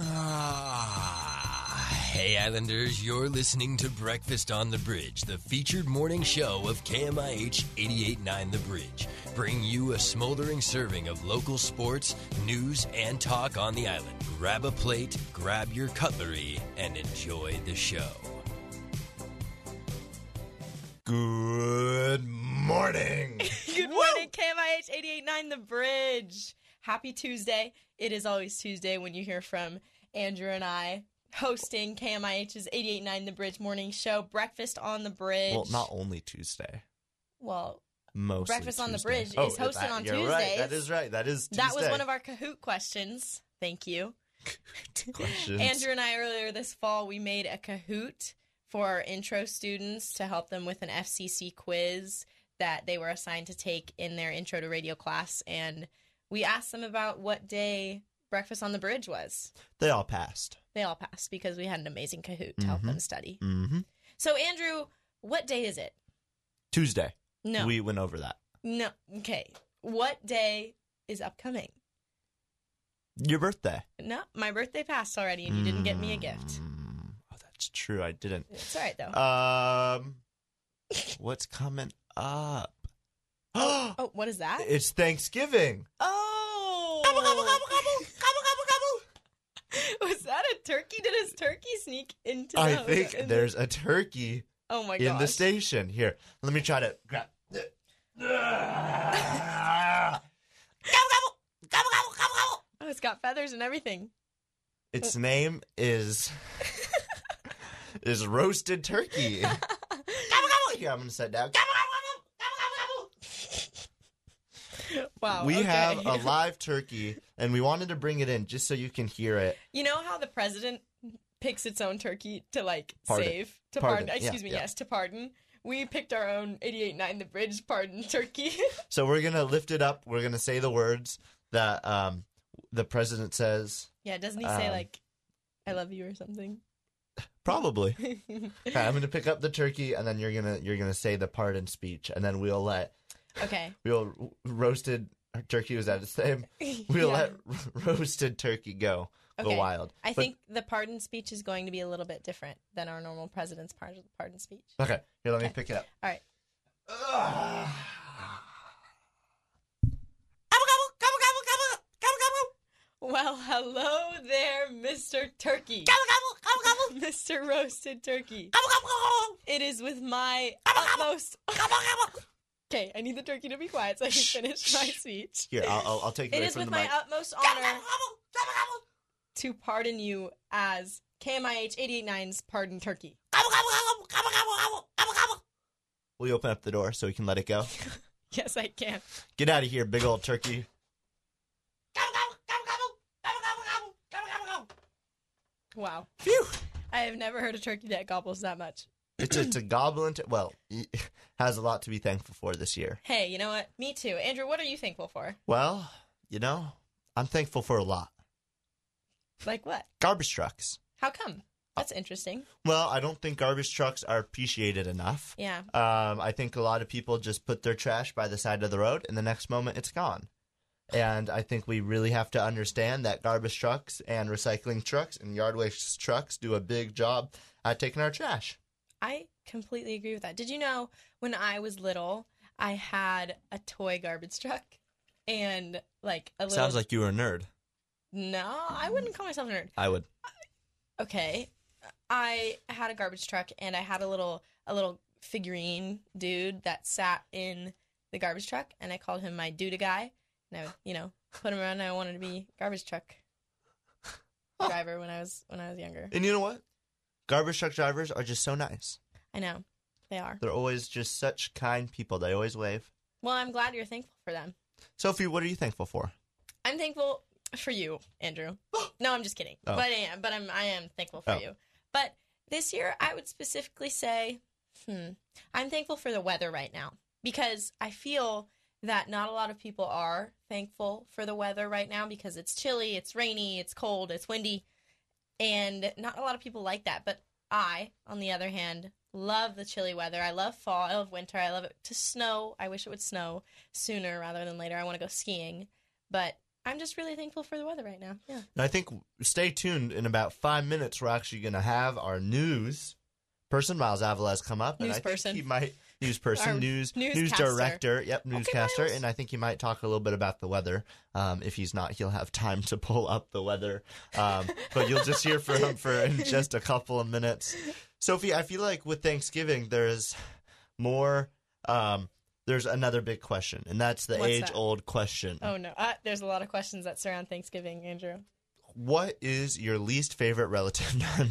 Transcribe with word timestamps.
Ah, 0.00 1.88
hey 2.12 2.38
Islanders, 2.38 3.04
you're 3.04 3.28
listening 3.28 3.76
to 3.78 3.90
Breakfast 3.90 4.52
on 4.52 4.70
the 4.70 4.78
Bridge, 4.78 5.22
the 5.22 5.38
featured 5.38 5.88
morning 5.88 6.22
show 6.22 6.62
of 6.68 6.84
KMIH 6.84 7.64
889 7.76 8.50
The 8.52 8.58
Bridge, 8.58 9.08
bringing 9.34 9.64
you 9.64 9.94
a 9.94 9.98
smoldering 9.98 10.60
serving 10.60 11.08
of 11.08 11.24
local 11.24 11.58
sports, 11.58 12.14
news, 12.46 12.86
and 12.94 13.20
talk 13.20 13.58
on 13.58 13.74
the 13.74 13.88
island. 13.88 14.14
Grab 14.38 14.64
a 14.64 14.70
plate, 14.70 15.16
grab 15.32 15.72
your 15.72 15.88
cutlery, 15.88 16.60
and 16.76 16.96
enjoy 16.96 17.58
the 17.64 17.74
show. 17.74 18.12
Good 21.06 22.24
morning. 22.24 23.38
Good 23.66 23.90
morning, 23.90 24.28
KMIH 24.30 24.90
889 24.90 25.48
The 25.48 25.56
Bridge. 25.56 26.54
Happy 26.88 27.12
Tuesday. 27.12 27.74
It 27.98 28.12
is 28.12 28.24
always 28.24 28.56
Tuesday 28.56 28.96
when 28.96 29.12
you 29.12 29.22
hear 29.22 29.42
from 29.42 29.78
Andrew 30.14 30.48
and 30.48 30.64
I 30.64 31.02
hosting 31.34 31.94
KMIH's 31.96 32.66
889 32.72 33.26
The 33.26 33.32
Bridge 33.32 33.60
morning 33.60 33.90
show, 33.90 34.22
Breakfast 34.22 34.78
on 34.78 35.04
the 35.04 35.10
Bridge. 35.10 35.52
well, 35.52 35.66
not 35.70 35.88
only 35.92 36.20
Tuesday. 36.20 36.84
Well, 37.40 37.82
Mostly 38.14 38.54
Breakfast 38.54 38.80
on 38.80 38.92
the 38.92 38.98
Bridge 39.00 39.34
Oh, 39.36 39.48
is 39.48 39.56
hosted 39.58 39.74
that- 39.74 39.90
on 39.90 40.04
you're 40.06 40.26
Right. 40.26 40.56
That 40.56 40.88
right. 40.88 41.10
That 41.10 41.28
is 41.28 41.48
Tuesday. 41.48 41.62
that 41.62 41.74
was 41.74 41.90
one 41.90 42.00
of 42.00 42.08
our 42.08 42.20
Kahoot 42.20 42.62
questions. 42.62 43.42
Thank 43.60 43.86
you. 43.86 44.14
questions. 45.12 45.60
Andrew 45.60 45.90
and 45.90 46.00
I 46.00 46.16
earlier 46.16 46.52
this 46.52 46.72
fall 46.72 47.06
we 47.06 47.18
made 47.18 47.44
a 47.44 47.58
Kahoot 47.58 48.32
for 48.70 48.86
our 48.86 49.02
intro 49.02 49.44
students 49.44 50.14
to 50.14 50.26
help 50.26 50.48
them 50.48 50.64
with 50.64 50.80
an 50.80 50.88
FCC 50.88 51.54
quiz 51.54 52.24
that 52.58 52.86
they 52.86 52.96
were 52.96 53.10
assigned 53.10 53.48
to 53.48 53.54
take 53.54 53.92
in 53.98 54.16
their 54.16 54.32
intro 54.32 54.58
to 54.62 54.68
radio 54.70 54.94
class 54.94 55.42
and 55.46 55.86
we 56.30 56.44
asked 56.44 56.72
them 56.72 56.84
about 56.84 57.18
what 57.20 57.48
day 57.48 58.02
breakfast 58.30 58.62
on 58.62 58.72
the 58.72 58.78
bridge 58.78 59.08
was. 59.08 59.52
They 59.78 59.90
all 59.90 60.04
passed. 60.04 60.58
They 60.74 60.82
all 60.82 60.94
passed 60.96 61.30
because 61.30 61.56
we 61.56 61.66
had 61.66 61.80
an 61.80 61.86
amazing 61.86 62.22
Kahoot 62.22 62.56
to 62.58 62.66
help 62.66 62.82
Mhm. 62.82 62.86
them 62.86 63.00
study. 63.00 63.38
Mm-hmm. 63.42 63.80
So 64.18 64.36
Andrew, 64.36 64.86
what 65.22 65.46
day 65.46 65.64
is 65.64 65.78
it? 65.78 65.94
Tuesday. 66.72 67.14
No. 67.44 67.66
We 67.66 67.80
went 67.80 67.98
over 67.98 68.18
that. 68.18 68.36
no. 68.62 68.90
Okay. 69.18 69.50
What 69.82 70.24
day 70.26 70.74
is 71.06 71.20
upcoming? 71.20 71.70
Your 73.16 73.38
birthday. 73.38 73.82
No, 74.00 74.22
my 74.34 74.50
birthday 74.52 74.82
passed 74.84 75.16
already 75.18 75.46
and 75.46 75.56
you 75.56 75.64
didn't 75.64 75.84
get 75.84 75.98
me 75.98 76.12
a 76.12 76.16
gift. 76.16 76.60
Mm, 76.60 77.12
Oh, 77.32 77.36
that's 77.42 77.68
true. 77.70 78.02
I 78.02 78.12
didn't. 78.12 78.46
It's 78.50 78.76
all 78.76 78.82
right 78.82 78.96
though. 78.98 80.00
Um, 80.00 80.16
what's 81.18 81.46
coming 81.46 81.92
up? 82.16 82.74
Oh, 83.54 83.94
oh, 83.98 84.10
what 84.14 84.28
is 84.28 84.38
that? 84.38 84.62
it's 84.66 84.90
Thanksgiving. 84.90 85.86
Oh! 86.00 87.02
Gobble, 87.04 87.20
gobble, 87.22 87.44
gobble, 87.44 87.66
gobble, 87.70 88.06
gobble, 88.20 88.42
gobble, 88.44 88.60
gobble. 90.00 90.00
Was 90.14 90.18
that 90.22 90.42
a 90.52 90.56
turkey? 90.64 91.02
Did 91.02 91.14
his 91.22 91.32
turkey 91.34 91.68
sneak 91.82 92.14
into? 92.24 92.58
I 92.58 92.76
think 92.76 93.12
in 93.14 93.28
the- 93.28 93.34
there's 93.34 93.54
a 93.54 93.66
turkey 93.66 94.44
Oh 94.70 94.82
my 94.84 94.96
in 94.96 95.16
the 95.18 95.26
station. 95.26 95.88
Here, 95.88 96.16
let 96.42 96.52
me 96.52 96.60
try 96.60 96.80
to 96.80 96.96
grab. 97.06 97.26
gobble, 97.52 97.64
gobble, 100.84 100.90
gobble, 100.90 101.38
gobble, 101.70 101.70
gobble, 101.70 102.14
gobble. 102.16 102.64
Oh, 102.80 102.88
it's 102.88 103.00
got 103.00 103.20
feathers 103.22 103.52
and 103.52 103.62
everything. 103.62 104.10
Its 104.92 105.16
name 105.16 105.60
is 105.76 106.30
is 108.02 108.26
roasted 108.26 108.82
turkey. 108.84 109.40
gobble, 109.42 109.58
gobble. 109.60 110.78
Here, 110.78 110.90
I'm 110.90 110.98
gonna 110.98 111.10
sit 111.10 111.30
down. 111.32 111.50
Gobble, 111.50 111.66
gobble, 111.74 112.22
gobble, 112.38 113.10
gobble, 114.90 115.00
gobble. 115.00 115.07
Wow. 115.20 115.44
We 115.44 115.54
okay. 115.58 115.64
have 115.64 116.06
a 116.06 116.14
live 116.24 116.58
turkey, 116.58 117.16
and 117.36 117.52
we 117.52 117.60
wanted 117.60 117.88
to 117.88 117.96
bring 117.96 118.20
it 118.20 118.28
in 118.28 118.46
just 118.46 118.66
so 118.68 118.74
you 118.74 118.88
can 118.90 119.06
hear 119.06 119.36
it. 119.36 119.56
You 119.72 119.82
know 119.82 119.96
how 120.02 120.18
the 120.18 120.26
president 120.26 120.80
picks 121.40 121.66
its 121.66 121.80
own 121.80 121.98
turkey 121.98 122.44
to 122.52 122.62
like 122.62 122.94
Pardon. 123.06 123.26
save 123.26 123.60
to 123.72 123.80
Pardon, 123.80 124.06
pardon? 124.08 124.16
Excuse 124.22 124.42
yeah, 124.42 124.48
me. 124.48 124.50
yeah. 124.54 124.60
Yes, 124.62 124.74
to 124.74 124.84
pardon. 124.84 125.30
We 125.64 125.84
picked 125.86 126.12
our 126.12 126.28
own 126.28 126.58
88.9 126.62 127.18
The 127.18 127.24
Bridge 127.26 127.66
pardon 127.66 128.02
turkey. 128.02 128.52
So 128.88 129.06
we're 129.06 129.20
gonna 129.22 129.44
lift 129.44 129.70
it 129.70 129.82
up. 129.82 130.02
We're 130.06 130.22
gonna 130.22 130.38
say 130.38 130.58
the 130.60 130.70
words 130.70 131.18
that 131.52 131.84
um, 131.84 132.24
the 132.72 132.84
president 132.84 133.34
says. 133.34 133.86
yeah, 134.04 134.18
doesn't 134.18 134.40
he 134.40 134.46
say 134.46 134.66
Um, 134.66 134.72
like, 134.72 134.98
"I 135.66 135.72
love 135.72 135.92
you" 135.92 136.06
or 136.06 136.14
something? 136.14 136.58
Probably. 137.44 137.96
Okay, 138.66 138.80
I'm 138.86 138.92
gonna 138.94 139.08
pick 139.08 139.26
up 139.26 139.40
the 139.40 139.48
turkey, 139.50 139.94
and 139.94 140.06
then 140.06 140.18
you're 140.18 140.32
gonna 140.32 140.58
you're 140.62 140.76
gonna 140.76 140.92
say 140.94 141.16
the 141.16 141.28
pardon 141.28 141.66
speech, 141.66 142.10
and 142.14 142.22
then 142.24 142.40
we'll 142.40 142.62
let 142.62 142.92
okay. 143.44 143.72
we'll 143.84 144.12
roasted 144.44 145.08
turkey 145.48 145.76
was 145.76 145.86
that 145.86 146.02
its 146.02 146.16
name. 146.18 146.46
We'll 146.88 147.08
Yeah. 147.10 147.28
let 147.28 147.32
roasted 147.86 148.38
turkey 148.38 148.74
go 148.74 149.10
Okay. 149.40 149.56
wild. 149.56 149.92
I 150.02 150.08
But- 150.12 150.16
think 150.22 150.36
the 150.48 150.62
pardon 150.62 150.98
speech 150.98 151.30
is 151.32 151.42
going 151.42 151.66
to 151.66 151.70
be 151.72 151.80
a 151.80 151.88
little 151.88 152.06
bit 152.06 152.24
different 152.24 152.58
than 152.74 152.88
our 152.88 153.00
normal 153.00 153.28
president's 153.28 153.72
pardon 153.72 154.38
speech. 154.38 154.64
Okay, 154.80 154.98
here 155.22 155.32
let 155.32 155.42
me 155.42 155.48
pick 155.54 155.70
it 155.70 155.76
up. 155.76 155.86
All 156.02 156.10
right. 156.10 156.20
Ugh. 156.88 157.68
Well, 163.00 163.36
hello 163.40 164.10
there, 164.26 164.68
Mr. 164.70 165.30
Turkey. 165.38 165.84
Gobble, 165.84 165.98
gobble, 166.08 166.38
gobble, 166.42 166.98
gobble. 167.00 167.08
Mr. 167.08 167.46
Roasted 167.48 168.02
Turkey. 168.02 168.50
Gobble, 168.52 168.68
gobble, 168.72 168.88
gobble. 168.88 169.38
It 169.46 169.62
is 169.62 169.80
with 169.80 170.02
my 170.02 170.52
gobble. 170.66 170.80
utmost. 171.04 171.36
Gobble, 171.46 171.62
gobble. 171.70 172.20
Okay, 172.70 172.92
I 172.94 173.00
need 173.00 173.16
the 173.16 173.22
turkey 173.22 173.48
to 173.48 173.56
be 173.56 173.68
quiet 173.68 173.98
so 173.98 174.04
I 174.04 174.10
can 174.10 174.20
finish 174.22 174.74
my 174.74 174.84
speech. 174.84 175.48
Here, 175.50 175.64
I'll, 175.66 175.82
I'll, 175.86 176.00
I'll 176.04 176.12
take 176.12 176.34
it. 176.34 176.36
It 176.36 176.42
is 176.42 176.56
with 176.56 176.70
my 176.70 176.82
mic. 176.82 176.90
utmost 176.92 177.34
honor 177.34 177.78
to 179.36 179.54
pardon 179.54 179.98
you 179.98 180.30
as 180.52 181.00
KMIH 181.22 181.76
889's 181.78 182.42
Pardon 182.42 182.78
Turkey. 182.78 183.16
Will 186.18 186.26
you 186.26 186.34
open 186.34 186.50
up 186.50 186.62
the 186.62 186.72
door 186.72 186.92
so 186.92 187.06
we 187.06 187.12
can 187.12 187.24
let 187.26 187.38
it 187.38 187.46
go? 187.46 187.64
yes, 188.32 188.56
I 188.56 188.66
can. 188.66 189.00
Get 189.36 189.48
out 189.48 189.62
of 189.62 189.70
here, 189.70 189.84
big 189.84 190.04
old 190.04 190.22
turkey. 190.22 190.66
Wow. 195.76 196.08
Phew. 196.18 196.44
I 196.92 197.00
have 197.02 197.16
never 197.16 197.40
heard 197.40 197.54
a 197.54 197.58
turkey 197.58 197.88
that 197.88 198.08
gobbles 198.08 198.40
that 198.40 198.58
much. 198.58 198.88
It's 199.18 199.36
it's 199.36 199.56
a 199.56 199.62
goblin. 199.62 200.14
T- 200.14 200.22
well, 200.28 200.52
has 201.38 201.56
a 201.56 201.62
lot 201.62 201.82
to 201.82 201.90
be 201.90 201.98
thankful 201.98 202.34
for 202.34 202.54
this 202.54 202.76
year. 202.76 203.00
Hey, 203.02 203.28
you 203.28 203.38
know 203.38 203.48
what? 203.48 203.68
Me 203.78 203.92
too. 203.92 204.16
Andrew, 204.16 204.46
what 204.46 204.60
are 204.60 204.64
you 204.64 204.76
thankful 204.76 205.08
for? 205.08 205.36
Well, 205.46 205.90
you 206.30 206.38
know, 206.38 206.72
I'm 207.16 207.26
thankful 207.26 207.62
for 207.62 207.78
a 207.78 207.84
lot. 207.84 208.10
Like 209.44 209.66
what? 209.66 209.86
Garbage 210.00 210.32
trucks. 210.32 210.78
How 210.96 211.10
come? 211.10 211.42
That's 211.76 211.92
interesting. 211.92 212.42
Well, 212.64 212.88
I 212.88 212.98
don't 212.98 213.20
think 213.20 213.38
garbage 213.38 213.72
trucks 213.72 214.02
are 214.02 214.18
appreciated 214.18 214.88
enough. 214.88 215.36
Yeah. 215.38 215.58
Um, 215.74 216.20
I 216.20 216.32
think 216.32 216.56
a 216.56 216.60
lot 216.60 216.82
of 216.82 216.88
people 216.88 217.18
just 217.18 217.46
put 217.46 217.62
their 217.62 217.74
trash 217.74 218.12
by 218.14 218.26
the 218.26 218.36
side 218.36 218.64
of 218.64 218.72
the 218.72 218.80
road, 218.80 219.06
and 219.08 219.16
the 219.16 219.22
next 219.22 219.48
moment 219.48 219.78
it's 219.78 219.92
gone. 219.92 220.28
And 220.92 221.30
I 221.30 221.42
think 221.42 221.68
we 221.68 221.80
really 221.80 222.10
have 222.10 222.30
to 222.32 222.42
understand 222.42 223.04
that 223.04 223.22
garbage 223.22 223.58
trucks 223.58 224.00
and 224.08 224.28
recycling 224.28 224.82
trucks 224.82 225.16
and 225.16 225.36
yard 225.36 225.54
waste 225.54 226.00
trucks 226.00 226.36
do 226.36 226.54
a 226.54 226.60
big 226.60 226.94
job 226.94 227.32
at 227.64 227.78
taking 227.78 228.02
our 228.02 228.10
trash. 228.10 228.58
I 229.00 229.26
completely 229.46 229.94
agree 229.94 230.14
with 230.14 230.22
that. 230.22 230.36
Did 230.36 230.50
you 230.50 230.58
know 230.58 230.90
when 231.20 231.34
I 231.34 231.60
was 231.60 231.78
little, 231.78 232.26
I 232.58 232.72
had 232.72 233.36
a 233.52 233.58
toy 233.60 234.00
garbage 234.02 234.38
truck 234.38 234.64
and 235.26 235.80
like 236.02 236.32
a 236.38 236.44
little. 236.44 236.56
Sounds 236.56 236.74
like 236.74 236.92
you 236.92 237.00
were 237.00 237.08
a 237.08 237.12
nerd. 237.12 237.42
No, 238.12 238.56
I 238.68 238.90
wouldn't 238.90 239.14
call 239.14 239.26
myself 239.26 239.48
a 239.48 239.52
nerd. 239.52 239.68
I 239.76 239.88
would. 239.88 240.04
Okay, 241.00 241.48
I 242.10 242.58
had 242.68 242.90
a 242.90 242.94
garbage 242.94 243.28
truck 243.28 243.50
and 243.58 243.76
I 243.76 243.80
had 243.80 244.02
a 244.02 244.08
little 244.08 244.42
a 244.66 244.74
little 244.74 245.00
figurine 245.20 246.00
dude 246.16 246.62
that 246.62 246.86
sat 246.86 247.22
in 247.32 247.72
the 248.12 248.18
garbage 248.18 248.48
truck, 248.48 248.72
and 248.80 248.92
I 248.92 248.98
called 248.98 249.20
him 249.20 249.36
my 249.36 249.50
Duda 249.50 249.78
guy. 249.78 250.12
And 250.50 250.60
I 250.60 250.64
would, 250.64 250.74
you 250.84 250.94
know, 250.94 251.12
put 251.42 251.52
him 251.52 251.58
around. 251.58 251.72
And 251.72 251.82
I 251.82 251.92
wanted 251.92 252.14
to 252.14 252.18
be 252.18 252.46
garbage 252.58 252.84
truck 252.86 253.14
driver 254.66 254.98
when 254.98 255.10
I 255.10 255.20
was 255.20 255.44
when 255.48 255.60
I 255.60 255.70
was 255.70 255.78
younger. 255.78 256.08
And 256.10 256.24
you 256.24 256.32
know 256.32 256.40
what? 256.40 256.62
Garbage 257.28 257.58
truck 257.60 257.72
drivers 257.74 258.10
are 258.10 258.22
just 258.24 258.42
so 258.42 258.54
nice. 258.54 258.98
I 259.34 259.38
know 259.38 259.62
they 260.10 260.18
are. 260.18 260.38
They're 260.40 260.50
always 260.50 260.88
just 260.88 261.18
such 261.20 261.54
kind 261.54 261.90
people. 261.90 262.18
They 262.18 262.32
always 262.32 262.56
wave. 262.56 262.90
Well, 263.22 263.34
I'm 263.34 263.52
glad 263.52 263.74
you're 263.74 263.84
thankful 263.84 264.14
for 264.24 264.32
them. 264.32 264.54
Sophie, 264.96 265.26
what 265.26 265.42
are 265.42 265.46
you 265.46 265.56
thankful 265.56 265.86
for? 265.86 266.12
I'm 266.64 266.78
thankful 266.78 267.22
for 267.56 267.70
you, 267.70 267.98
Andrew. 268.20 268.56
No, 269.00 269.12
I'm 269.14 269.22
just 269.22 269.36
kidding. 269.36 269.54
Oh. 269.64 269.76
But 269.76 269.84
I 269.84 270.08
am. 270.12 270.20
But 270.20 270.32
I'm. 270.32 270.50
I 270.52 270.64
am 270.64 270.88
thankful 270.96 271.22
for 271.22 271.30
Oh. 271.34 271.38
you. 271.38 271.50
But 271.92 272.16
this 272.50 272.72
year, 272.72 272.96
I 273.00 273.14
would 273.14 273.28
specifically 273.28 273.90
say, 273.90 274.40
hmm, 274.88 275.10
I'm 275.54 275.70
thankful 275.70 275.96
for 275.96 276.10
the 276.10 276.20
weather 276.20 276.50
right 276.50 276.72
now 276.72 276.94
because 277.22 277.72
I 277.80 277.90
feel 277.90 278.48
that 278.82 279.08
not 279.08 279.28
a 279.28 279.32
lot 279.32 279.50
of 279.50 279.58
people 279.58 279.84
are 279.84 280.32
thankful 280.48 281.06
for 281.10 281.24
the 281.26 281.34
weather 281.34 281.68
right 281.68 281.88
now 281.88 282.06
because 282.08 282.36
it's 282.36 282.56
chilly, 282.56 282.96
it's 282.96 283.14
rainy, 283.14 283.60
it's 283.60 283.72
cold, 283.74 284.10
it's 284.10 284.26
windy, 284.28 284.64
and 285.40 285.92
not 285.96 286.18
a 286.18 286.22
lot 286.22 286.34
of 286.34 286.40
people 286.40 286.62
like 286.62 286.84
that. 286.84 287.04
But 287.04 287.22
I, 287.50 287.90
on 288.06 288.20
the 288.20 288.32
other 288.32 288.48
hand, 288.48 288.90
love 289.12 289.56
the 289.56 289.64
chilly 289.64 289.94
weather. 289.94 290.20
I 290.22 290.30
love 290.30 290.54
fall. 290.54 290.82
I 290.82 290.96
love 290.96 291.12
winter. 291.12 291.38
I 291.38 291.50
love 291.50 291.64
it 291.64 291.76
to 291.84 291.94
snow. 291.94 292.54
I 292.58 292.68
wish 292.68 292.86
it 292.86 292.90
would 292.90 293.00
snow 293.00 293.42
sooner 293.72 294.20
rather 294.20 294.44
than 294.44 294.58
later. 294.58 294.76
I 294.76 294.84
want 294.84 294.94
to 294.96 295.04
go 295.04 295.08
skiing, 295.08 295.68
but 296.10 296.36
I'm 296.64 296.78
just 296.78 296.96
really 296.98 297.16
thankful 297.16 297.42
for 297.42 297.56
the 297.56 297.64
weather 297.64 297.84
right 297.84 298.00
now. 298.00 298.16
Yeah. 298.28 298.42
And 298.54 298.62
I 298.62 298.68
think 298.68 298.88
stay 299.22 299.50
tuned. 299.50 299.92
In 299.92 300.04
about 300.04 300.32
five 300.32 300.66
minutes, 300.66 301.00
we're 301.00 301.08
actually 301.08 301.40
going 301.40 301.54
to 301.54 301.60
have 301.60 301.96
our 301.96 302.20
news 302.20 302.96
person, 303.50 303.78
Miles 303.78 304.02
Alvarez, 304.02 304.42
come 304.42 304.60
up, 304.60 304.80
and 304.80 304.92
I 304.92 305.00
News 305.02 305.22
think 305.22 305.36
he 305.36 305.42
might 305.42 305.74
news 306.00 306.18
person, 306.18 306.58
news 306.60 306.94
news 306.94 307.32
director, 307.32 308.02
yep, 308.02 308.24
newscaster, 308.24 308.82
Miles. 308.82 308.92
and 308.96 309.04
I 309.06 309.12
think 309.12 309.30
he 309.30 309.36
might 309.36 309.58
talk 309.58 309.82
a 309.82 309.86
little 309.86 310.00
bit 310.00 310.12
about 310.12 310.40
the 310.40 310.48
weather. 310.48 310.84
Um, 311.14 311.42
if 311.42 311.56
he's 311.56 311.74
not, 311.74 311.92
he'll 311.92 312.10
have 312.10 312.30
time 312.30 312.62
to 312.62 312.76
pull 312.76 313.08
up 313.08 313.30
the 313.32 313.42
weather. 313.42 313.82
Um, 314.16 314.46
but 314.74 314.88
you'll 314.88 315.02
just 315.04 315.24
hear 315.24 315.38
from 315.40 315.56
him 315.56 315.76
for 315.76 315.92
in 315.92 316.18
just 316.24 316.54
a 316.54 316.60
couple 316.60 317.00
of 317.00 317.08
minutes. 317.08 317.56
Sophie, 317.98 318.32
I 318.34 318.42
feel 318.42 318.60
like 318.60 318.86
with 318.86 319.02
Thanksgiving, 319.02 319.68
there's 319.68 320.14
more. 320.78 321.28
Um, 321.68 322.08
there's 322.46 322.64
another 322.66 323.02
big 323.02 323.20
question, 323.20 323.64
and 323.68 323.80
that's 323.80 324.06
the 324.06 324.16
What's 324.16 324.38
that? 324.40 324.50
age-old 324.50 324.86
question. 324.86 325.38
Oh 325.42 325.56
no, 325.58 325.72
uh, 325.76 325.92
there's 326.04 326.22
a 326.22 326.26
lot 326.26 326.40
of 326.42 326.48
questions 326.48 326.84
that 326.84 326.98
surround 326.98 327.28
Thanksgiving, 327.28 327.84
Andrew. 327.84 328.18
what 328.74 329.18
is 329.20 329.58
your 329.60 329.78
least 329.78 330.14
favorite 330.16 330.46
relative? 330.48 330.94
No, 330.98 331.24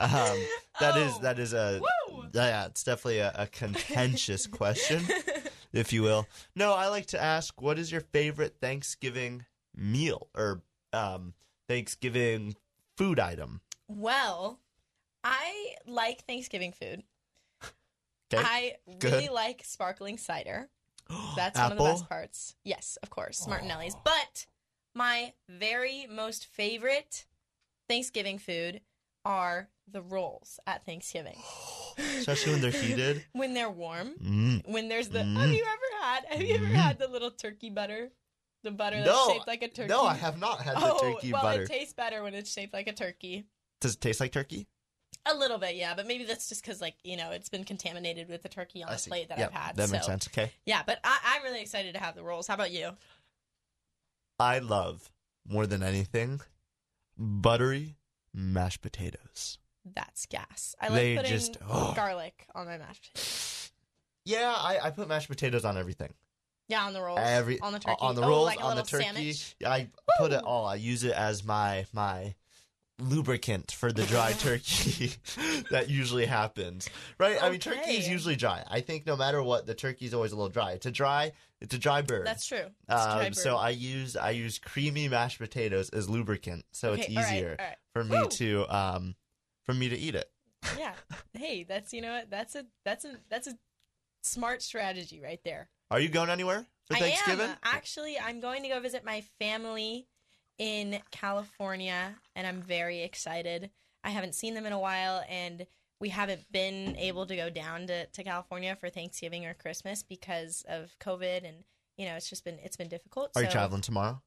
um, 0.00 0.38
that 0.80 0.96
is 0.96 1.12
Oh. 1.14 1.18
that 1.22 1.38
is 1.38 1.52
a 1.54 1.78
Woo! 1.80 1.86
Yeah, 2.32 2.66
it's 2.66 2.84
definitely 2.84 3.18
a, 3.18 3.32
a 3.34 3.46
contentious 3.46 4.46
question, 4.46 5.02
if 5.72 5.92
you 5.92 6.02
will. 6.02 6.26
No, 6.54 6.72
I 6.72 6.88
like 6.88 7.06
to 7.06 7.22
ask, 7.22 7.60
what 7.60 7.78
is 7.78 7.90
your 7.90 8.00
favorite 8.00 8.56
Thanksgiving 8.60 9.44
meal 9.74 10.28
or 10.36 10.62
um, 10.92 11.34
Thanksgiving 11.68 12.56
food 12.96 13.18
item? 13.18 13.60
Well, 13.88 14.60
I 15.24 15.74
like 15.86 16.24
Thanksgiving 16.26 16.72
food. 16.72 17.02
Okay, 18.32 18.44
I 18.46 18.72
good. 19.00 19.12
really 19.12 19.28
like 19.28 19.62
sparkling 19.64 20.16
cider. 20.16 20.68
That's 21.36 21.58
one 21.58 21.72
of 21.72 21.78
the 21.78 21.82
best 21.82 22.08
parts. 22.08 22.54
Yes, 22.62 22.96
of 23.02 23.10
course, 23.10 23.48
Martinelli's. 23.48 23.96
But 24.04 24.46
my 24.94 25.32
very 25.48 26.06
most 26.08 26.46
favorite 26.46 27.24
Thanksgiving 27.88 28.38
food 28.38 28.82
are 29.24 29.68
the 29.92 30.02
rolls 30.02 30.58
at 30.66 30.84
Thanksgiving. 30.84 31.36
especially 32.18 32.52
when 32.52 32.62
they're 32.62 32.70
heated. 32.70 33.24
when 33.32 33.54
they're 33.54 33.70
warm. 33.70 34.14
Mm. 34.22 34.68
When 34.68 34.88
there's 34.88 35.08
the 35.08 35.20
Mm. 35.20 35.36
Have 35.36 35.50
you 35.50 35.64
ever 35.64 36.04
had 36.04 36.24
have 36.26 36.42
you 36.42 36.54
ever 36.54 36.64
Mm. 36.66 36.72
had 36.72 36.98
the 36.98 37.08
little 37.08 37.30
turkey 37.30 37.70
butter? 37.70 38.10
The 38.62 38.70
butter 38.70 39.02
that's 39.02 39.26
shaped 39.32 39.46
like 39.46 39.62
a 39.62 39.68
turkey. 39.68 39.88
No, 39.88 40.04
I 40.04 40.14
have 40.14 40.38
not 40.38 40.60
had 40.60 40.76
the 40.76 40.92
oh, 40.92 40.98
turkey 41.14 41.32
well, 41.32 41.42
butter. 41.42 41.62
it 41.62 41.68
tastes 41.68 41.94
better 41.94 42.22
when 42.22 42.34
it's 42.34 42.52
shaped 42.52 42.74
like 42.74 42.88
a 42.88 42.92
turkey. 42.92 43.44
Does 43.80 43.94
it 43.94 44.00
taste 44.02 44.20
like 44.20 44.32
turkey? 44.32 44.66
A 45.26 45.34
little 45.34 45.58
bit, 45.58 45.76
yeah, 45.76 45.94
but 45.94 46.06
maybe 46.06 46.24
that's 46.24 46.48
just 46.48 46.62
because, 46.62 46.80
like, 46.80 46.94
you 47.04 47.16
know, 47.16 47.30
it's 47.30 47.48
been 47.48 47.64
contaminated 47.64 48.28
with 48.28 48.42
the 48.42 48.48
turkey 48.48 48.82
on 48.82 48.88
I 48.90 48.92
the 48.94 48.98
see. 48.98 49.10
plate 49.10 49.28
that 49.28 49.38
yeah, 49.38 49.46
I've 49.46 49.52
had. 49.52 49.76
That 49.76 49.88
so, 49.88 49.92
makes 49.92 50.06
sense. 50.06 50.28
Okay. 50.28 50.50
Yeah, 50.66 50.82
but 50.84 50.98
I, 51.04 51.18
I'm 51.24 51.42
really 51.42 51.60
excited 51.60 51.94
to 51.94 52.00
have 52.00 52.14
the 52.14 52.22
rolls. 52.22 52.46
How 52.46 52.54
about 52.54 52.70
you? 52.70 52.90
I 54.38 54.58
love 54.60 55.10
more 55.46 55.66
than 55.66 55.82
anything 55.82 56.40
buttery 57.18 57.96
mashed 58.34 58.80
potatoes. 58.82 59.58
That's 59.84 60.26
gas. 60.26 60.74
I 60.80 60.88
like 60.88 60.94
They 60.96 61.16
putting 61.16 61.30
just- 61.30 61.56
oh. 61.68 61.92
garlic 61.94 62.46
on 62.54 62.66
my 62.66 62.78
mashed 62.78 63.12
potatoes. 63.12 63.72
Yeah, 64.24 64.52
I, 64.56 64.78
I 64.84 64.90
put 64.90 65.08
mashed 65.08 65.28
potatoes 65.28 65.64
on 65.64 65.76
everything. 65.78 66.12
Yeah, 66.68 66.84
on 66.84 66.92
the 66.92 67.02
rolls. 67.02 67.18
Every 67.20 67.58
on 67.60 67.72
the 67.72 67.78
turkey. 67.80 67.96
on 68.00 68.14
the 68.14 68.22
Oh, 68.22 68.28
rolls, 68.28 68.46
like 68.46 68.60
a 68.60 68.62
on 68.62 68.76
the 68.76 68.82
little 68.82 68.98
turkey. 69.00 69.04
sandwich? 69.32 69.56
I 69.66 69.88
put 70.18 70.32
it 70.32 70.44
all. 70.44 70.66
I 70.66 70.76
use 70.76 71.02
it 71.02 71.12
as 71.12 71.42
my 71.44 71.86
my 71.92 72.34
lubricant 72.98 73.72
for 73.72 73.90
the 73.90 74.04
dry 74.04 74.32
turkey 74.38 75.12
that 75.70 75.88
usually 75.88 76.26
happens. 76.26 76.88
Right? 77.18 77.42
I 77.42 77.50
mean, 77.50 77.58
turkey 77.58 77.78
is 77.92 78.04
Okay. 78.04 78.12
usually 78.12 78.36
dry. 78.36 78.62
I 78.70 78.80
think 78.82 79.06
no 79.06 79.16
matter 79.16 79.42
what, 79.42 79.66
the 79.66 79.74
turkey 79.74 80.06
is 80.06 80.14
always 80.14 80.32
a 80.32 80.36
little 80.36 80.50
dry. 80.50 80.72
It's 80.72 80.86
a 80.86 80.90
dry. 80.90 81.32
It's 81.60 81.74
a 81.74 81.78
dry 81.78 82.02
bird. 82.02 82.26
That's 82.26 82.46
true. 82.46 82.58
It's 82.58 83.04
dry 83.04 83.26
Um, 83.26 83.32
so. 83.34 83.56
I 83.56 83.70
use 83.70 84.16
I 84.16 84.30
use 84.30 84.58
creamy 84.58 85.08
mashed 85.08 85.38
potatoes 85.38 85.88
as 85.90 86.08
lubricant, 86.08 86.64
so 86.72 86.92
it's 86.92 87.04
Okay, 87.04 87.16
all 87.16 87.22
right, 87.22 87.32
easier 87.32 87.56
all 87.58 87.66
right. 87.66 87.76
for 87.94 88.04
me 88.04 88.18
Woo! 88.18 88.28
to 88.28 88.76
um 88.76 89.14
for 89.70 89.78
me 89.78 89.88
to 89.88 89.98
eat 89.98 90.14
it. 90.14 90.30
Yeah. 90.78 90.92
Hey, 91.32 91.64
that's 91.64 91.92
you 91.92 92.00
know 92.00 92.12
what? 92.12 92.30
That's 92.30 92.54
a 92.54 92.66
that's 92.84 93.04
a 93.04 93.16
that's 93.28 93.46
a 93.46 93.56
smart 94.22 94.62
strategy 94.62 95.20
right 95.20 95.40
there. 95.44 95.68
Are 95.90 96.00
you 96.00 96.08
going 96.08 96.30
anywhere 96.30 96.66
for 96.86 96.96
Thanksgiving? 96.96 97.46
I 97.46 97.50
am. 97.52 97.56
Actually, 97.62 98.18
I'm 98.18 98.40
going 98.40 98.62
to 98.62 98.68
go 98.68 98.80
visit 98.80 99.04
my 99.04 99.22
family 99.38 100.06
in 100.58 101.00
California, 101.10 102.16
and 102.36 102.46
I'm 102.46 102.60
very 102.62 103.02
excited. 103.02 103.70
I 104.04 104.10
haven't 104.10 104.34
seen 104.34 104.54
them 104.54 104.66
in 104.66 104.72
a 104.72 104.78
while, 104.78 105.24
and 105.28 105.66
we 106.00 106.10
haven't 106.10 106.50
been 106.52 106.96
able 106.96 107.26
to 107.26 107.36
go 107.36 107.50
down 107.50 107.86
to, 107.88 108.06
to 108.06 108.24
California 108.24 108.76
for 108.76 108.88
Thanksgiving 108.88 109.46
or 109.46 109.54
Christmas 109.54 110.02
because 110.02 110.64
of 110.68 110.94
COVID, 111.00 111.46
and 111.46 111.64
you 111.96 112.06
know, 112.06 112.14
it's 112.14 112.28
just 112.30 112.44
been 112.44 112.58
it's 112.62 112.76
been 112.76 112.88
difficult. 112.88 113.32
Are 113.36 113.42
you 113.42 113.50
traveling 113.50 113.82
tomorrow? 113.82 114.20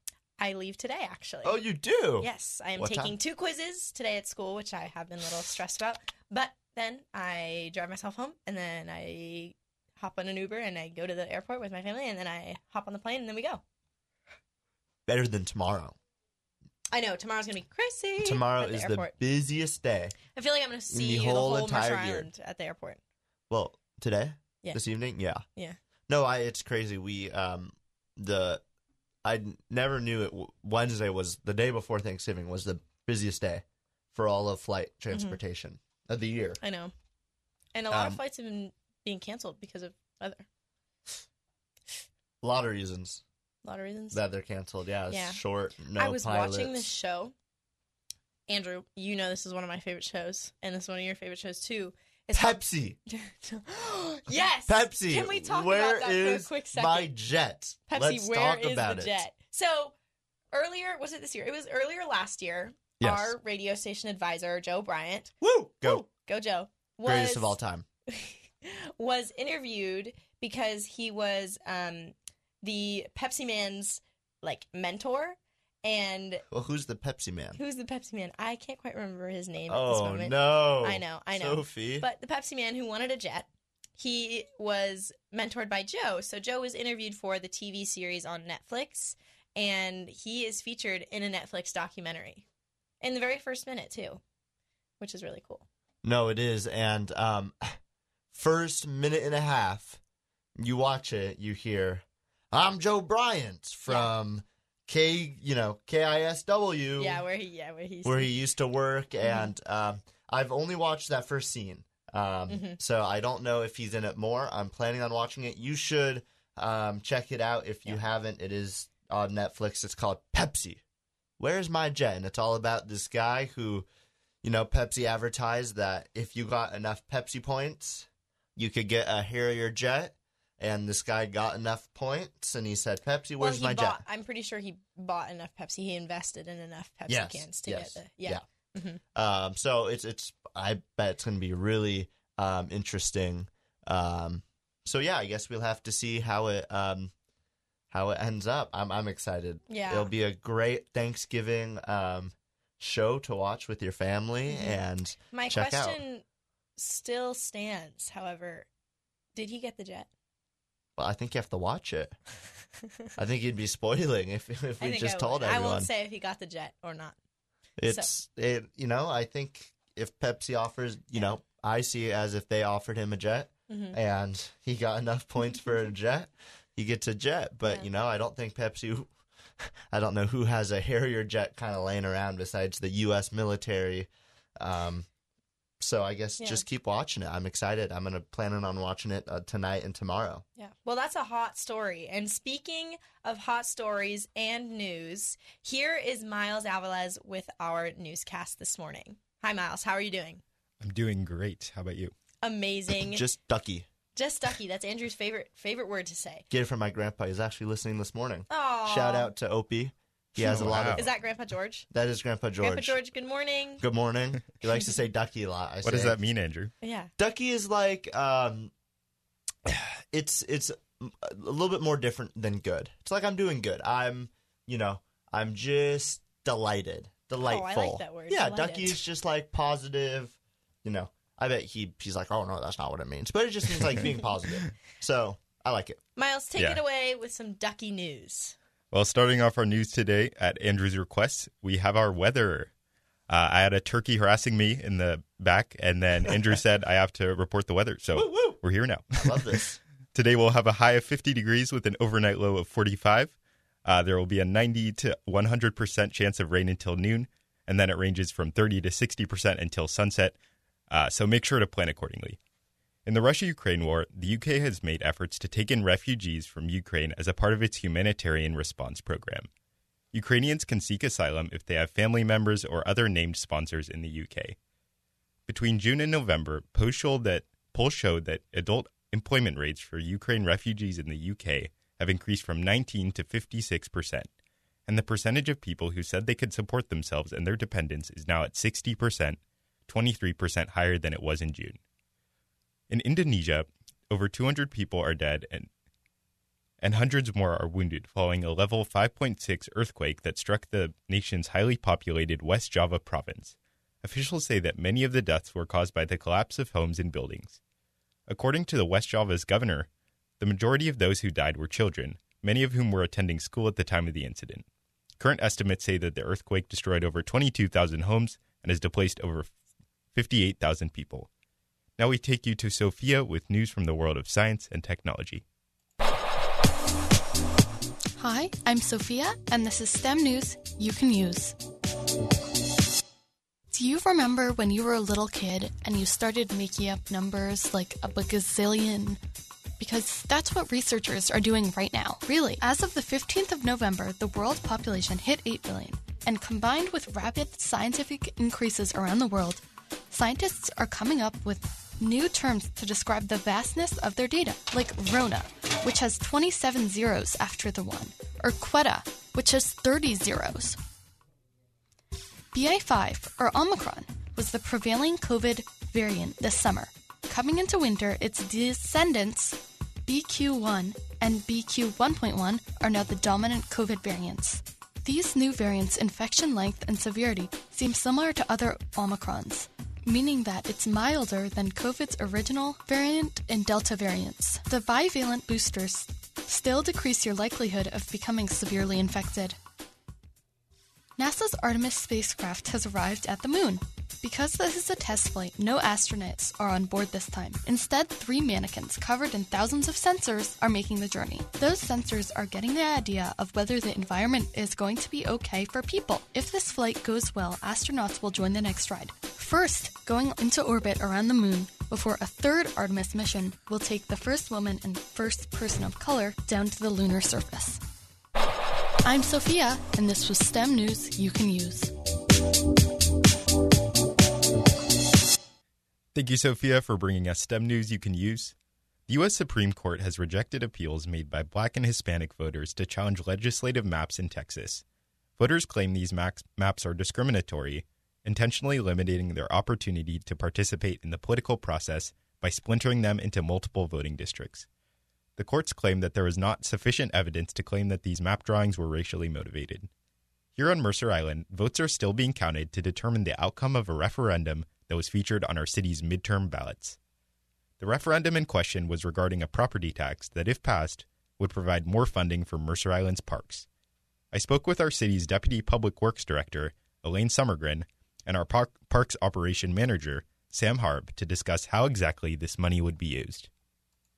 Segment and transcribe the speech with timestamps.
[0.44, 1.44] I leave today, actually.
[1.46, 2.20] Oh, you do.
[2.22, 3.18] Yes, I am What taking time?
[3.18, 5.98] two quizzes today at school, which I have been a little stressed about.
[6.30, 9.54] But then I drive myself home, and then I
[10.00, 12.28] hop on an Uber, and I go to the airport with my family, and then
[12.28, 13.62] I hop on the plane, and then we go.
[15.08, 15.96] Better than tomorrow.
[16.92, 18.26] I know tomorrow's gonna be crazy.
[18.26, 19.14] Tomorrow the is airport.
[19.20, 20.10] the busiest day.
[20.38, 22.16] I feel like I'm gonna see the whole whole, entire Mercer year.
[22.18, 23.00] Island at the airport.
[23.50, 24.74] Well, today, Yeah.
[24.74, 25.74] this evening, yeah, Yeah.
[26.10, 26.40] No, I.
[26.40, 26.98] It's crazy.
[26.98, 27.72] We um
[28.18, 28.62] the
[29.26, 30.34] I never knew it.
[30.64, 33.64] Wednesday was the day before Thanksgiving was the busiest day
[34.14, 35.10] for all of flight Mm-hmm.
[35.10, 35.80] transportation
[36.10, 36.54] of the year.
[36.62, 36.92] I know,
[37.74, 38.72] and a lot Um, of flights have been
[39.06, 40.36] being canceled because of weather.
[42.42, 43.24] A lot of reasons
[43.66, 44.14] A lot of reasons.
[44.16, 44.88] that they're canceled.
[44.88, 45.32] Yeah, Yeah.
[45.32, 45.74] short.
[45.90, 46.58] No I was pilots.
[46.58, 47.32] watching this show.
[48.50, 51.06] Andrew, you know this is one of my favorite shows, and this is one of
[51.06, 51.94] your favorite shows too.
[52.28, 52.98] It's called- Pepsi.
[54.30, 55.14] yes, Pepsi.
[55.14, 56.90] Can we talk Where about that is for a quick second?
[56.90, 57.74] my jet?
[57.92, 59.06] Pepsi, Let's where talk is about the it.
[59.06, 59.34] jet?
[59.52, 59.66] So
[60.54, 61.46] earlier, was it this year?
[61.46, 62.74] It was earlier last year.
[63.00, 63.20] Yes.
[63.20, 65.72] Our radio station advisor, Joe Bryant, Woo!
[65.82, 65.96] Go.
[65.98, 67.84] Woo, go Joe, was, Greatest of all time.
[68.98, 72.14] was interviewed because he was um,
[72.62, 74.02] the Pepsi Man's
[74.42, 75.36] like mentor.
[75.86, 77.56] And Well, who's the Pepsi man?
[77.58, 78.32] who's the Pepsi Man?
[78.40, 80.30] I can't quite remember his name at this Oh moment.
[80.30, 80.86] no!
[80.88, 81.56] I know, I know.
[81.56, 82.00] Sophie.
[82.00, 83.48] But the Pepsi Man who wanted a jet,
[83.96, 86.22] he was mentored by Joe.
[86.22, 89.16] So Joe was interviewed for the TV series on Netflix,
[89.56, 92.46] and he is featured in a Netflix documentary
[93.02, 94.20] in the very first minute too,
[95.00, 95.68] which is really cool.
[96.04, 96.68] No, it is.
[96.68, 97.54] And um,
[98.34, 100.00] first minute and a half,
[100.58, 102.02] you watch it, you hear,
[102.52, 104.44] "I'm Joe Bryant from
[104.88, 109.16] K, you know KISW, Yeah, where he, yeah, where he's where he used to work."
[109.16, 112.82] And um, I've only watched that first scene, um, Mhm.
[112.82, 114.48] so I don't know if he's in it more.
[114.52, 115.58] I'm planning on watching it.
[115.58, 116.24] You should
[116.56, 118.00] um, check it out if you Yeah.
[118.02, 118.40] haven't.
[118.42, 119.84] It is on Netflix.
[119.84, 120.78] It's called Pepsi.
[121.40, 122.16] Where's my jet?
[122.16, 123.86] And it's all about this guy who
[124.44, 128.10] you know, Pepsi advertised that if you got enough Pepsi points,
[128.58, 130.16] you could get a Harrier jet.
[130.60, 134.06] And this guy got enough points, and he said, "Pepsi, where's he my bought, jet?"
[134.08, 135.78] I'm pretty sure he bought enough Pepsi.
[135.78, 138.40] He invested in enough Pepsi Yes, cans to yes, get the yeah.
[138.78, 139.00] Mhm.
[139.16, 140.32] Um, so it's it's.
[140.56, 143.48] I bet it's going to be really um, interesting.
[143.88, 144.44] Um,
[144.86, 147.12] so yeah, I guess we'll have to see how it um,
[147.90, 148.70] how it ends up.
[148.74, 149.60] I'm I'm excited.
[149.70, 149.92] Yeah.
[149.92, 152.32] It'll be a great Thanksgiving um,
[152.80, 154.68] show to watch with your family Mhm.
[154.68, 155.86] and My check out.
[155.86, 156.24] question
[156.78, 158.10] still stands.
[158.10, 158.66] However,
[159.36, 160.08] did he get the jet?
[160.98, 162.14] well, I think you have to watch it.
[163.18, 165.50] I think you'd be spoiling if if we just I told would.
[165.50, 167.16] I won't say if he got the jet or not.
[167.82, 172.34] It's it you know, I think if Pepsi offers, you know, I see it as
[172.34, 173.96] if they offered him a jet Mhm.
[173.98, 176.30] and he got enough points for a jet,
[176.76, 177.58] he gets a jet.
[177.58, 177.84] But Yeah.
[177.86, 179.06] you know, I don't think Pepsi.
[179.92, 183.32] I don't know who has a Harrier jet kind of laying around besides the U.S.
[183.32, 184.08] military.
[184.60, 185.06] Um,
[185.84, 186.48] so I guess Yeah.
[186.48, 187.30] just keep watching it.
[187.30, 187.92] I'm excited.
[187.92, 190.44] I'm gonna planning on watching it uh, tonight and tomorrow.
[190.56, 190.68] Yeah.
[190.86, 192.08] Well, that's a hot story.
[192.08, 198.78] And speaking of hot stories and news, here is Miles Alvarez with our newscast this
[198.78, 199.18] morning.
[199.44, 199.84] Hi, Miles.
[199.84, 200.42] How are you doing?
[200.82, 201.72] I'm doing great.
[201.76, 202.10] How about you?
[202.42, 203.12] Amazing.
[203.18, 203.88] Just ducky.
[204.16, 204.68] Just ducky.
[204.68, 206.46] That's Andrew's favorite favorite word to say.
[206.50, 207.26] Get it from my grandpa.
[207.26, 208.46] He's actually listening this morning.
[208.52, 209.92] Oh, Shout out to Opie.
[210.34, 210.94] He has a lot Wow.
[210.94, 211.00] of.
[211.00, 211.86] Is that Grandpa George?
[211.94, 212.66] That is Grandpa George.
[212.68, 213.14] Grandpa George.
[213.14, 213.78] Good morning.
[213.82, 214.42] Good morning.
[214.60, 215.72] He likes to say ducky a lot.
[215.72, 215.92] I What say.
[215.92, 216.70] does that mean, Andrew?
[216.82, 217.08] Yeah.
[217.18, 218.72] Ducky is like um,
[220.12, 220.70] it's it's
[221.02, 222.90] a little bit more different than good.
[223.02, 223.82] It's like I'm doing good.
[223.84, 224.30] I'm
[224.68, 227.66] you know I'm just delighted, delightful.
[227.66, 228.58] Oh, I like that word, Yeah, delighted.
[228.58, 230.30] Ducky is just like positive.
[230.84, 231.10] You know,
[231.40, 233.70] I bet he he's like, oh no, that's not what it means, but it just
[233.70, 234.72] means like being positive.
[235.00, 236.00] So I like it.
[236.16, 236.72] Miles, take Yeah.
[236.72, 238.58] it away with some ducky news.
[238.94, 242.74] Well, starting off our news today at Andrew's request, we have our weather.
[243.28, 246.94] Uh, I had a turkey harassing me in the back, and then Andrew said I
[246.94, 247.98] have to report the weather.
[248.00, 248.56] So Woo woo!
[248.62, 249.00] we're here now.
[249.12, 249.80] I love this.
[250.14, 253.36] Today we'll have a high of 50 degrees with an overnight low of 45.
[253.84, 257.26] Uh, there will be a 90 to 100% chance of rain until noon,
[257.68, 260.36] and then it ranges from 30 to 60% until sunset.
[260.92, 262.38] Uh, so make sure to plan accordingly.
[263.06, 266.70] In the Russia Ukraine war, the UK has made efforts to take in refugees from
[266.70, 269.50] Ukraine as a part of its humanitarian response program.
[270.14, 274.22] Ukrainians can seek asylum if they have family members or other named sponsors in the
[274.22, 274.56] UK.
[275.48, 277.44] Between June and November, polls showed that,
[277.74, 282.64] polls showed that adult employment rates for Ukraine refugees in the UK have increased from
[282.64, 284.28] 19 to 56 percent,
[284.88, 288.30] and the percentage of people who said they could support themselves and their dependents is
[288.30, 289.40] now at 60 percent,
[289.90, 291.80] 23 percent higher than it was in June.
[292.90, 293.66] In Indonesia,
[294.12, 295.70] over 200 people are dead and
[296.80, 301.78] and hundreds more are wounded following a level 5.6 earthquake that struck the nation's highly
[301.78, 303.56] populated West Java province.
[304.04, 307.10] Officials say that many of the deaths were caused by the collapse of homes and
[307.10, 307.62] buildings.
[308.28, 309.88] According to the West Java's governor,
[310.42, 313.78] the majority of those who died were children, many of whom were attending school at
[313.78, 314.66] the time of the incident.
[315.20, 319.46] Current estimates say that the earthquake destroyed over 22,000 homes and has displaced over
[320.16, 321.30] 58,000 people.
[322.00, 325.46] Now we take you to Sophia with news from the world of science and technology.
[328.18, 331.54] Hi, I'm Sophia, and this is STEM news you can use.
[333.74, 337.76] Do you remember when you were a little kid and you started making up numbers
[337.76, 339.18] like a gazillion?
[339.78, 342.18] Because that's what researchers are doing right now.
[342.28, 345.92] Really, as of the 15th of November, the world population hit 8 billion.
[346.26, 349.62] And combined with rapid scientific increases around the world,
[350.10, 354.96] scientists are coming up with new terms to describe the vastness of their data, like
[355.12, 355.42] Ronna,
[355.86, 358.08] which has 27 zeros after the one,
[358.44, 360.78] or Quetta, which has 30 zeros.
[362.56, 366.88] BA5, or Omicron, was the prevailing COVID variant this summer.
[367.30, 369.56] Coming into winter, its descendants,
[370.06, 374.62] BQ1 and BQ1.1, are now the dominant COVID variants.
[375.06, 379.68] These new variants' infection length and severity seem similar to other Omicrons,
[380.06, 384.60] meaning that it's milder than COVID's original variant and Delta variants.
[384.70, 386.08] The bivalent boosters
[386.48, 389.56] still decrease your likelihood of becoming severely infected.
[391.20, 393.80] NASA's Artemis spacecraft has arrived at the moon.
[394.24, 397.52] Because this is a test flight, no astronauts are on board this time.
[397.68, 401.40] Instead, three mannequins covered in thousands of sensors are making the journey.
[401.54, 405.66] Those sensors are getting the idea of whether the environment is going to be okay
[405.66, 406.20] for people.
[406.34, 409.12] If this flight goes well, astronauts will join the next ride.
[409.22, 414.16] First, going into orbit around the moon before a third Artemis mission will take the
[414.16, 417.80] first woman and first person of color down to the lunar surface.
[419.06, 421.92] I'm Sophia, and this was STEM news you can use.
[426.16, 428.56] Thank you, Sophia, for bringing us STEM news you can use.
[429.08, 429.36] The U.S.
[429.36, 434.20] Supreme Court has rejected appeals made by black and Hispanic voters to challenge legislative maps
[434.20, 434.86] in Texas.
[435.38, 437.86] Voters claim these maps are discriminatory,
[438.24, 443.88] intentionally limiting their opportunity to participate in the political process by splintering them into multiple
[443.88, 444.68] voting districts.
[445.36, 448.78] The courts claimed that there was not sufficient evidence to claim that these map drawings
[448.78, 449.90] were racially motivated.
[450.54, 453.94] Here on Mercer Island, votes are still being counted to determine the outcome of a
[453.94, 457.00] referendum that was featured on our city's midterm ballots.
[457.80, 461.06] The referendum in question was regarding a property tax that, if passed,
[461.40, 463.68] would provide more funding for Mercer Island's parks.
[464.32, 466.74] I spoke with our city's Deputy Public Works Director,
[467.04, 467.84] Elaine Summergren,
[468.26, 472.98] and our par- Parks Operation Manager, Sam Harb, to discuss how exactly this money would
[472.98, 473.50] be used.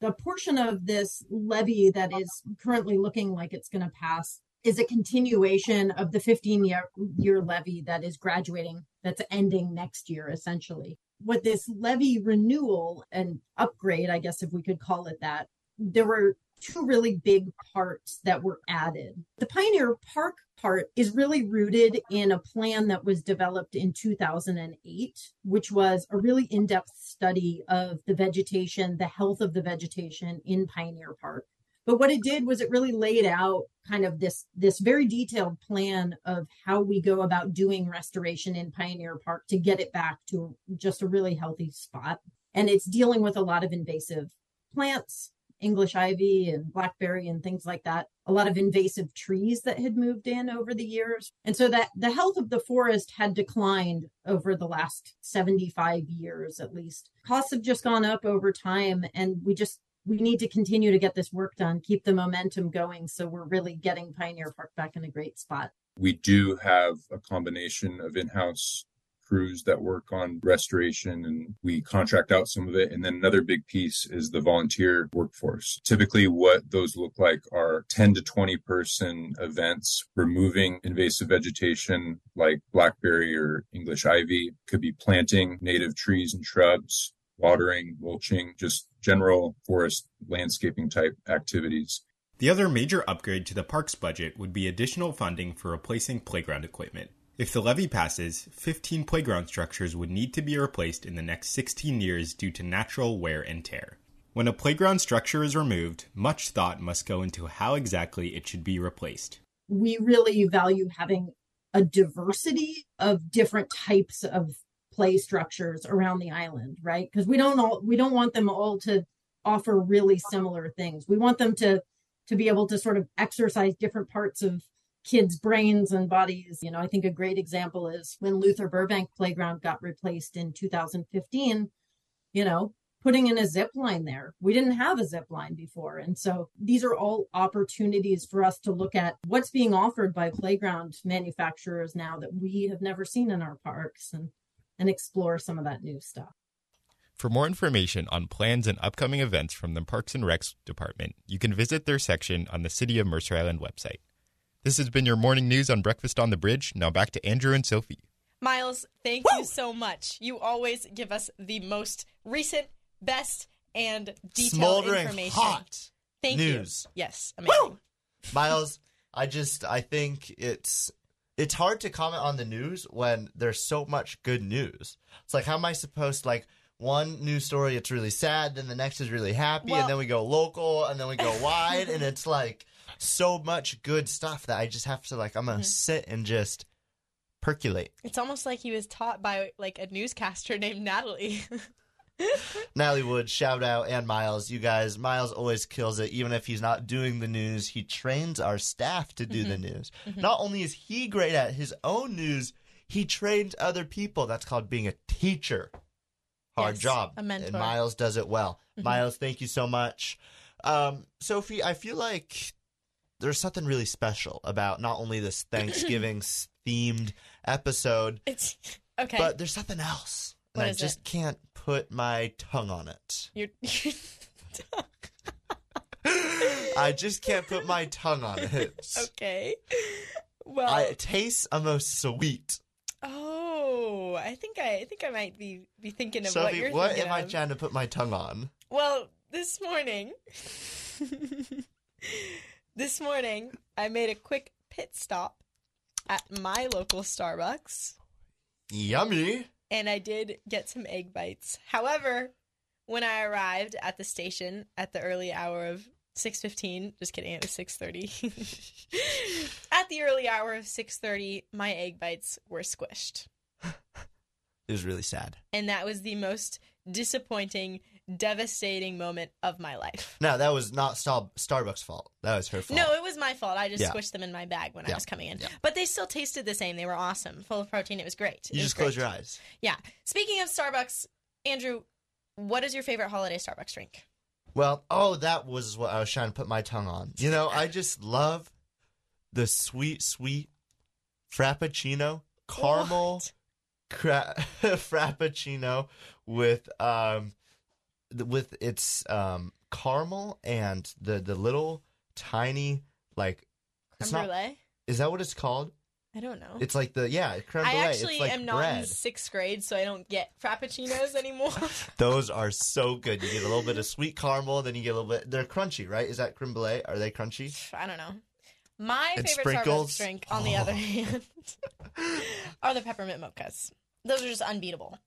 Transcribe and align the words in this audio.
The 0.06 0.12
portion 0.12 0.60
of 0.60 0.86
this 0.86 1.26
levy 1.32 1.90
that 1.90 2.12
is 2.14 2.44
currently 2.62 2.96
looking 2.96 3.32
like 3.32 3.54
it's 3.54 3.70
going 3.70 3.82
to 3.82 3.92
pass 4.00 4.40
is 4.64 4.78
a 4.78 4.84
continuation 4.84 5.90
of 5.90 6.12
the 6.12 6.20
15 6.20 6.64
year, 6.64 6.84
year 7.18 7.42
levy 7.42 7.82
that 7.88 8.04
is 8.04 8.16
graduating, 8.16 8.86
that's 9.04 9.24
ending 9.32 9.74
next 9.74 10.08
year, 10.08 10.30
essentially. 10.30 11.00
With 11.26 11.42
this 11.42 11.68
levy 11.68 12.20
renewal 12.20 13.04
and 13.12 13.40
upgrade, 13.58 14.12
I 14.12 14.20
guess 14.20 14.44
if 14.44 14.54
we 14.54 14.62
could 14.62 14.80
call 14.80 15.08
it 15.08 15.18
that, 15.22 15.48
there 15.80 16.06
were 16.06 16.38
two 16.66 16.86
really 16.86 17.16
big 17.24 17.52
parts 17.74 18.20
that 18.24 18.42
were 18.42 18.60
added. 18.68 19.24
The 19.38 19.46
Pioneer 19.46 19.96
Park 20.14 20.36
part 20.60 20.90
is 20.96 21.16
really 21.16 21.46
rooted 21.46 22.02
in 22.10 22.32
a 22.32 22.40
plan 22.40 22.88
that 22.88 23.04
was 23.04 23.22
developed 23.22 23.76
in 23.76 23.94
2008, 23.94 25.32
which 25.44 25.72
was 25.72 26.08
a 26.10 26.18
really 26.18 26.46
in 26.46 26.66
depth 26.66 26.92
study 26.96 27.64
of 27.68 28.00
the 28.08 28.16
vegetation, 28.16 28.98
the 28.98 29.06
health 29.06 29.42
of 29.42 29.54
the 29.54 29.62
vegetation 29.62 30.42
in 30.46 30.68
Pioneer 30.68 31.16
Park. 31.20 31.46
But 31.86 32.00
what 32.00 32.10
it 32.10 32.24
did 32.24 32.48
was 32.48 32.62
it 32.62 32.72
really 32.72 32.92
laid 32.92 33.26
out 33.26 33.66
kind 33.88 34.06
of 34.06 34.20
this 34.20 34.46
this 34.56 34.80
very 34.80 35.06
detailed 35.06 35.60
plan 35.60 36.16
of 36.26 36.48
how 36.66 36.82
we 36.82 37.00
go 37.00 37.22
about 37.22 37.54
doing 37.54 37.88
restoration 37.88 38.56
in 38.56 38.72
Pioneer 38.72 39.20
Park 39.24 39.44
to 39.50 39.60
get 39.60 39.80
it 39.80 39.94
back 39.94 40.18
to 40.32 40.56
just 40.78 41.04
a 41.04 41.08
really 41.08 41.36
healthy 41.36 41.70
spot. 41.70 42.22
And 42.56 42.70
it's 42.70 42.86
dealing 42.86 43.22
with 43.22 43.38
a 43.38 43.42
lot 43.42 43.64
of 43.64 43.72
invasive 43.72 44.32
plants, 44.74 45.32
English 45.66 45.96
ivy 45.96 46.50
and 46.50 46.72
blackberry 46.72 47.28
and 47.28 47.42
things 47.42 47.66
like 47.66 47.84
that. 47.84 48.08
A 48.28 48.32
lot 48.32 48.48
of 48.48 48.58
invasive 48.58 49.14
trees 49.14 49.62
that 49.64 49.80
had 49.80 49.98
moved 49.98 50.28
in 50.28 50.50
over 50.50 50.74
the 50.74 50.86
years. 50.86 51.34
And 51.44 51.56
so 51.56 51.68
that 51.70 51.90
the 51.96 52.12
health 52.12 52.38
of 52.38 52.52
the 52.52 52.60
forest 52.60 53.14
had 53.18 53.34
declined 53.34 54.06
over 54.26 54.56
the 54.56 54.68
last 54.68 55.16
75 55.22 56.08
years 56.08 56.60
at 56.60 56.74
least. 56.74 57.10
Costs 57.28 57.52
have 57.52 57.62
just 57.62 57.84
gone 57.84 58.06
up 58.06 58.26
over 58.26 58.52
time 58.52 59.06
and 59.16 59.42
we 59.44 59.56
just 59.56 59.80
we 60.08 60.18
need 60.18 60.38
to 60.38 60.48
continue 60.48 60.92
to 60.92 61.00
get 61.00 61.16
this 61.16 61.34
work 61.34 61.56
done, 61.56 61.80
keep 61.80 62.04
the 62.04 62.14
momentum 62.14 62.70
going 62.70 63.08
so 63.08 63.26
we're 63.26 63.46
really 63.46 63.74
getting 63.74 64.14
Pioneer 64.14 64.54
Park 64.56 64.70
back 64.78 64.96
in 64.96 65.04
a 65.04 65.10
great 65.10 65.40
spot. 65.40 65.72
We 65.98 66.14
do 66.14 66.58
have 66.58 67.00
a 67.12 67.18
combination 67.18 68.00
of 68.00 68.16
in-house 68.16 68.86
crews 69.26 69.64
that 69.64 69.82
work 69.82 70.12
on 70.12 70.40
restoration 70.44 71.26
and 71.26 71.54
we 71.64 71.82
contract 71.82 72.32
out 72.32 72.48
some 72.48 72.68
of 72.68 72.76
it. 72.76 72.92
And 72.92 73.04
then 73.04 73.16
another 73.16 73.42
big 73.42 73.66
piece 73.68 74.06
is 74.06 74.30
the 74.30 74.42
volunteer 74.42 75.10
workforce. 75.14 75.80
Typically 75.84 76.28
what 76.28 76.70
those 76.72 76.96
look 76.96 77.18
like 77.18 77.42
are 77.52 77.86
10 77.90 78.14
to 78.16 78.22
20 78.22 78.58
person 78.58 79.34
events, 79.40 80.06
removing 80.16 80.80
invasive 80.84 81.30
vegetation 81.30 82.20
like 82.36 82.60
blackberry 82.72 83.36
or 83.36 83.66
English 83.74 84.06
ivy, 84.06 84.52
could 84.68 84.82
be 84.82 84.92
planting 84.92 85.58
native 85.62 85.96
trees 85.96 86.34
and 86.34 86.46
shrubs, 86.46 87.14
watering, 87.38 87.98
mulching, 88.00 88.54
just 88.58 88.88
general 89.02 89.56
forest 89.66 90.08
landscaping 90.28 90.90
type 90.90 91.16
activities. 91.28 92.02
The 92.38 92.50
other 92.50 92.68
major 92.68 93.04
upgrade 93.08 93.46
to 93.46 93.54
the 93.54 93.64
park's 93.64 93.96
budget 93.96 94.38
would 94.38 94.52
be 94.52 94.68
additional 94.68 95.14
funding 95.14 95.54
for 95.54 95.72
replacing 95.72 96.20
playground 96.20 96.66
equipment. 96.66 97.12
If 97.38 97.52
the 97.52 97.62
levy 97.62 97.90
passes, 97.90 98.48
15 98.54 99.04
playground 99.04 99.48
structures 99.48 99.94
would 99.94 100.10
need 100.10 100.34
to 100.36 100.42
be 100.42 100.58
replaced 100.58 101.06
in 101.06 101.16
the 101.16 101.22
next 101.22 101.50
16 101.50 102.00
years 102.00 102.34
due 102.34 102.50
to 102.52 102.64
natural 102.64 103.20
wear 103.20 103.42
and 103.42 103.64
tear. 103.64 103.98
When 104.32 104.48
a 104.48 104.54
playground 104.54 105.00
structure 105.00 105.44
is 105.44 105.54
removed, 105.54 106.06
much 106.14 106.52
thought 106.52 106.80
must 106.80 107.06
go 107.06 107.22
into 107.22 107.48
how 107.48 107.76
exactly 107.76 108.38
it 108.38 108.48
should 108.48 108.64
be 108.64 108.80
replaced. 108.80 109.40
We 109.68 109.98
really 110.00 110.46
value 110.46 110.88
having 110.98 111.34
a 111.74 111.84
diversity 111.84 112.86
of 113.00 113.30
different 113.32 113.68
types 113.70 114.24
of 114.24 114.56
play 114.94 115.18
structures 115.18 115.86
around 115.86 116.20
the 116.20 116.32
island, 116.32 116.78
right? 116.82 117.10
Because 117.12 117.28
we 117.28 117.36
don't 117.36 117.60
all 117.60 117.82
we 117.84 117.98
don't 117.98 118.14
want 118.14 118.34
them 118.34 118.48
all 118.48 118.80
to 118.80 119.06
offer 119.44 119.78
really 119.78 120.20
similar 120.20 120.70
things. 120.70 121.06
We 121.06 121.18
want 121.18 121.38
them 121.38 121.54
to 121.56 121.82
to 122.30 122.36
be 122.38 122.48
able 122.48 122.68
to 122.68 122.78
sort 122.78 122.96
of 122.96 123.10
exercise 123.18 123.76
different 123.76 124.10
parts 124.10 124.42
of 124.42 124.64
kids' 125.06 125.38
brains 125.38 125.92
and 125.92 126.10
bodies. 126.10 126.60
You 126.62 126.72
know, 126.72 126.80
I 126.80 126.88
think 126.88 127.06
a 127.06 127.12
great 127.12 127.38
example 127.38 127.88
is 127.88 128.18
when 128.20 128.36
Luther 128.36 128.68
Burbank 128.68 129.10
Playground 129.16 129.62
got 129.62 129.82
replaced 129.82 130.36
in 130.36 130.54
2015, 130.54 131.70
you 132.34 132.46
know, 132.46 132.74
putting 133.04 133.28
in 133.28 133.38
a 133.38 133.46
zip 133.46 133.70
line 133.76 134.06
there. 134.06 134.34
We 134.42 134.54
didn't 134.54 134.78
have 134.78 135.00
a 135.00 135.06
zip 135.06 135.26
line 135.30 135.54
before. 135.54 136.00
And 136.00 136.18
so 136.18 136.50
these 136.60 136.84
are 136.84 136.96
all 136.96 137.28
opportunities 137.34 138.26
for 138.26 138.44
us 138.44 138.58
to 138.60 138.72
look 138.72 138.96
at 138.96 139.16
what's 139.28 139.52
being 139.52 139.74
offered 139.74 140.14
by 140.14 140.32
playground 140.32 140.96
manufacturers 141.06 141.96
now 141.96 142.18
that 142.20 142.34
we 142.34 142.68
have 142.72 142.82
never 142.82 143.06
seen 143.06 143.30
in 143.30 143.42
our 143.42 143.58
parks 143.64 144.12
and 144.12 144.30
and 144.78 144.90
explore 144.90 145.40
some 145.40 145.58
of 145.58 145.64
that 145.66 145.84
new 145.84 146.02
stuff. 146.02 146.34
For 147.16 147.30
more 147.30 147.48
information 147.48 148.08
on 148.12 148.28
plans 148.28 148.68
and 148.68 148.78
upcoming 148.82 149.22
events 149.22 149.54
from 149.54 149.74
the 149.74 149.82
Parks 149.82 150.16
and 150.16 150.26
Recs 150.26 150.56
Department, 150.66 151.16
you 151.26 151.40
can 151.40 151.54
visit 151.54 151.86
their 151.86 152.00
section 152.00 152.48
on 152.52 152.64
the 152.64 152.70
City 152.70 153.00
of 153.00 153.08
Mercer 153.08 153.38
Island 153.38 153.62
website. 153.62 154.00
This 154.66 154.78
has 154.78 154.90
been 154.90 155.06
your 155.06 155.16
morning 155.16 155.48
news 155.48 155.70
on 155.70 155.84
Breakfast 155.84 156.20
on 156.20 156.32
the 156.32 156.38
Bridge. 156.38 156.74
Now 156.76 156.90
back 156.90 157.12
to 157.12 157.24
Andrew 157.24 157.54
and 157.54 157.64
Sophie. 157.64 158.00
Miles, 158.42 158.88
thank 159.04 159.24
Woo! 159.32 159.38
you 159.42 159.46
so 159.46 159.72
much. 159.72 160.18
You 160.20 160.40
always 160.40 160.88
give 160.92 161.12
us 161.12 161.30
the 161.38 161.60
most 161.60 162.08
recent, 162.26 162.66
best, 163.00 163.48
and 163.76 164.08
detailed 164.34 164.52
Smoldering 164.54 165.02
information. 165.02 165.32
hot 165.40 165.92
thank 166.24 166.40
news. 166.40 166.88
you. 166.96 167.04
Yes, 167.04 167.32
amazing. 167.38 167.56
Woo! 167.64 167.78
Miles, 168.34 168.80
I 169.14 169.28
just 169.28 169.64
I 169.64 169.82
think 169.82 170.32
it's 170.36 170.90
it's 171.38 171.54
hard 171.54 171.82
to 171.82 171.92
comment 171.92 172.24
on 172.24 172.38
the 172.38 172.46
news 172.46 172.88
when 172.90 173.30
there's 173.36 173.62
so 173.62 173.86
much 173.86 174.20
good 174.24 174.42
news. 174.42 174.98
It's 175.26 175.34
like 175.36 175.46
how 175.46 175.58
am 175.58 175.66
I 175.66 175.74
supposed 175.74 176.24
to 176.24 176.30
like 176.30 176.48
one 176.80 177.24
news 177.24 177.46
story 177.46 177.76
it's 177.78 177.92
really 177.92 178.10
sad, 178.10 178.56
then 178.56 178.68
the 178.68 178.74
next 178.76 179.00
is 179.00 179.12
really 179.12 179.34
happy, 179.34 179.74
Well- 179.74 179.82
and 179.82 179.90
then 179.92 179.98
we 180.00 180.08
go 180.08 180.24
local, 180.26 180.86
and 180.86 181.00
then 181.00 181.08
we 181.08 181.18
go 181.18 181.38
wide, 181.40 181.88
and 181.88 182.02
it's 182.02 182.26
like 182.26 182.66
so 182.98 183.40
much 183.40 183.82
good 183.84 184.10
stuff 184.10 184.48
that 184.48 184.60
I 184.60 184.68
just 184.68 184.86
have 184.86 185.06
to 185.08 185.16
like 185.16 185.36
I'm 185.36 185.46
gonna 185.46 185.60
mm-hmm. 185.60 185.64
sit 185.64 186.06
and 186.08 186.26
just 186.26 186.66
percolate. 187.42 187.94
It's 188.04 188.18
almost 188.18 188.46
like 188.46 188.60
he 188.60 188.72
was 188.72 188.88
taught 188.88 189.22
by 189.22 189.52
like 189.58 189.80
a 189.80 189.88
newscaster 189.92 190.58
named 190.58 190.82
Natalie. 190.82 191.42
Natalie 192.76 193.04
Wood, 193.04 193.30
shout 193.30 193.62
out, 193.62 193.90
and 193.90 194.08
Miles. 194.08 194.50
You 194.50 194.60
guys, 194.60 194.98
Miles 194.98 195.32
always 195.32 195.66
kills 195.66 196.00
it. 196.00 196.12
Even 196.12 196.32
if 196.32 196.48
he's 196.48 196.62
not 196.62 196.88
doing 196.88 197.20
the 197.20 197.28
news, 197.28 197.68
he 197.68 197.84
trains 197.84 198.40
our 198.40 198.58
staff 198.58 199.14
to 199.16 199.26
do 199.26 199.44
the 199.44 199.56
mm-hmm. 199.56 199.64
news. 199.64 199.92
Mm-hmm. 200.08 200.22
Not 200.22 200.40
only 200.40 200.64
is 200.64 200.74
he 200.74 201.08
great 201.08 201.36
at 201.36 201.54
his 201.54 201.74
own 201.84 202.16
news, 202.16 202.54
he 202.88 203.06
trains 203.06 203.54
other 203.60 203.84
people. 203.84 204.28
That's 204.28 204.46
called 204.46 204.70
being 204.70 204.88
a 204.88 204.94
teacher. 205.08 205.72
Hard 206.58 206.76
Yes, 206.76 206.82
job. 206.82 207.12
a 207.18 207.24
mentor. 207.24 207.48
And 207.48 207.60
Miles 207.60 207.96
does 207.96 208.16
it 208.18 208.28
well. 208.28 208.60
Miles, 208.82 209.18
thank 209.18 209.42
you 209.42 209.48
so 209.48 209.68
much. 209.68 210.18
Um, 210.64 211.06
Sophie, 211.20 211.64
I 211.64 211.74
feel 211.74 211.98
like 211.98 212.54
there's 213.20 213.40
something 213.40 213.66
really 213.66 213.86
special 213.86 214.42
about 214.44 214.82
not 214.82 215.00
only 215.00 215.20
this 215.20 215.44
Thanksgiving 215.52 216.22
themed 216.68 217.14
episode, 217.48 218.20
it's 218.26 218.58
okay. 219.00 219.18
but 219.18 219.38
there's 219.38 219.54
something 219.54 219.80
else. 219.80 220.36
And 220.54 220.62
What 220.62 220.70
I 220.70 220.74
just 220.74 221.00
it? 221.00 221.04
can't 221.04 221.38
put 221.54 221.92
my 221.92 222.34
tongue 222.38 222.70
on 222.70 222.88
it. 222.88 223.30
You're, 223.34 223.48
I 226.78 226.92
just 226.92 227.22
can't 227.22 227.48
put 227.48 227.66
my 227.66 227.86
tongue 227.86 228.24
on 228.24 228.40
it. 228.40 228.96
okay. 228.98 229.56
Well, 230.46 230.70
I, 230.74 230.82
it 230.84 231.00
tastes 231.00 231.48
almost 231.52 232.00
sweet. 232.02 232.60
oh, 233.02 234.16
I 234.20 234.36
think 234.36 234.60
I, 234.60 234.76
I 234.82 234.86
think 234.86 235.04
I 235.04 235.10
might 235.10 235.38
be 235.38 235.62
be 235.82 235.90
thinking 235.90 236.26
of 236.26 236.32
Sophie, 236.32 236.44
what 236.46 236.56
you're 236.56 236.72
what 236.72 236.88
thinking 236.92 237.08
am 237.08 237.14
I 237.14 237.22
of. 237.22 237.30
trying 237.32 237.50
to 237.50 237.56
put 237.56 237.74
my 237.74 237.86
tongue 237.88 238.14
on? 238.14 238.50
Well, 238.70 239.08
this 239.32 239.60
morning, 239.62 240.14
this 242.76 243.00
morning, 243.02 243.52
I 243.78 243.88
made 243.90 244.10
a 244.10 244.16
quick 244.16 244.52
pit 244.70 244.96
stop 244.96 245.38
at 246.08 246.24
my 246.40 246.68
local 246.74 247.02
Starbucks, 247.02 247.94
Yummy. 248.72 249.48
and 249.72 249.90
I 249.90 250.00
did 250.00 250.40
get 250.48 250.70
some 250.70 250.86
egg 250.88 251.14
bites. 251.14 251.58
However, 251.68 252.32
when 252.86 253.04
I 253.04 253.24
arrived 253.24 253.76
at 253.82 253.98
the 253.98 254.04
station 254.04 254.66
at 254.78 254.94
the 254.94 255.02
early 255.02 255.32
hour 255.34 255.68
of 255.68 255.88
6:15, 256.16 256.94
just 257.00 257.14
kidding, 257.14 257.34
it 257.34 257.42
was 257.42 257.52
6:30. 257.52 258.24
at 259.72 259.90
the 259.90 260.02
early 260.04 260.28
hour 260.28 260.54
of 260.54 260.66
6:30, 260.66 261.44
my 261.52 261.74
egg 261.74 262.00
bites 262.00 262.40
were 262.50 262.62
squished. 262.62 263.28
It 264.68 264.72
was 264.72 264.84
really 264.84 265.04
sad. 265.04 265.38
and 265.54 265.70
that 265.70 265.86
was 265.86 266.02
the 266.02 266.16
most 266.16 266.58
disappointing 266.90 267.82
devastating 268.14 268.98
moment 268.98 269.32
of 269.42 269.60
my 269.60 269.78
life. 269.78 270.18
No, 270.22 270.38
that 270.38 270.50
was 270.54 270.72
not 270.74 270.98
Star- 270.98 271.30
Starbucks' 271.38 271.84
fault. 271.84 272.12
That 272.24 272.36
was 272.38 272.48
her 272.50 272.62
fault. 272.62 272.78
No, 272.78 272.94
it 272.94 273.02
was 273.02 273.18
my 273.18 273.34
fault. 273.34 273.58
I 273.58 273.68
just 273.70 273.82
Yeah. 273.82 273.92
squished 273.92 274.12
them 274.12 274.24
in 274.24 274.32
my 274.32 274.46
bag 274.46 274.74
when 274.76 274.86
I 274.90 274.94
was 274.94 275.06
coming 275.06 275.28
in. 275.28 275.40
Yeah. 275.40 275.48
But 275.62 275.76
they 275.76 275.86
still 275.86 276.06
tasted 276.08 276.46
the 276.46 276.54
same. 276.54 276.76
They 276.78 276.86
were 276.86 276.94
awesome, 276.94 277.44
full 277.44 277.62
of 277.62 277.70
protein. 277.70 278.00
It 278.00 278.06
was 278.06 278.16
great. 278.16 278.50
you 278.52 278.58
was 278.60 278.66
just 278.66 278.76
close 278.78 278.96
your 278.96 279.06
eyes. 279.08 279.40
Yeah. 279.62 279.76
Speaking 280.06 280.42
of 280.42 280.50
Starbucks, 280.50 281.08
Andrew, 281.46 281.84
what 282.36 282.64
is 282.64 282.74
your 282.74 282.84
favorite 282.84 283.10
holiday 283.10 283.38
Starbucks 283.38 283.74
drink? 283.74 284.04
Well, 284.54 284.86
oh, 284.90 285.16
that 285.18 285.46
was 285.46 285.78
what 285.78 285.90
I 285.92 286.00
was 286.00 286.12
trying 286.12 286.30
to 286.30 286.34
put 286.34 286.48
my 286.48 286.62
tongue 286.62 286.88
on. 286.88 287.14
You 287.18 287.32
know, 287.32 287.50
I 287.50 287.68
just 287.68 288.02
love 288.04 288.52
the 289.34 289.48
sweet, 289.48 290.02
sweet 290.02 290.50
frappuccino, 291.34 292.22
caramel 292.48 293.22
cra- 293.90 294.36
frappuccino 294.62 295.88
with 296.26 296.70
um 296.80 297.34
with 298.24 298.56
its 298.62 299.04
um 299.10 299.52
caramel 299.72 300.40
and 300.44 300.92
the 301.02 301.20
the 301.20 301.36
little 301.36 301.84
tiny 302.16 302.84
like 303.16 303.46
Creme 304.00 304.12
not 304.12 304.26
brulee? 304.28 304.58
is 304.88 304.98
that 305.00 305.12
what 305.12 305.22
it's 305.22 305.34
called? 305.34 305.72
I 306.18 306.22
don't 306.22 306.40
know. 306.40 306.58
It's 306.62 306.74
like 306.76 306.94
the 306.94 307.10
yeah 307.10 307.38
creme 307.42 307.66
I 307.66 307.76
actually 307.76 308.14
it's 308.14 308.22
like 308.22 308.32
am 308.32 308.46
not 308.46 308.56
bread. 308.58 308.78
in 308.80 308.86
sixth 308.86 309.30
grade, 309.32 309.64
so 309.66 309.76
I 309.76 309.84
don't 309.84 310.08
get 310.08 310.32
frappuccinos 310.42 311.14
anymore. 311.18 311.52
Those 311.98 312.30
are 312.30 312.52
so 312.52 312.96
good. 312.96 313.22
You 313.22 313.30
get 313.30 313.42
a 313.44 313.48
little 313.48 313.64
bit 313.64 313.78
of 313.78 313.86
sweet 313.86 314.16
caramel, 314.16 314.62
then 314.62 314.76
you 314.76 314.82
get 314.82 314.92
a 314.96 315.00
little 315.00 315.10
bit. 315.10 315.30
They're 315.30 315.44
crunchy, 315.44 315.90
right? 315.90 316.08
Is 316.08 316.18
that 316.18 316.36
creme 316.36 316.54
brulee? 316.54 316.82
Are 316.86 316.98
they 316.98 317.12
crunchy? 317.12 317.54
I 317.74 317.86
don't 317.86 317.98
know. 317.98 318.16
My 318.80 319.14
And 319.18 319.28
favorite 319.28 319.42
sprinkles? 319.44 319.92
Starbucks 319.92 319.98
drink, 319.98 320.26
on 320.32 320.44
the 320.46 320.56
Oh. 320.56 320.62
other 320.62 320.74
hand, 320.74 321.22
are 322.64 322.74
the 322.74 322.82
peppermint 322.82 323.22
mochas. 323.22 323.72
Those 324.06 324.22
are 324.24 324.28
just 324.28 324.42
unbeatable. 324.42 324.98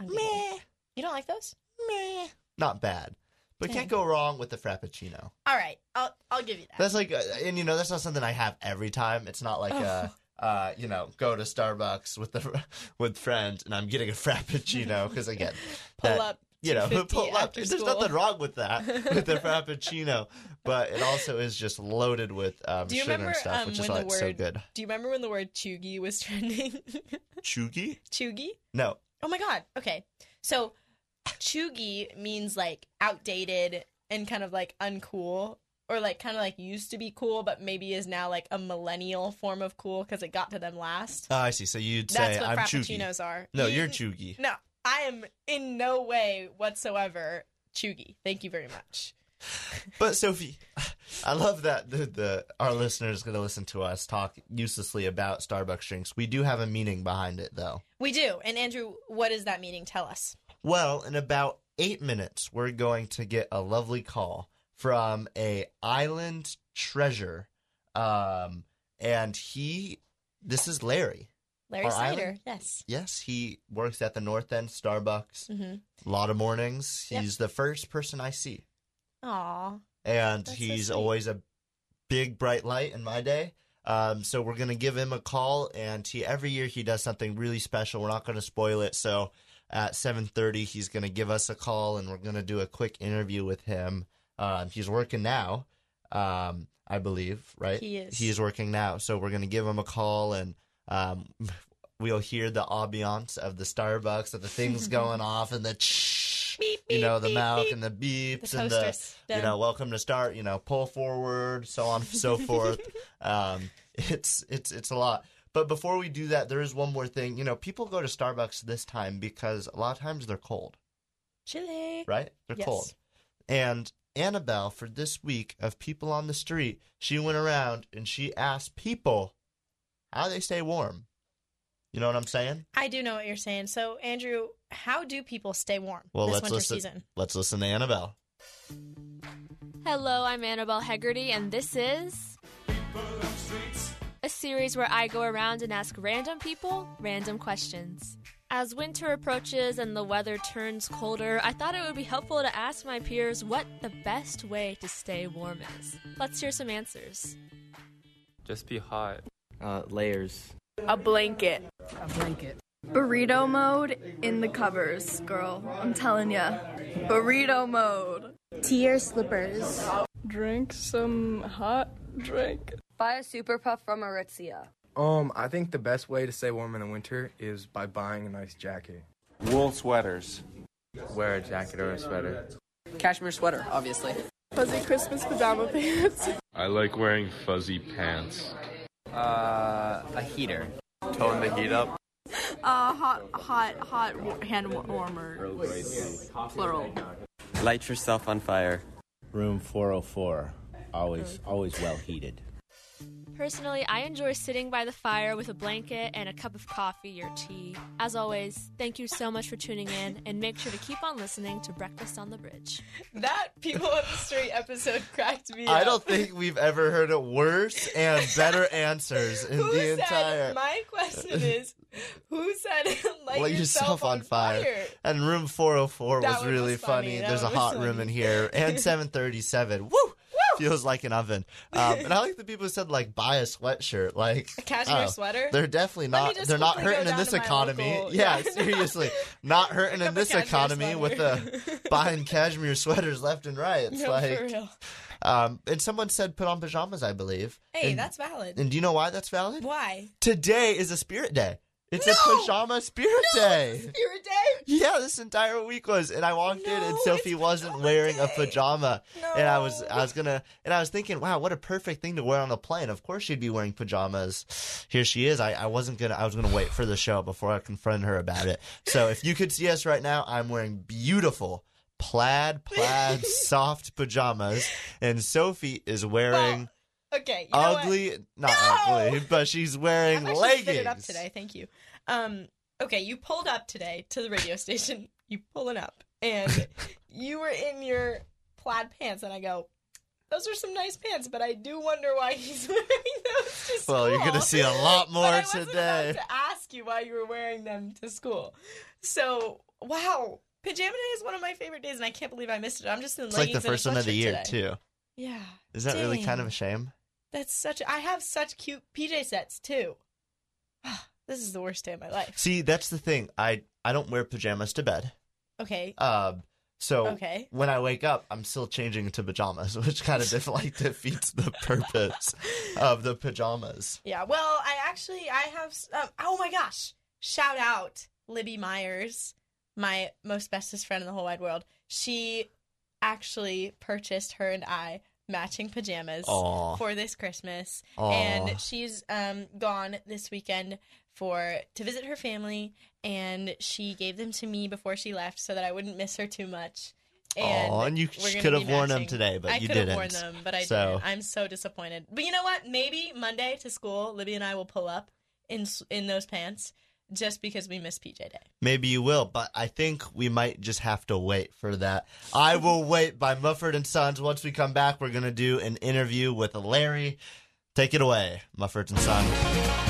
Unbeatable. 0.00 0.60
You 0.96 1.02
don't 1.02 1.12
like 1.12 1.26
those? 1.26 1.54
Meh. 1.88 2.26
Not 2.58 2.80
bad, 2.80 3.14
but 3.58 3.70
can't 3.70 3.88
go 3.88 4.04
wrong 4.04 4.38
with 4.38 4.50
the 4.50 4.56
frappuccino. 4.56 5.30
All 5.46 5.56
right, 5.56 5.76
I'll 5.94 6.14
I'll 6.30 6.42
give 6.42 6.58
you 6.58 6.66
that. 6.70 6.78
That's 6.78 6.94
like, 6.94 7.12
uh, 7.12 7.20
and 7.44 7.58
you 7.58 7.64
know, 7.64 7.76
that's 7.76 7.90
not 7.90 8.00
something 8.00 8.22
I 8.22 8.32
have 8.32 8.56
every 8.62 8.90
time. 8.90 9.26
It's 9.28 9.42
not 9.42 9.60
like 9.60 9.72
uh 9.74 10.08
uh, 10.38 10.72
you 10.76 10.86
know, 10.86 11.08
go 11.16 11.34
to 11.34 11.42
Starbucks 11.44 12.18
with 12.18 12.32
the 12.32 12.62
with 12.98 13.16
friends, 13.18 13.62
and 13.64 13.74
I'm 13.74 13.86
getting 13.88 14.08
a 14.10 14.12
frappuccino 14.12 15.08
because 15.08 15.28
again, 15.28 15.54
Pull 15.98 16.10
that- 16.10 16.20
up. 16.20 16.38
you 16.62 16.74
know, 16.74 16.88
250 16.88 17.14
pull 17.14 17.36
up. 17.36 17.42
after 17.44 17.60
There's 17.64 17.80
school. 17.80 17.86
nothing 17.98 18.12
wrong 18.12 18.38
with 18.38 18.54
that 18.56 18.86
with 18.86 19.24
the 19.26 19.36
frappuccino, 19.36 20.26
but 20.64 20.90
it 20.90 21.02
also 21.02 21.38
is 21.38 21.56
just 21.56 21.78
loaded 21.78 22.32
with 22.32 22.54
um, 22.68 22.86
Do 22.86 22.96
you 22.96 23.02
sugar 23.02 23.12
remember 23.12 23.28
and 23.30 23.36
stuff, 23.36 23.60
um, 23.62 23.66
which 23.68 23.78
is 23.78 23.88
when 23.88 23.90
why 23.90 24.00
the 24.00 24.06
it's 24.06 24.14
word? 24.14 24.20
so 24.38 24.44
good. 24.44 24.62
Do 24.74 24.82
you 24.82 24.86
remember 24.88 25.08
when 25.10 25.22
the 25.22 25.30
word 25.30 25.54
cheugy 25.54 25.98
was 26.00 26.20
trending? 26.20 26.80
Cheugy? 27.42 28.00
cheugy? 28.10 28.48
No, 28.74 28.96
Oh 29.22 29.28
my 29.28 29.38
god. 29.38 29.62
Okay. 29.78 30.04
So 30.42 30.74
cheugy 31.40 32.16
means 32.16 32.56
like 32.56 32.86
outdated 33.00 33.84
and 34.10 34.26
kind 34.28 34.42
of 34.42 34.52
like 34.52 34.74
uncool 34.80 35.58
or 35.88 36.00
like 36.00 36.18
kind 36.18 36.36
of 36.36 36.40
like 36.40 36.58
used 36.58 36.90
to 36.90 36.98
be 36.98 37.12
cool 37.14 37.42
but 37.42 37.60
maybe 37.62 37.94
is 37.94 38.06
now 38.06 38.28
like 38.28 38.46
a 38.50 38.58
millennial 38.58 39.32
form 39.32 39.62
of 39.62 39.76
cool 39.76 40.04
cuz 40.04 40.22
it 40.22 40.28
got 40.32 40.50
to 40.50 40.58
them 40.58 40.76
last. 40.76 41.26
oh, 41.30 41.36
I 41.36 41.50
see. 41.50 41.66
So 41.66 41.78
you'd 41.78 42.10
That's 42.10 42.36
say 42.36 42.40
what 42.40 42.50
I'm 42.50 42.58
frappuccinos 42.58 43.24
are. 43.24 43.48
No, 43.54 43.66
You- 43.66 43.76
you're 43.76 43.88
Cheugy. 43.88 44.38
No, 44.38 44.52
I 44.84 45.02
am 45.02 45.24
in 45.46 45.76
no 45.76 46.02
way 46.02 46.48
whatsoever 46.56 47.44
cheugy. 47.74 48.16
Thank 48.24 48.44
you 48.44 48.50
very 48.50 48.68
much. 48.68 49.14
But 49.98 50.16
Sophie, 50.16 50.58
I 51.24 51.34
love 51.34 51.62
that 51.62 51.90
the, 51.90 51.98
the 52.06 52.46
our 52.58 52.72
listeners 52.72 53.22
going 53.22 53.34
to 53.36 53.40
listen 53.40 53.64
to 53.66 53.82
us 53.82 54.06
talk 54.06 54.36
uselessly 54.54 55.06
about 55.06 55.40
Starbucks 55.40 55.86
drinks. 55.86 56.16
We 56.16 56.26
do 56.26 56.42
have 56.42 56.58
a 56.58 56.66
meaning 56.66 57.02
behind 57.04 57.38
it, 57.38 57.50
though. 57.54 57.82
We 58.00 58.12
do. 58.12 58.40
And 58.44 58.58
Andrew, 58.58 58.94
what 59.08 59.30
is 59.32 59.44
that 59.44 59.60
meaning? 59.60 59.84
Tell 59.84 60.04
us. 60.06 60.36
Well, 60.66 61.02
in 61.02 61.14
about 61.14 61.60
eight 61.78 62.02
minutes, 62.02 62.52
we're 62.52 62.72
going 62.72 63.06
to 63.08 63.24
get 63.24 63.46
a 63.52 63.60
lovely 63.60 64.02
call 64.02 64.50
from 64.74 65.28
a 65.38 65.66
island 65.80 66.56
treasure, 66.74 67.46
um, 67.94 68.64
and 68.98 69.36
he. 69.36 70.00
This 70.42 70.66
is 70.66 70.82
Larry. 70.82 71.28
Larry 71.70 71.84
Our 71.84 71.90
Snyder. 71.92 72.22
island? 72.22 72.40
Yes. 72.44 72.82
Yes, 72.88 73.20
he 73.20 73.60
works 73.70 74.02
at 74.02 74.14
the 74.14 74.20
North 74.20 74.52
End 74.52 74.68
Starbucks. 74.68 75.48
Mm-hmm. 75.48 75.74
A 76.04 76.10
lot 76.10 76.30
of 76.30 76.36
mornings. 76.36 77.06
Yep. 77.12 77.22
He's 77.22 77.36
the 77.36 77.48
first 77.48 77.88
person 77.88 78.20
I 78.20 78.30
see. 78.30 78.64
Aw. 79.22 79.78
and 80.04 80.48
so 80.48 80.52
he's 80.52 80.88
sweet. 80.88 80.96
always 80.96 81.28
a 81.28 81.42
big 82.10 82.40
bright 82.40 82.64
light 82.64 82.92
in 82.92 83.04
my 83.04 83.20
day. 83.20 83.54
Um, 83.84 84.24
so 84.24 84.42
we're 84.42 84.56
gonna 84.56 84.74
give 84.74 84.96
him 84.96 85.12
a 85.12 85.20
call, 85.20 85.70
and 85.76 86.04
he 86.04 86.26
every 86.26 86.50
year 86.50 86.66
he 86.66 86.82
does 86.82 87.04
something 87.04 87.36
really 87.36 87.60
special. 87.60 88.02
We're 88.02 88.08
not 88.08 88.24
gonna 88.24 88.42
spoil 88.42 88.80
it. 88.80 88.96
So 88.96 89.30
at 89.70 89.94
seven 89.96 90.26
thirty, 90.26 90.64
he's 90.64 90.88
gonna 90.88 91.08
give 91.08 91.30
us 91.30 91.48
a 91.50 91.54
call, 91.54 91.98
and 91.98 92.08
we're 92.08 92.16
gonna 92.18 92.42
do 92.42 92.60
a 92.60 92.66
quick 92.66 92.96
interview 93.00 93.44
with 93.44 93.60
him. 93.62 94.06
Um, 94.38 94.68
he's 94.70 94.88
working 94.88 95.22
now, 95.22 95.66
um, 96.12 96.68
I 96.86 96.98
believe, 96.98 97.42
right? 97.58 97.80
He 97.80 97.96
is. 97.96 98.16
He's 98.18 98.40
working 98.40 98.70
now, 98.70 98.98
so 98.98 99.18
we're 99.18 99.30
gonna 99.30 99.46
give 99.46 99.66
him 99.66 99.78
a 99.78 99.84
call, 99.84 100.34
and 100.34 100.54
um, 100.88 101.26
we'll 102.00 102.18
hear 102.18 102.50
the 102.50 102.64
ambiance 102.64 103.38
of 103.38 103.56
the 103.56 103.64
Starbucks, 103.64 104.34
of 104.34 104.42
the 104.42 104.48
things 104.48 104.88
going 104.98 105.20
off, 105.20 105.52
and 105.52 105.64
the. 105.64 105.74
Beep, 106.58 106.80
you 106.88 107.00
know 107.02 107.18
the 107.18 107.28
beep, 107.28 107.34
milk 107.34 107.64
beep. 107.64 107.72
and 107.74 107.82
the 107.82 107.90
beeps 107.90 108.52
The 108.52 108.60
and 108.62 108.70
the 108.70 108.80
toasters. 108.80 109.16
you 109.28 109.42
know 109.42 109.58
welcome 109.58 109.90
to 109.90 109.98
start 109.98 110.36
you 110.36 110.42
know 110.42 110.58
pull 110.58 110.86
forward 110.86 111.68
so 111.68 111.84
on 111.84 112.00
and 112.00 112.08
so 112.08 112.38
forth 112.38 112.80
um 113.20 113.68
it's 113.92 114.42
it's 114.48 114.72
it's 114.72 114.88
a 114.88 114.96
lot 114.96 115.26
but 115.56 115.68
before 115.68 115.96
we 115.96 116.10
do 116.10 116.26
that 116.28 116.50
there 116.50 116.60
is 116.60 116.74
one 116.74 116.92
more 116.92 117.06
thing 117.06 117.38
you 117.38 117.42
know 117.42 117.56
people 117.56 117.86
go 117.86 118.02
to 118.02 118.06
starbucks 118.06 118.60
this 118.60 118.84
time 118.84 119.18
because 119.18 119.66
a 119.72 119.78
lot 119.80 119.96
of 119.96 120.02
times 120.02 120.26
they're 120.26 120.36
cold 120.36 120.76
Chile. 121.46 122.04
right 122.06 122.28
they're 122.46 122.58
Yes. 122.58 122.66
cold 122.66 122.92
and 123.48 123.90
annabelle 124.14 124.68
for 124.68 124.86
this 124.86 125.24
week 125.24 125.56
of 125.58 125.78
people 125.78 126.12
on 126.12 126.26
the 126.26 126.34
street 126.34 126.82
she 126.98 127.18
went 127.18 127.38
around 127.38 127.86
and 127.90 128.06
she 128.06 128.36
asked 128.36 128.76
people 128.76 129.34
how 130.12 130.28
they 130.28 130.40
stay 130.40 130.60
warm 130.60 131.06
you 131.94 132.00
know 132.00 132.06
what 132.06 132.16
i'm 132.16 132.26
saying 132.26 132.66
I 132.76 132.88
do 132.88 133.02
know 133.02 133.14
what 133.14 133.26
you're 133.26 133.36
saying. 133.36 133.68
So, 133.68 133.96
Andrew, 134.02 134.48
how 134.70 135.04
do 135.04 135.22
people 135.22 135.54
stay 135.54 135.78
warm 135.78 136.02
well 136.12 136.26
this 136.26 136.34
let's 136.34 136.42
winter 136.42 136.54
listen 136.56 136.76
season? 136.76 137.02
let's 137.16 137.34
listen 137.34 137.60
to 137.60 137.66
annabelle 137.66 138.14
Hello, 139.86 140.24
I'm 140.24 140.42
Annabelle 140.42 140.80
Hegarty, 140.80 141.30
and 141.30 141.50
this 141.52 141.76
is 141.76 142.36
a 142.68 143.65
series 144.46 144.76
where 144.76 144.86
I 144.92 145.08
go 145.08 145.22
around 145.22 145.62
and 145.62 145.72
ask 145.72 145.96
random 145.98 146.38
people 146.38 146.86
random 147.00 147.36
questions. 147.36 148.16
As 148.48 148.76
winter 148.76 149.10
approaches 149.10 149.80
and 149.80 149.96
the 149.96 150.04
weather 150.04 150.38
turns 150.38 150.86
colder, 150.88 151.40
I 151.42 151.52
thought 151.52 151.74
it 151.74 151.84
would 151.84 151.96
be 151.96 152.04
helpful 152.04 152.40
to 152.40 152.56
ask 152.56 152.86
my 152.86 153.00
peers 153.00 153.42
what 153.42 153.66
the 153.82 153.90
best 154.04 154.44
way 154.44 154.76
to 154.80 154.86
stay 154.86 155.26
warm 155.26 155.58
is. 155.80 155.96
Let's 156.16 156.40
hear 156.40 156.52
some 156.52 156.70
answers. 156.70 157.34
Just 158.44 158.68
be 158.68 158.78
hot. 158.78 159.22
Uh, 159.60 159.82
layers. 159.88 160.54
A 160.86 160.96
blanket. 160.96 161.64
A 162.00 162.06
blanket. 162.06 162.56
Burrito 162.86 163.50
mode 163.50 163.98
in 164.22 164.40
the 164.40 164.48
covers, 164.48 165.18
girl. 165.26 165.60
I'm 165.82 165.92
telling 165.92 166.30
ya. 166.30 166.60
Burrito 167.08 167.68
mode. 167.68 168.32
Tea 168.62 168.90
or 168.90 169.00
slippers. 169.00 169.84
Drink 170.24 170.72
some 170.72 171.42
hot 171.42 171.88
drink. 172.16 172.74
Buy 172.98 173.14
a 173.16 173.22
super 173.22 173.58
puff 173.58 173.82
from 173.84 174.00
Aritzia. 174.00 174.68
Um, 174.96 175.30
I 175.36 175.48
think 175.48 175.70
the 175.70 175.78
best 175.78 176.08
way 176.08 176.24
to 176.24 176.32
stay 176.32 176.50
warm 176.50 176.74
in 176.74 176.80
the 176.80 176.86
winter 176.86 177.30
is 177.38 177.66
by 177.66 177.84
buying 177.86 178.26
a 178.26 178.30
nice 178.30 178.54
jacket. 178.54 179.04
Wool 179.44 179.70
sweaters. 179.70 180.42
Wear 181.14 181.34
a 181.34 181.40
jacket 181.42 181.78
or 181.78 181.92
a 181.92 181.98
sweater. 181.98 182.48
Cashmere 182.98 183.32
sweater, 183.32 183.66
obviously. 183.70 184.14
Fuzzy 184.52 184.80
Christmas 184.86 185.24
pajama 185.24 185.66
pants. 185.66 186.30
I 186.54 186.66
like 186.66 186.96
wearing 186.96 187.28
fuzzy 187.44 187.78
pants. 187.78 188.54
Uh, 189.12 190.02
a 190.14 190.22
heater. 190.22 190.66
Tone 191.12 191.40
the 191.40 191.54
heat 191.54 191.72
up. 191.72 191.98
Uh, 192.64 192.94
hot, 192.94 193.22
hot, 193.34 193.78
hot 193.80 194.42
hand 194.42 194.72
wa- 194.72 194.80
warmer. 194.80 195.50
Plural. 196.48 196.90
Light 197.62 197.86
yourself 197.88 198.26
on 198.28 198.40
fire. 198.40 198.80
Room 199.32 199.60
404. 199.60 200.54
Always, 200.94 201.38
always 201.44 201.78
well 201.82 201.96
heated. 201.96 202.40
Personally, 203.36 203.84
I 203.86 204.00
enjoy 204.00 204.32
sitting 204.32 204.70
by 204.70 204.86
the 204.86 204.92
fire 204.92 205.36
with 205.36 205.50
a 205.50 205.54
blanket 205.54 206.12
and 206.14 206.26
a 206.26 206.32
cup 206.32 206.54
of 206.54 206.66
coffee 206.66 207.22
or 207.22 207.30
tea. 207.36 207.76
As 208.00 208.16
always, 208.16 208.70
thank 208.78 208.98
you 208.98 209.06
so 209.06 209.30
much 209.30 209.50
for 209.50 209.56
tuning 209.56 209.88
in, 209.88 210.22
and 210.24 210.40
make 210.40 210.58
sure 210.58 210.72
to 210.72 210.78
keep 210.78 211.02
on 211.02 211.18
listening 211.18 211.60
to 211.60 211.72
Breakfast 211.74 212.18
on 212.18 212.30
the 212.30 212.38
Bridge. 212.38 212.80
That 213.12 213.48
People 213.60 213.88
on 213.88 214.02
the 214.10 214.16
Street 214.16 214.50
episode 214.52 215.02
cracked 215.12 215.54
me 215.54 215.66
I 215.66 215.80
up. 215.80 215.84
don't 215.84 216.04
think 216.04 216.34
we've 216.34 216.56
ever 216.56 216.90
heard 216.90 217.10
it 217.10 217.22
worse 217.22 217.88
and 217.88 218.26
better 218.36 218.66
answers 218.72 219.44
in 219.44 219.58
Who 219.58 219.70
the 219.72 219.78
said, 219.80 219.98
entire. 219.98 220.54
My 220.54 220.82
question 220.90 221.32
is, 221.42 221.74
who 222.30 222.54
said 222.54 222.96
light, 223.26 223.42
Light 223.42 223.54
yourself, 223.54 224.02
on 224.02 224.22
fire? 224.22 224.66
And 225.04 225.20
room 225.26 225.46
404 225.46 226.22
That 226.22 226.28
was 226.38 226.46
really 226.46 226.72
was 226.72 226.80
funny. 226.80 227.16
funny. 227.18 227.26
There's 227.28 227.42
a 227.42 227.46
one 227.46 227.54
was 227.54 227.62
hot 227.62 227.78
room 227.78 228.00
in 228.00 228.08
here. 228.08 228.48
And 228.54 228.80
737. 228.80 229.90
Woo! 229.90 229.98
feels 230.58 230.84
like 230.84 231.04
an 231.04 231.12
oven. 231.12 231.44
Um, 231.72 231.98
and 232.00 232.12
I 232.12 232.20
like 232.20 232.36
the 232.36 232.44
people 232.44 232.64
who 232.66 232.70
said 232.70 232.90
like 232.90 233.14
buy 233.14 233.36
a 233.36 233.42
sweatshirt, 233.44 234.14
like 234.16 234.48
A 234.58 234.62
cashmere 234.62 235.04
oh, 235.06 235.10
sweater? 235.10 235.48
They're 235.52 235.66
definitely 235.66 236.08
not. 236.08 236.36
They're 236.46 236.58
not 236.58 236.80
hurting 236.80 237.08
in 237.08 237.16
this 237.16 237.32
economy. 237.32 237.94
local- 237.94 238.14
Yeah, 238.14 238.38
Yeah. 238.38 238.50
seriously, 238.52 239.10
not 239.42 239.70
hurting 239.70 240.00
in 240.02 240.14
this 240.14 240.34
economy 240.34 240.94
with 240.94 241.16
the 241.16 241.80
buying 241.90 242.24
cashmere 242.24 242.74
sweaters 242.74 243.22
left 243.22 243.46
and 243.46 243.56
right. 243.56 243.84
It's 243.92 244.00
No, 244.02 244.10
like, 244.10 244.38
for 244.38 244.44
real. 244.44 244.68
um, 245.22 245.60
and 245.66 245.80
someone 245.80 246.08
said 246.08 246.36
put 246.36 246.46
on 246.46 246.60
pajamas, 246.60 247.02
I 247.02 247.12
believe. 247.12 247.58
Hey, 247.72 247.90
And- 247.90 247.98
that's 247.98 248.16
valid. 248.16 248.58
And 248.58 248.70
do 248.70 248.76
you 248.76 248.80
know 248.80 248.92
why 248.92 249.10
that's 249.10 249.28
valid? 249.28 249.64
Why? 249.64 250.10
Today 250.20 250.76
is 250.76 250.90
a 250.90 250.96
spirit 250.96 251.32
day. 251.34 251.58
It's 251.92 252.06
a 252.06 252.14
pajama 252.14 252.80
spirit 252.80 253.24
day. 253.34 253.78
Spirit 253.78 254.24
Day? 254.24 254.62
Yeah, 254.66 254.98
this 254.98 255.20
entire 255.20 255.62
week 255.62 255.86
was, 255.86 256.10
and 256.10 256.24
I 256.24 256.32
walked 256.32 256.66
in 256.66 256.82
and 256.82 256.98
Sophie 256.98 257.36
wasn't 257.36 257.80
wearing 257.80 258.18
a 258.18 258.26
pajama, 258.26 259.02
and 259.36 259.46
I 259.46 259.58
was, 259.58 259.84
I 259.84 260.02
was 260.02 260.12
gonna, 260.12 260.42
and 260.64 260.74
I 260.74 260.80
was 260.80 260.90
thinking, 260.90 261.20
wow, 261.20 261.38
what 261.38 261.52
a 261.52 261.56
perfect 261.56 262.02
thing 262.02 262.16
to 262.16 262.24
wear 262.24 262.40
on 262.40 262.50
a 262.50 262.56
plane. 262.56 262.90
Of 262.90 263.04
course, 263.04 263.22
she'd 263.22 263.38
be 263.38 263.50
wearing 263.50 263.72
pajamas. 263.72 264.86
Here 264.88 265.04
she 265.04 265.26
is. 265.26 265.38
I, 265.38 265.52
I 265.52 265.66
wasn't 265.66 265.98
gonna, 265.98 266.14
I 266.14 266.24
was 266.24 266.34
gonna 266.34 266.52
wait 266.52 266.70
for 266.70 266.84
the 266.84 266.96
show 266.96 267.22
before 267.22 267.52
I 267.52 267.60
confronted 267.60 268.08
her 268.08 268.18
about 268.18 268.46
it. 268.46 268.60
So 268.86 269.08
if 269.08 269.24
you 269.24 269.36
could 269.36 269.52
see 269.52 269.68
us 269.68 269.86
right 269.86 270.02
now, 270.02 270.24
I'm 270.26 270.48
wearing 270.48 270.78
beautiful 270.78 271.64
plaid, 271.98 272.64
plaid, 272.64 273.24
soft 273.24 273.94
pajamas, 273.94 274.68
and 275.00 275.22
Sophie 275.22 275.82
is 275.86 276.04
wearing 276.04 276.68
Okay. 277.20 277.48
You 277.52 277.58
know 277.60 277.72
what? 277.72 277.84
ugly, 277.84 278.12
not 278.36 278.50
ugly, 278.88 279.20
but 279.28 279.48
she's 279.48 279.76
wearing 279.76 280.18
actually 280.18 280.34
leggings. 280.40 280.64
fitted 280.66 280.86
up 280.86 280.98
today. 280.98 281.30
Thank 281.32 281.54
you. 281.54 281.66
Um. 282.08 282.48
Okay, 282.82 283.00
you 283.00 283.16
pulled 283.16 283.48
up 283.48 283.66
today 283.66 284.04
to 284.10 284.22
the 284.22 284.30
radio 284.30 284.56
station. 284.66 285.08
You 285.28 285.38
pulling 285.54 285.76
up, 285.76 286.04
and 286.22 286.68
you 287.08 287.40
were 287.40 287.48
in 287.48 287.82
your 287.82 288.18
plaid 288.58 288.88
pants, 289.00 289.22
and 289.22 289.32
I 289.32 289.40
go, 289.40 289.66
"Those 290.30 290.46
are 290.46 290.54
some 290.54 290.74
nice 290.74 290.96
pants," 290.96 291.26
but 291.28 291.40
I 291.42 291.54
do 291.54 291.80
wonder 291.80 292.14
why 292.14 292.34
he's 292.34 292.68
wearing 292.68 292.84
those 293.40 293.46
to 293.66 293.78
school. 293.80 293.94
Well, 293.94 294.10
you're 294.10 294.18
gonna 294.18 294.42
see 294.42 294.60
a 294.60 294.70
lot 294.70 295.10
more 295.10 295.22
But 295.24 295.34
I 295.34 295.40
wasn't 295.40 295.68
today. 295.70 296.12
to 296.14 296.32
ask 296.32 296.72
you 296.74 296.84
why 296.84 297.00
you 297.00 297.14
were 297.14 297.26
wearing 297.26 297.64
them 297.64 297.92
to 298.02 298.10
school. 298.10 298.54
So, 299.02 299.60
wow, 299.80 300.40
pajama 300.62 300.90
day 300.92 300.96
is 301.16 301.24
one 301.24 301.34
of 301.34 301.40
my 301.40 301.54
favorite 301.54 301.82
days, 301.82 301.96
and 301.96 302.04
I 302.04 302.10
can't 302.10 302.30
believe 302.30 302.50
I 302.50 302.58
missed 302.58 302.84
it. 302.84 302.88
I'm 302.88 303.00
just 303.00 303.18
in 303.18 303.26
It's 303.26 303.36
like 303.36 303.46
the 303.48 303.54
leggings 303.54 303.64
and 303.64 303.64
a 303.64 303.68
first 303.72 303.86
one 303.86 303.96
of 303.96 304.04
the 304.04 304.12
year 304.12 304.32
today. 304.44 304.68
too. 304.68 304.74
Yeah. 305.16 305.40
Is 305.74 305.84
that 305.84 305.94
really 305.94 306.22
kind 306.22 306.40
of 306.40 306.46
a 306.46 306.50
shame? 306.50 306.92
That's 307.32 307.52
such. 307.54 307.82
I 307.86 307.98
have 307.98 308.22
such 308.22 308.56
cute 308.56 308.82
PJ 308.96 309.24
sets 309.26 309.58
too. 309.58 309.96
this 311.28 311.40
is 311.40 311.52
the 311.52 311.60
worst 311.60 311.84
day 311.84 311.92
of 311.92 312.00
my 312.00 312.10
life. 312.10 312.38
See, 312.38 312.62
that's 312.62 312.88
the 312.88 312.98
thing. 312.98 313.28
I 313.36 313.62
I 313.84 313.92
don't 313.92 314.10
wear 314.10 314.24
pajamas 314.24 314.72
to 314.74 314.82
bed. 314.82 315.12
Okay. 315.60 315.94
Um, 315.98 316.42
so 316.78 317.08
Okay. 317.08 317.48
when 317.50 317.70
I 317.70 317.80
wake 317.80 318.04
up, 318.04 318.26
I'm 318.30 318.44
still 318.44 318.66
changing 318.66 319.06
into 319.06 319.22
pajamas, 319.22 319.76
which 319.86 320.04
kind 320.04 320.22
of 320.22 320.28
def- 320.28 320.46
like 320.48 320.76
defeats 320.76 321.30
the 321.32 321.50
purpose 321.62 322.34
of 322.78 323.02
the 323.02 323.14
pajamas. 323.14 324.00
Yeah. 324.04 324.24
Well, 324.24 324.60
I 324.64 324.76
actually 324.86 325.28
I 325.30 325.48
have. 325.56 325.74
Um, 325.92 326.08
oh 326.20 326.36
my 326.38 326.50
gosh! 326.50 326.94
Shout 327.20 327.58
out 327.58 328.06
Libby 328.28 328.56
Myers, 328.56 329.34
my 329.76 330.10
most 330.24 330.50
bestest 330.50 330.86
friend 330.86 331.02
in 331.02 331.06
the 331.06 331.12
whole 331.12 331.24
wide 331.24 331.40
world. 331.40 331.64
She 331.88 332.50
actually 333.02 333.74
purchased 333.80 334.32
her 334.34 334.50
and 334.50 334.64
I 334.64 335.00
matching 335.28 335.68
pajamas 335.68 336.24
Aw. 336.28 336.76
for 336.76 336.94
this 336.94 337.14
Christmas, 337.14 337.82
Aw. 337.98 338.10
and 338.12 338.60
she's 338.60 339.02
um 339.08 339.46
gone 339.58 339.96
this 340.06 340.30
weekend 340.30 340.78
for 341.14 341.56
to 341.74 341.84
visit 341.84 342.04
her 342.04 342.16
family, 342.16 342.74
and 343.02 343.56
she 343.58 343.94
gave 343.94 344.16
them 344.16 344.32
to 344.32 344.46
me 344.46 344.68
before 344.68 344.96
she 344.96 345.14
left 345.14 345.38
so 345.38 345.54
that 345.54 345.64
I 345.64 345.72
wouldn't 345.72 345.96
miss 345.96 346.16
her 346.18 346.26
too 346.26 346.46
much. 346.46 346.92
And, 347.36 347.70
Aw, 347.72 347.82
and 347.84 347.98
you 347.98 348.08
could 348.08 348.52
have 348.54 348.66
worn 348.68 348.88
them 348.88 349.04
today, 349.06 349.38
but 349.38 349.50
I 349.50 349.56
you 349.56 349.68
could 349.68 349.76
have 349.76 349.88
worn 349.96 350.08
didn't. 350.08 350.20
them, 350.20 350.36
but 350.42 350.54
I 350.54 350.64
So- 350.64 350.92
didn't. 350.92 351.04
I'm 351.06 351.22
so 351.22 351.46
disappointed. 351.46 352.06
But 352.10 352.24
you 352.24 352.30
know 352.32 352.42
what? 352.42 352.66
Maybe 352.66 353.12
Monday 353.14 353.58
to 353.60 353.68
school, 353.70 354.14
Libby 354.14 354.34
and 354.34 354.42
I 354.44 354.54
will 354.54 354.64
pull 354.64 354.88
up 354.88 355.10
in 355.48 355.66
in 355.90 356.06
those 356.06 356.24
pants 356.26 356.72
just 357.12 357.42
because 357.42 357.68
we 357.68 357.78
missed 357.78 358.02
PJ 358.02 358.18
Day. 358.18 358.38
Maybe 358.60 358.88
you 358.88 359.02
will, 359.02 359.24
but 359.24 359.50
I 359.54 359.66
think 359.66 360.04
we 360.14 360.28
might 360.28 360.60
just 360.60 360.80
have 360.80 361.06
to 361.06 361.18
wait 361.18 361.54
for 361.54 361.76
that. 361.76 362.06
I 362.34 362.56
will 362.56 362.84
wait 362.88 363.18
by 363.18 363.34
Mumford 363.34 363.74
and 363.74 363.86
Sons. 363.86 364.20
Once 364.20 364.44
we 364.44 364.52
come 364.52 364.72
back, 364.72 365.00
we're 365.00 365.10
gonna 365.10 365.30
do 365.30 365.60
an 365.60 365.76
interview 365.76 366.32
with 366.32 366.54
Larry. 366.54 367.18
Take 367.74 367.94
it 367.94 368.00
away, 368.00 368.42
Mumford 368.56 368.90
and 368.90 368.98
Son. 368.98 369.85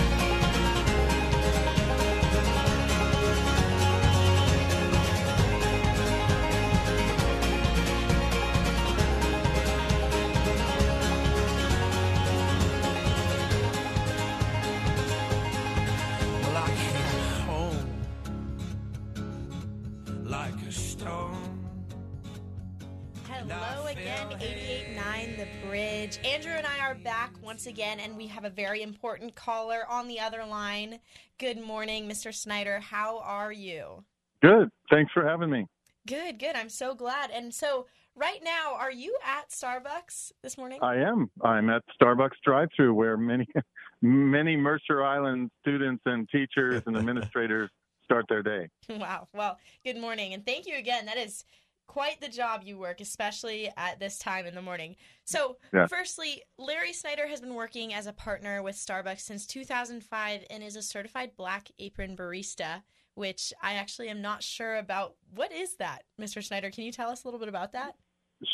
Once 27.67 27.79
again, 27.79 27.99
and 27.99 28.17
we 28.17 28.29
have 28.29 28.45
a 28.45 28.51
very 28.51 28.81
important 28.81 29.35
caller 29.35 29.83
on 29.89 30.07
the 30.07 30.21
other 30.21 30.45
line. 30.45 31.01
Good 31.39 31.59
morning, 31.59 32.09
Mr. 32.09 32.33
Snyder. 32.33 32.79
How 32.79 33.19
are 33.19 33.51
you? 33.51 34.05
Good. 34.41 34.71
Thanks 34.89 35.11
for 35.13 35.27
having 35.27 35.51
me. 35.51 35.67
Good, 36.07 36.39
good. 36.39 36.55
I'm 36.55 36.69
so 36.69 36.95
glad. 36.95 37.33
And 37.33 37.53
so, 37.53 37.87
right 38.15 38.39
now, 38.45 38.77
are 38.79 38.93
you 38.93 39.17
at 39.27 39.51
Starbucks 39.51 40.31
this 40.45 40.57
morning? 40.57 40.79
I 40.81 40.99
am. 40.99 41.29
I'm 41.43 41.69
at 41.69 41.83
Starbucks 42.01 42.37
drive-through 42.45 42.95
where 42.95 43.17
many, 43.17 43.49
many 44.01 44.57
Mercer 44.57 45.05
Island 45.05 45.51
students 45.61 46.03
and 46.07 46.29
teachers 46.29 46.85
and 46.87 46.97
administrators 46.97 47.69
start 48.05 48.27
their 48.29 48.45
day. 48.45 48.69
Wow. 48.89 49.27
Well, 49.35 49.59
good 49.85 49.97
morning. 49.97 50.35
And 50.35 50.47
thank 50.47 50.69
you 50.69 50.77
again. 50.77 51.07
That 51.07 51.17
is 51.17 51.45
quite 51.87 52.21
the 52.21 52.29
job 52.29 52.63
you 52.65 52.79
work, 52.79 53.01
especially 53.01 53.71
at 53.77 53.99
this 53.99 54.19
time 54.19 54.47
in 54.47 54.55
the 54.55 54.63
morning. 54.63 54.97
So, 55.25 55.59
Yeah. 55.73 55.87
firstly, 55.87 56.43
Larry 56.59 56.93
Snyder 56.93 57.27
has 57.27 57.41
been 57.41 57.55
working 57.55 57.95
as 57.95 58.07
a 58.07 58.13
partner 58.13 58.63
with 58.63 58.77
Starbucks 58.77 59.21
since 59.21 59.47
2005 59.47 60.45
and 60.51 60.63
is 60.63 60.77
a 60.77 60.83
certified 60.83 61.37
black 61.37 61.71
apron 61.79 62.17
barista, 62.17 62.83
which 63.15 63.53
I 63.63 63.75
actually 63.75 64.09
am 64.09 64.21
not 64.21 64.43
sure 64.43 64.77
about. 64.77 65.17
What 65.35 65.53
is 65.53 65.77
that, 65.77 66.05
Mr. 66.21 66.43
Snyder? 66.45 66.71
Can 66.71 66.85
you 66.85 66.93
tell 66.93 67.09
us 67.11 67.25
a 67.25 67.27
little 67.27 67.41
bit 67.41 67.49
about 67.49 67.73
that? 67.73 67.97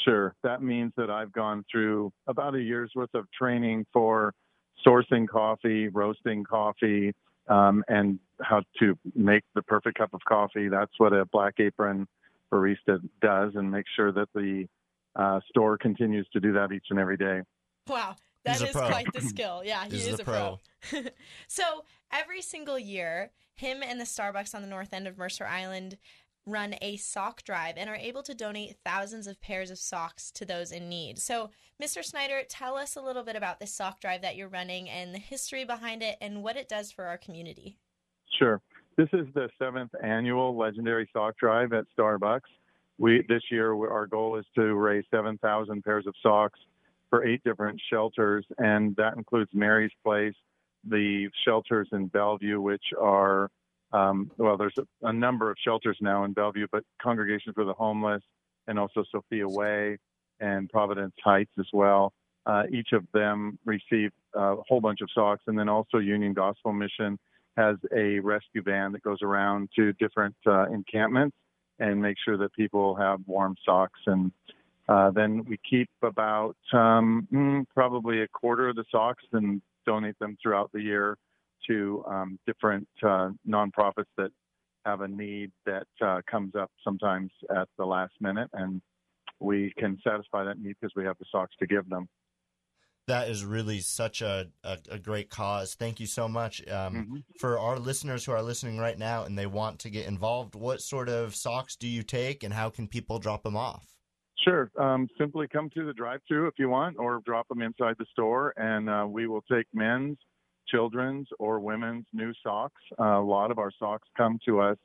Sure. 0.05 0.37
That 0.43 0.63
means 0.63 0.93
that 0.97 1.11
I've 1.11 1.33
gone 1.33 1.65
through 1.71 2.13
about 2.29 2.55
a 2.55 2.61
year's 2.63 2.93
worth 2.95 3.15
of 3.15 3.27
training 3.33 3.87
for 3.93 4.33
sourcing 4.87 5.29
coffee, 5.29 5.89
roasting 5.89 6.45
coffee, 6.45 7.13
um, 7.49 7.83
and 7.89 8.21
how 8.41 8.63
to 8.79 8.97
make 9.17 9.43
the 9.55 9.63
perfect 9.63 9.99
cup 9.99 10.15
of 10.15 10.21
coffee. 10.25 10.69
That's 10.69 10.93
what 10.99 11.13
a 11.13 11.25
black 11.27 11.55
apron 11.59 12.07
barista 12.53 13.01
does, 13.21 13.53
and 13.55 13.71
make 13.71 13.87
sure 13.97 14.13
that 14.13 14.29
the 14.35 14.67
uh, 15.17 15.41
store 15.49 15.79
continues 15.79 16.27
to 16.33 16.41
do 16.41 16.53
that 16.53 16.73
each 16.73 16.87
and 16.91 16.99
every 16.99 17.17
day. 17.17 17.41
Wow, 17.89 18.17
that 18.45 18.59
He's 18.59 18.69
is 18.69 18.77
pro. 18.77 18.89
quite 18.89 19.13
the 19.13 19.21
skill. 19.21 19.63
Yeah, 19.65 19.85
he 19.85 19.93
He's 19.93 20.07
is 20.09 20.17
the 20.17 20.23
a 20.23 20.25
pro. 20.25 20.61
so 21.49 21.85
every 22.13 22.43
single 22.43 22.79
year, 22.79 23.31
him 23.55 23.83
and 23.83 24.01
the 24.01 24.05
Starbucks 24.05 24.55
on 24.55 24.63
the 24.63 24.69
north 24.69 24.93
end 24.93 25.07
of 25.07 25.19
Mercer 25.19 25.47
Island 25.47 25.99
run 26.45 26.75
a 26.83 26.97
sock 26.97 27.45
drive 27.45 27.75
and 27.77 27.89
are 27.89 27.97
able 27.97 28.23
to 28.23 28.35
donate 28.35 28.77
thousands 28.85 29.27
of 29.27 29.41
pairs 29.41 29.71
of 29.71 29.79
socks 29.79 30.31
to 30.33 30.45
those 30.45 30.73
in 30.73 30.89
need. 30.89 31.19
So, 31.19 31.51
Mr. 31.81 32.05
Snyder, 32.05 32.43
tell 32.49 32.77
us 32.77 32.97
a 32.97 33.01
little 33.01 33.23
bit 33.23 33.37
about 33.37 33.61
this 33.61 33.73
sock 33.73 34.01
drive 34.01 34.23
that 34.23 34.35
you're 34.35 34.49
running 34.49 34.91
and 34.91 35.15
the 35.15 35.21
history 35.21 35.65
behind 35.65 36.03
it 36.03 36.17
and 36.21 36.43
what 36.43 36.57
it 36.57 36.69
does 36.69 36.91
for 36.91 37.05
our 37.05 37.17
community. 37.17 37.79
Sure. 38.39 38.61
This 38.97 39.09
is 39.15 39.27
the 39.35 39.49
seventh 39.59 39.93
annual 40.03 40.57
Legendary 40.57 41.09
Sock 41.13 41.39
Drive 41.39 41.73
at 41.73 41.87
Starbucks. 41.99 42.41
We 42.99 43.25
this 43.27 43.43
year 43.51 43.73
our 43.73 44.07
goal 44.07 44.37
is 44.37 44.45
to 44.55 44.75
raise 44.75 45.05
7,000 45.11 45.83
pairs 45.83 46.07
of 46.07 46.15
socks 46.23 46.59
for 47.09 47.25
eight 47.25 47.43
different 47.43 47.81
shelters, 47.91 48.45
and 48.59 48.95
that 48.97 49.17
includes 49.17 49.51
Mary's 49.55 49.93
Place, 50.05 50.35
the 50.87 51.29
shelters 51.45 51.89
in 51.93 52.09
Bellevue, 52.09 52.61
which 52.61 52.85
are 53.01 53.51
um, 53.95 54.31
well, 54.37 54.57
there's 54.59 54.77
a, 54.79 55.07
a 55.07 55.13
number 55.13 55.51
of 55.51 55.57
shelters 55.65 55.97
now 56.01 56.25
in 56.25 56.33
Bellevue, 56.33 56.67
but 56.71 56.85
Congregation 57.01 57.53
for 57.55 57.65
the 57.65 57.75
Homeless, 57.75 58.23
and 58.67 58.79
also 58.79 59.05
Sophia 59.11 59.49
Way 59.49 59.99
and 60.41 60.69
Providence 60.69 61.15
Heights 61.25 61.53
as 61.59 61.67
well. 61.73 62.13
Uh, 62.45 62.65
each 62.71 62.93
of 62.93 63.07
them 63.13 63.59
received 63.65 64.15
a 64.35 64.57
whole 64.69 64.81
bunch 64.81 65.01
of 65.01 65.09
socks, 65.15 65.43
and 65.47 65.59
then 65.59 65.69
also 65.69 65.99
Union 65.99 66.35
Gospel 66.35 66.73
Mission 66.73 67.19
has 67.57 67.77
a 67.95 68.19
rescue 68.21 68.63
van 68.63 68.93
that 68.93 69.03
goes 69.03 69.19
around 69.23 69.69
to 69.77 69.93
different 69.95 70.37
uh, 70.47 70.67
encampments 70.67 71.37
and 71.79 72.01
make 72.01 72.17
sure 72.25 72.37
that 72.37 72.53
people 72.55 72.95
have 72.95 73.21
warm 73.27 73.55
socks. 73.65 74.01
And 74.07 74.33
uh, 74.89 75.11
then 75.11 75.45
we 75.45 75.59
keep 75.69 75.89
about 76.03 76.57
um, 76.73 77.27
mm, 77.33 77.65
probably 77.75 78.23
a 78.23 78.29
quarter 78.29 78.69
of 78.69 78.77
the 78.77 78.85
socks 78.91 79.25
and 79.33 79.61
donate 79.87 80.19
them 80.19 80.37
throughout 80.43 80.71
the 80.73 80.81
year 80.81 81.17
to 81.69 82.05
um, 82.09 82.39
different 82.47 82.89
uh, 83.03 83.31
nonprofits 83.49 84.11
that 84.17 84.31
have 84.85 85.01
a 85.01 85.09
need 85.09 85.51
that 85.65 85.87
uh, 86.05 86.21
comes 86.29 86.55
up 86.55 86.71
sometimes 86.83 87.31
at 87.55 87.69
the 87.79 87.85
last 87.85 88.13
minute. 88.21 88.49
And 88.53 88.81
we 89.39 89.73
can 89.79 89.99
satisfy 90.05 90.45
that 90.45 90.59
need 90.59 90.77
because 90.81 90.93
we 90.97 91.05
have 91.05 91.19
the 91.19 91.27
socks 91.31 91.55
to 91.59 91.67
give 91.67 91.89
them. 91.89 92.09
That 93.09 93.29
is 93.29 93.45
really 93.45 93.81
such 93.81 94.23
a, 94.23 94.47
a, 94.63 94.79
a 94.91 94.99
great 94.99 95.29
cause. 95.29 95.75
Thank 95.75 95.99
you 95.99 96.07
so 96.07 96.29
much. 96.29 96.67
Um, 96.69 97.25
For 97.41 97.59
our 97.59 97.79
listeners 97.79 98.25
who 98.25 98.33
are 98.33 98.43
listening 98.43 98.79
right 98.79 98.99
now 98.99 99.25
and 99.25 99.37
they 99.37 99.47
want 99.47 99.81
to 99.81 99.91
get 99.91 100.07
involved, 100.07 100.55
what 100.55 100.81
sort 100.81 101.09
of 101.09 101.35
socks 101.35 101.75
do 101.75 101.89
you 101.89 102.05
take 102.05 102.45
and 102.45 102.55
how 102.55 102.71
can 102.71 102.87
people 102.87 103.19
drop 103.19 103.43
them 103.43 103.57
off? 103.57 103.85
Sure. 104.45 104.71
Um, 104.79 105.09
simply 105.19 105.47
come 105.49 105.69
to 105.71 105.85
the 105.85 105.93
drive-through 105.93 106.47
if 106.47 106.55
you 106.59 106.69
want, 106.69 106.97
or 106.99 107.21
drop 107.25 107.49
them 107.49 107.63
inside 107.63 107.97
the 107.99 108.07
store, 108.13 108.55
and 108.57 108.89
uh, 108.89 109.07
we 109.09 109.27
will 109.27 109.43
take 109.43 109.67
men's, 109.73 110.19
children's, 110.69 111.29
or 111.39 111.61
women's 111.61 112.07
new 112.13 112.33
socks. 112.43 112.83
Uh, 112.99 113.21
a 113.21 113.25
lot 113.25 113.51
of 113.51 113.59
our 113.59 113.71
socks 113.79 114.09
come 114.17 114.39
to 114.47 114.61
us 114.61 114.79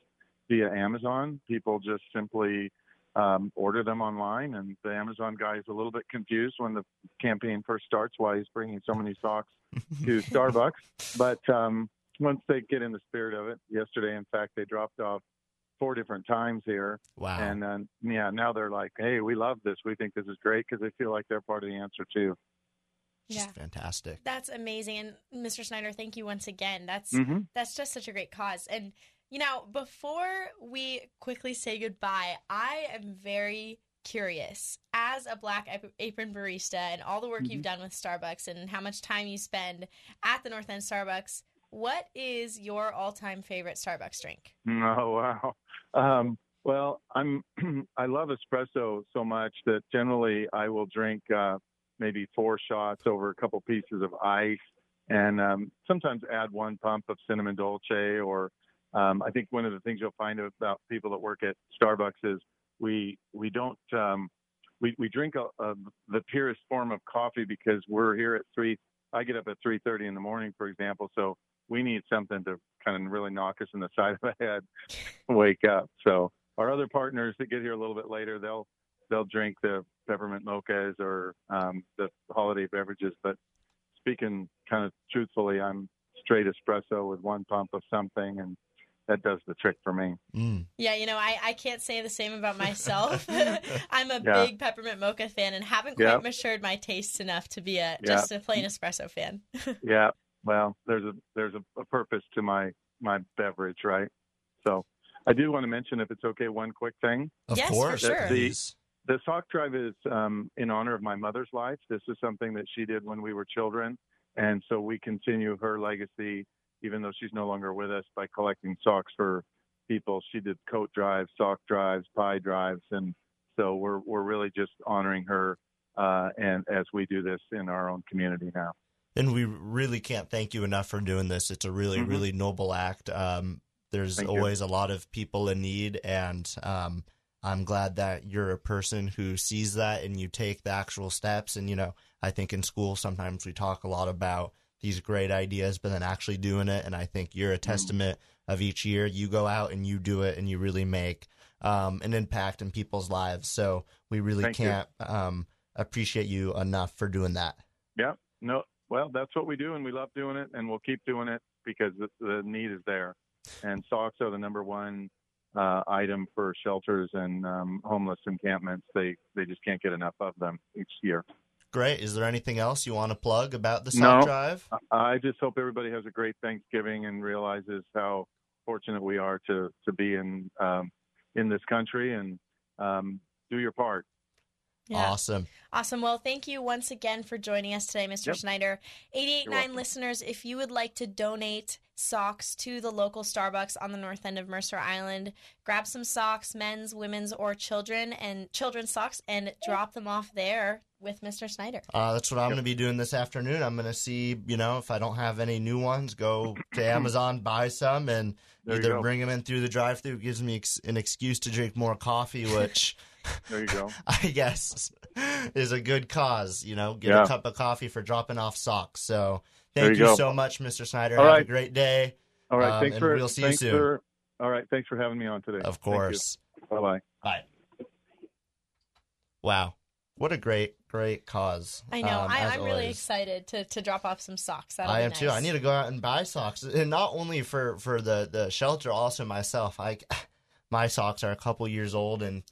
via 0.50 0.72
Amazon. 0.72 1.40
People 1.48 1.80
just 1.80 2.04
simply 2.16 2.72
um, 3.18 3.52
order 3.56 3.84
them 3.84 4.02
online, 4.02 4.54
and 4.56 4.78
the 4.84 4.94
Amazon 4.94 5.36
guy 5.40 5.58
is 5.58 5.64
a 5.68 5.74
little 5.74 5.92
bit 5.92 6.04
confused 6.10 6.56
when 6.60 6.74
the 6.74 6.84
campaign 7.20 7.64
first 7.66 7.86
starts 7.86 8.14
why 8.18 8.38
he's 8.38 8.48
bringing 8.54 8.80
so 8.86 8.94
many 8.94 9.16
socks 9.22 9.50
to 10.06 10.22
Starbucks. 10.22 10.72
But 11.18 11.40
um, 11.50 11.90
once 12.20 12.42
they 12.48 12.62
get 12.62 12.82
in 12.82 12.92
the 12.92 13.00
spirit 13.08 13.34
of 13.34 13.48
it, 13.48 13.60
yesterday, 13.70 14.16
in 14.16 14.26
fact, 14.32 14.52
they 14.56 14.66
dropped 14.66 15.00
off 15.00 15.22
four 15.80 15.96
different 15.96 16.26
times 16.28 16.64
here. 16.66 17.00
Wow. 17.18 17.40
And 17.40 17.64
uh, 17.64 17.78
yeah, 18.02 18.30
now 18.32 18.54
they're 18.54 18.72
like, 18.72 18.92
hey, 18.98 19.20
we 19.20 19.36
love 19.36 19.58
this. 19.64 19.76
We 19.86 19.96
think 19.96 20.14
this 20.14 20.26
is 20.26 20.38
great 20.44 20.66
because 20.70 20.82
they 20.82 20.92
feel 20.98 21.12
like 21.12 21.26
they're 21.30 21.42
part 21.42 21.64
of 21.64 21.70
the 21.70 21.76
answer 21.76 22.06
too. 22.14 22.36
Yeah. 23.30 23.48
Fantastic. 23.48 24.20
That's 24.24 24.50
amazing. 24.50 25.14
And 25.32 25.46
Mr. 25.46 25.66
Snyder, 25.66 25.92
thank 25.92 26.16
you 26.18 26.26
once 26.26 26.48
again. 26.48 26.86
That's 26.86 27.12
Mhm. 27.14 27.48
that's 27.54 27.76
just 27.76 27.92
such 27.94 28.08
a 28.08 28.12
great 28.14 28.32
cause. 28.32 28.68
And 28.68 28.94
you 29.30 29.40
know, 29.40 29.66
before 29.72 30.48
we 30.62 31.02
quickly 31.20 31.54
say 31.54 31.78
goodbye, 31.80 32.36
I 32.50 32.88
am 32.94 33.16
very 33.22 33.80
curious 34.04 34.78
as 34.94 35.28
a 35.30 35.36
black 35.36 35.68
apron 36.00 36.34
barista 36.34 36.76
and 36.76 37.02
all 37.02 37.20
the 37.20 37.28
work 37.28 37.42
you've 37.44 37.62
done 37.62 37.82
with 37.82 37.92
Starbucks 37.92 38.48
and 38.48 38.70
how 38.70 38.80
much 38.80 39.02
time 39.02 39.28
you 39.28 39.38
spend 39.38 39.86
at 40.24 40.44
the 40.44 40.50
North 40.50 40.70
End 40.70 40.82
Starbucks, 40.82 41.44
what 41.72 42.06
is 42.16 42.58
your 42.58 42.94
all-time 42.94 43.42
favorite 43.42 43.76
Starbucks 43.76 44.22
drink? 44.22 44.56
Oh 44.68 45.12
wow. 45.12 45.54
Um, 45.94 46.38
well, 46.64 47.02
I'm 47.16 47.42
I 47.98 48.06
love 48.06 48.30
espresso 48.30 49.02
so 49.12 49.26
much 49.26 49.54
that 49.66 49.82
generally 49.92 50.48
I 50.54 50.70
will 50.70 50.86
drink 50.94 51.24
uh, 51.36 51.58
maybe 52.00 52.28
four 52.34 52.58
shots 52.70 53.02
over 53.06 53.30
a 53.30 53.36
couple 53.36 53.62
pieces 53.62 54.02
of 54.02 54.14
ice, 54.24 54.58
and 55.10 55.42
um, 55.42 55.72
sometimes 55.88 56.22
add 56.32 56.52
one 56.52 56.78
pump 56.78 57.06
of 57.10 57.18
cinnamon 57.30 57.56
dolce. 57.56 58.20
Or 58.20 58.52
um, 58.94 59.22
I 59.22 59.32
think 59.32 59.48
one 59.52 59.66
of 59.66 59.74
the 59.74 59.80
things 59.82 60.00
you'll 60.02 60.12
find 60.18 60.40
about 60.40 60.82
people 60.90 61.12
that 61.12 61.22
work 61.22 61.44
at 61.44 61.56
Starbucks 61.82 62.12
is 62.24 62.40
we 62.80 63.18
we 63.34 63.50
don't 63.50 63.78
um, 63.94 64.30
we 64.82 64.96
we 64.98 65.10
drink 65.10 65.36
a, 65.36 65.64
a, 65.64 65.74
the 66.08 66.22
purest 66.30 66.62
form 66.70 66.92
of 66.92 67.00
coffee 67.06 67.46
because 67.46 67.82
we're 67.88 68.16
here 68.16 68.36
at 68.36 68.44
three. 68.54 68.78
I 69.14 69.24
get 69.24 69.36
up 69.36 69.48
at 69.48 69.58
three 69.62 69.80
thirty 69.84 70.08
in 70.08 70.14
the 70.14 70.20
morning, 70.20 70.54
for 70.58 70.68
example, 70.68 71.10
so 71.16 71.36
we 71.70 71.84
need 71.84 72.02
something 72.12 72.44
to 72.46 72.58
kind 72.84 73.06
of 73.06 73.12
really 73.12 73.32
knock 73.32 73.56
us 73.62 73.68
in 73.74 73.80
the 73.80 73.90
side 73.96 74.14
of 74.14 74.20
the 74.22 74.34
head, 74.40 74.62
wake 75.28 75.64
up. 75.70 75.90
So 76.06 76.32
our 76.58 76.72
other 76.72 76.88
partners 76.88 77.36
that 77.40 77.50
get 77.50 77.62
here 77.62 77.74
a 77.74 77.78
little 77.78 77.96
bit 77.96 78.10
later, 78.10 78.40
they'll 78.40 78.68
they'll 79.10 79.26
drink 79.26 79.56
the 79.62 79.84
peppermint 80.08 80.46
mochas 80.46 81.00
or 81.00 81.34
um, 81.50 81.84
the 81.98 82.10
holiday 82.32 82.68
beverages. 82.72 83.14
But 83.24 83.36
speaking 83.98 84.48
kind 84.70 84.86
of 84.86 84.92
truthfully, 85.12 85.60
I'm 85.60 85.90
straight 86.20 86.48
espresso 86.48 87.10
with 87.10 87.22
one 87.22 87.46
pump 87.46 87.70
of 87.74 87.82
something, 87.90 88.40
and 88.40 88.56
that 89.08 89.22
does 89.22 89.40
the 89.48 89.54
trick 89.56 89.78
for 89.84 89.94
me. 89.94 90.16
Yeah, 90.78 90.94
you 90.96 91.06
know, 91.08 91.18
I, 91.18 91.38
I 91.44 91.54
can't 91.54 91.82
say 91.82 92.02
the 92.02 92.10
same 92.10 92.34
about 92.34 92.58
myself. 92.58 93.26
I'm 93.90 94.12
a 94.12 94.20
Yeah. 94.20 94.46
big 94.46 94.60
peppermint 94.60 95.00
mocha 95.00 95.28
fan 95.30 95.54
and 95.54 95.64
haven't 95.64 95.96
quite 95.96 96.06
Yep. 96.06 96.24
matured 96.24 96.62
my 96.62 96.76
taste 96.76 97.20
enough 97.20 97.48
to 97.50 97.62
be 97.62 97.78
a 97.80 97.98
Yeah. 98.04 98.16
just 98.18 98.32
a 98.32 98.40
plain 98.40 98.64
espresso 98.66 99.10
fan. 99.10 99.42
yeah. 99.82 100.12
Well, 100.44 100.78
there's 100.86 101.04
a 101.04 101.14
there's 101.36 101.56
a, 101.56 101.82
a 101.82 101.86
purpose 101.86 102.24
to 102.36 102.42
my 102.42 102.72
my 103.02 103.20
beverage, 103.38 103.80
right? 103.84 104.08
So 104.66 104.86
I 105.26 105.34
do 105.34 105.52
want 105.52 105.64
to 105.64 105.68
mention, 105.68 106.00
if 106.00 106.10
it's 106.12 106.24
okay, 106.24 106.48
one 106.48 106.72
quick 106.72 106.94
thing. 107.02 107.30
Of 107.50 107.58
Yes, 107.58 107.70
for 107.70 107.74
course, 107.74 108.02
That 108.04 108.08
sure. 108.18 108.30
The, 108.30 108.56
the 109.08 109.20
sock 109.26 109.50
drive 109.50 109.76
is 109.76 109.94
um, 110.10 110.50
in 110.58 110.70
honor 110.70 110.94
of 110.94 111.02
my 111.02 111.16
mother's 111.16 111.50
life. 111.54 111.80
This 111.90 112.02
is 112.08 112.18
something 112.22 112.54
that 112.54 112.66
she 112.76 112.86
did 112.86 113.04
when 113.06 113.22
we 113.22 113.34
were 113.34 113.46
children, 113.46 113.98
and 114.36 114.64
so 114.70 114.80
we 114.80 115.00
continue 115.00 115.58
her 115.58 115.80
legacy, 115.80 116.46
even 116.84 117.02
though 117.02 117.12
she's 117.20 117.32
no 117.34 117.48
longer 117.48 117.74
with 117.74 117.92
us, 117.92 118.04
by 118.16 118.28
collecting 118.34 118.76
socks 118.84 119.12
for 119.16 119.44
people. 119.88 120.22
She 120.32 120.40
did 120.40 120.58
coat 120.70 120.90
drives, 120.94 121.30
sock 121.38 121.60
drives, 121.68 122.06
pie 122.16 122.40
drives, 122.40 122.82
and 122.92 123.14
so 123.60 123.76
we're 123.76 124.00
we're 124.00 124.22
really 124.24 124.52
just 124.56 124.72
honoring 124.86 125.26
her, 125.28 125.58
uh, 125.98 126.30
and 126.38 126.64
as 126.70 126.86
we 126.94 127.06
do 127.08 127.22
this 127.22 127.40
in 127.52 127.70
our 127.70 127.90
own 127.90 128.04
community 128.10 128.52
now. 128.54 128.72
And 129.16 129.34
we 129.34 129.46
really 129.46 130.00
can't 130.00 130.30
thank 130.30 130.54
you 130.54 130.64
enough 130.64 130.88
for 130.88 131.02
doing 131.02 131.28
this. 131.28 131.50
It's 131.50 131.66
a 131.66 131.72
really, 131.72 132.00
Mhm. 132.00 132.08
really 132.08 132.32
noble 132.32 132.74
act. 132.74 133.10
Um, 133.10 133.62
there's 133.92 134.18
Thank 134.18 134.30
you. 134.30 134.36
always 134.36 134.62
a 134.62 134.68
lot 134.68 134.92
of 134.92 135.10
people 135.12 135.50
in 135.50 135.62
need, 135.62 136.00
and 136.04 136.54
um, 136.62 137.04
I'm 137.42 137.64
glad 137.64 137.96
that 137.96 138.26
you're 138.26 138.52
a 138.52 138.58
person 138.60 139.08
who 139.08 139.38
sees 139.38 139.74
that 139.76 140.04
and 140.04 140.20
you 140.20 140.28
take 140.28 140.64
the 140.64 140.70
actual 140.72 141.10
steps. 141.10 141.56
And, 141.56 141.70
you 141.70 141.76
know, 141.76 141.96
I 142.22 142.30
think 142.32 142.54
in 142.54 142.62
school 142.62 142.96
sometimes 142.96 143.46
we 143.46 143.54
talk 143.54 143.84
a 143.84 143.88
lot 143.88 144.08
about 144.08 144.54
these 144.82 145.00
great 145.02 145.32
ideas, 145.32 145.78
but 145.78 145.90
then 145.90 146.04
actually 146.04 146.38
doing 146.38 146.68
it. 146.68 146.86
And 146.86 146.96
I 146.96 147.06
think 147.06 147.32
you're 147.34 147.50
Mm-hmm. 147.50 147.56
a 147.56 147.60
testament 147.60 148.20
of 148.48 148.62
each 148.62 148.86
year. 148.86 149.06
You 149.06 149.28
go 149.28 149.48
out 149.48 149.72
and 149.72 149.86
you 149.86 150.00
do 150.00 150.22
it 150.22 150.38
and 150.38 150.48
you 150.50 150.58
really 150.58 150.86
make 150.86 151.28
um, 151.62 152.02
an 152.04 152.14
impact 152.14 152.62
in 152.62 152.72
people's 152.72 153.10
lives. 153.10 153.48
So 153.48 153.86
we 154.10 154.20
really 154.20 154.44
Thank 154.44 154.58
can't 154.58 154.88
um, 155.00 155.48
appreciate 155.76 156.28
you 156.28 156.54
enough 156.56 156.94
for 156.96 157.08
doing 157.08 157.34
that. 157.34 157.56
Yeah. 157.98 158.14
No. 158.42 158.64
Well, 158.90 159.10
that's 159.14 159.36
what 159.36 159.48
we 159.48 159.58
do, 159.58 159.76
and 159.76 159.84
we 159.84 159.92
love 159.92 160.10
doing 160.16 160.38
it, 160.38 160.50
and 160.54 160.70
we'll 160.70 160.80
keep 160.80 161.02
doing 161.06 161.28
it 161.28 161.42
because 161.66 161.92
the, 162.00 162.08
the 162.22 162.42
need 162.46 162.72
is 162.72 162.80
there. 162.86 163.16
And 163.62 163.84
socks 163.90 164.16
are 164.22 164.32
the 164.32 164.38
number 164.38 164.64
one 164.64 165.10
uh, 165.56 165.82
item 165.88 166.26
for 166.34 166.54
shelters 166.64 167.10
and 167.14 167.46
um, 167.46 167.82
homeless 167.84 168.20
encampments. 168.26 168.86
They 168.96 169.18
they 169.36 169.46
just 169.46 169.62
can't 169.64 169.82
get 169.82 169.92
enough 169.92 170.16
of 170.22 170.34
them 170.38 170.60
each 170.80 170.92
year. 171.04 171.26
Great. 171.74 172.00
Is 172.00 172.16
there 172.16 172.24
anything 172.24 172.60
else 172.60 172.88
you 172.88 172.94
want 172.94 173.12
to 173.12 173.18
plug 173.18 173.54
about 173.54 173.86
the 173.86 173.92
sock 173.92 174.22
no, 174.22 174.26
drive? 174.26 174.68
I 174.92 174.98
I 174.98 175.18
just 175.18 175.40
hope 175.40 175.56
everybody 175.58 175.92
has 175.92 176.06
a 176.06 176.12
great 176.12 176.36
Thanksgiving 176.42 177.06
and 177.06 177.24
realizes 177.24 177.84
how 177.94 178.26
fortunate 178.66 179.02
we 179.02 179.18
are 179.18 179.40
to 179.48 179.70
to 179.86 179.94
be 179.94 180.16
in 180.16 180.50
um, 180.60 180.92
in 181.36 181.50
this 181.50 181.62
country 181.68 182.14
and 182.14 182.40
um, 182.80 183.20
do 183.50 183.58
your 183.58 183.72
part. 183.72 184.06
Yeah. 184.88 185.10
Awesome. 185.10 185.48
Awesome. 185.74 186.02
Well, 186.02 186.18
thank 186.18 186.48
you 186.48 186.62
once 186.62 186.92
again 186.92 187.24
for 187.24 187.38
joining 187.38 187.74
us 187.74 187.88
today, 187.88 188.08
Mr. 188.08 188.28
Yep. 188.28 188.38
Snyder. 188.38 188.80
You're 189.14 189.24
889 189.24 189.76
listeners, 189.76 190.22
if 190.22 190.46
you 190.46 190.56
would 190.58 190.72
like 190.72 190.96
to 190.96 191.08
donate 191.08 191.78
socks 192.00 192.56
to 192.56 192.80
the 192.80 192.92
local 192.92 193.24
Starbucks 193.24 193.76
on 193.82 193.92
the 193.92 193.98
north 193.98 194.26
end 194.26 194.38
of 194.38 194.48
Mercer 194.48 194.78
Island, 194.78 195.34
grab 195.66 195.88
some 195.88 196.04
socks, 196.04 196.54
men's, 196.56 196.94
women's, 196.94 197.34
or 197.34 197.54
children 197.56 198.14
and 198.14 198.52
children's 198.54 198.92
socks, 198.92 199.22
and 199.28 199.54
drop 199.66 199.94
them 199.94 200.08
off 200.08 200.32
there 200.36 200.82
with 201.00 201.22
Mr. 201.22 201.50
Snyder. 201.50 201.82
Uh, 201.94 202.14
that's 202.14 202.32
what 202.32 202.40
I'm 202.40 202.48
going 202.50 202.58
to 202.58 202.64
be 202.64 202.76
doing 202.76 202.98
this 202.98 203.14
afternoon. 203.14 203.62
I'm 203.62 203.76
going 203.76 203.86
to 203.88 203.94
see, 203.94 204.36
you 204.48 204.58
know, 204.58 204.78
if 204.78 204.90
I 204.92 205.00
don't 205.00 205.16
have 205.16 205.40
any 205.40 205.60
new 205.60 205.80
ones, 205.80 206.14
go 206.14 206.56
to 206.76 206.84
Amazon, 206.86 207.40
buy 207.42 207.68
some, 207.68 208.10
and 208.10 208.36
There 208.66 208.78
either 208.78 209.00
bring 209.02 209.20
them 209.20 209.30
in 209.30 209.42
through 209.42 209.62
the 209.62 209.70
drive-through. 209.70 210.18
Gives 210.18 210.42
me 210.42 210.56
ex- 210.58 210.80
an 210.86 210.98
excuse 210.98 211.40
to 211.42 211.52
drink 211.52 211.76
more 211.76 211.96
coffee, 211.96 212.46
which 212.46 212.96
There 213.50 213.60
you 213.62 213.66
go. 213.68 213.90
I 214.08 214.28
guess 214.34 214.92
is 215.56 215.72
a 215.72 215.82
good 215.82 216.10
cause. 216.10 216.64
You 216.64 216.76
know, 216.76 216.94
get 216.94 217.10
Yeah. 217.10 217.24
a 217.24 217.28
cup 217.28 217.46
of 217.46 217.56
coffee 217.56 217.88
for 217.90 218.02
dropping 218.02 218.38
off 218.38 218.56
socks. 218.56 219.02
So 219.02 219.42
There 219.42 219.42
thank 219.82 219.98
you 219.98 220.08
you, 220.08 220.16
so 220.16 220.34
much, 220.34 220.60
Mr. 220.60 220.86
Snyder. 220.86 221.20
All 221.20 221.26
have 221.26 221.42
a 221.42 221.44
great 221.44 221.74
day. 221.74 222.16
All 222.50 222.60
right. 222.60 222.72
Um, 222.72 222.82
thanks 222.82 222.96
and 222.96 223.02
for 223.02 223.16
we'll 223.16 223.28
see 223.28 223.46
you 223.46 223.54
soon. 223.54 223.72
for 223.72 224.02
all 224.40 224.50
right. 224.50 224.66
Thanks 224.70 224.88
for 224.88 224.98
having 224.98 225.18
me 225.18 225.28
on 225.28 225.42
today. 225.42 225.60
Of 225.60 225.82
course. 225.82 226.38
Bye 226.70 226.80
bye. 226.80 227.02
Bye. 227.24 227.42
Wow, 229.44 229.76
what 230.18 230.32
a 230.32 230.38
great, 230.38 230.76
great 230.88 231.26
cause. 231.26 231.84
I 231.92 232.02
know. 232.02 232.22
um, 232.22 232.28
I, 232.30 232.48
I'm 232.48 232.64
really 232.64 232.90
excited 232.90 233.48
to, 233.48 233.64
to 233.66 233.82
drop 233.82 234.04
off 234.04 234.20
some 234.20 234.36
socks. 234.36 234.76
That'll 234.76 234.92
I 234.92 235.00
be 235.00 235.06
am 235.06 235.12
too. 235.12 235.30
I 235.30 235.40
need 235.40 235.54
to 235.54 235.60
go 235.60 235.70
out 235.70 235.88
and 235.88 236.02
buy 236.02 236.24
socks, 236.24 236.64
and 236.64 236.90
not 236.90 237.12
only 237.14 237.44
for 237.44 237.78
for 237.78 238.02
the 238.02 238.28
the 238.32 238.50
shelter, 238.50 238.92
also 238.92 239.26
myself. 239.26 239.80
I 239.80 240.00
my 240.72 240.88
socks 240.88 241.24
are 241.24 241.32
a 241.32 241.36
couple 241.36 241.68
years 241.68 241.96
old, 241.96 242.24
and 242.24 242.44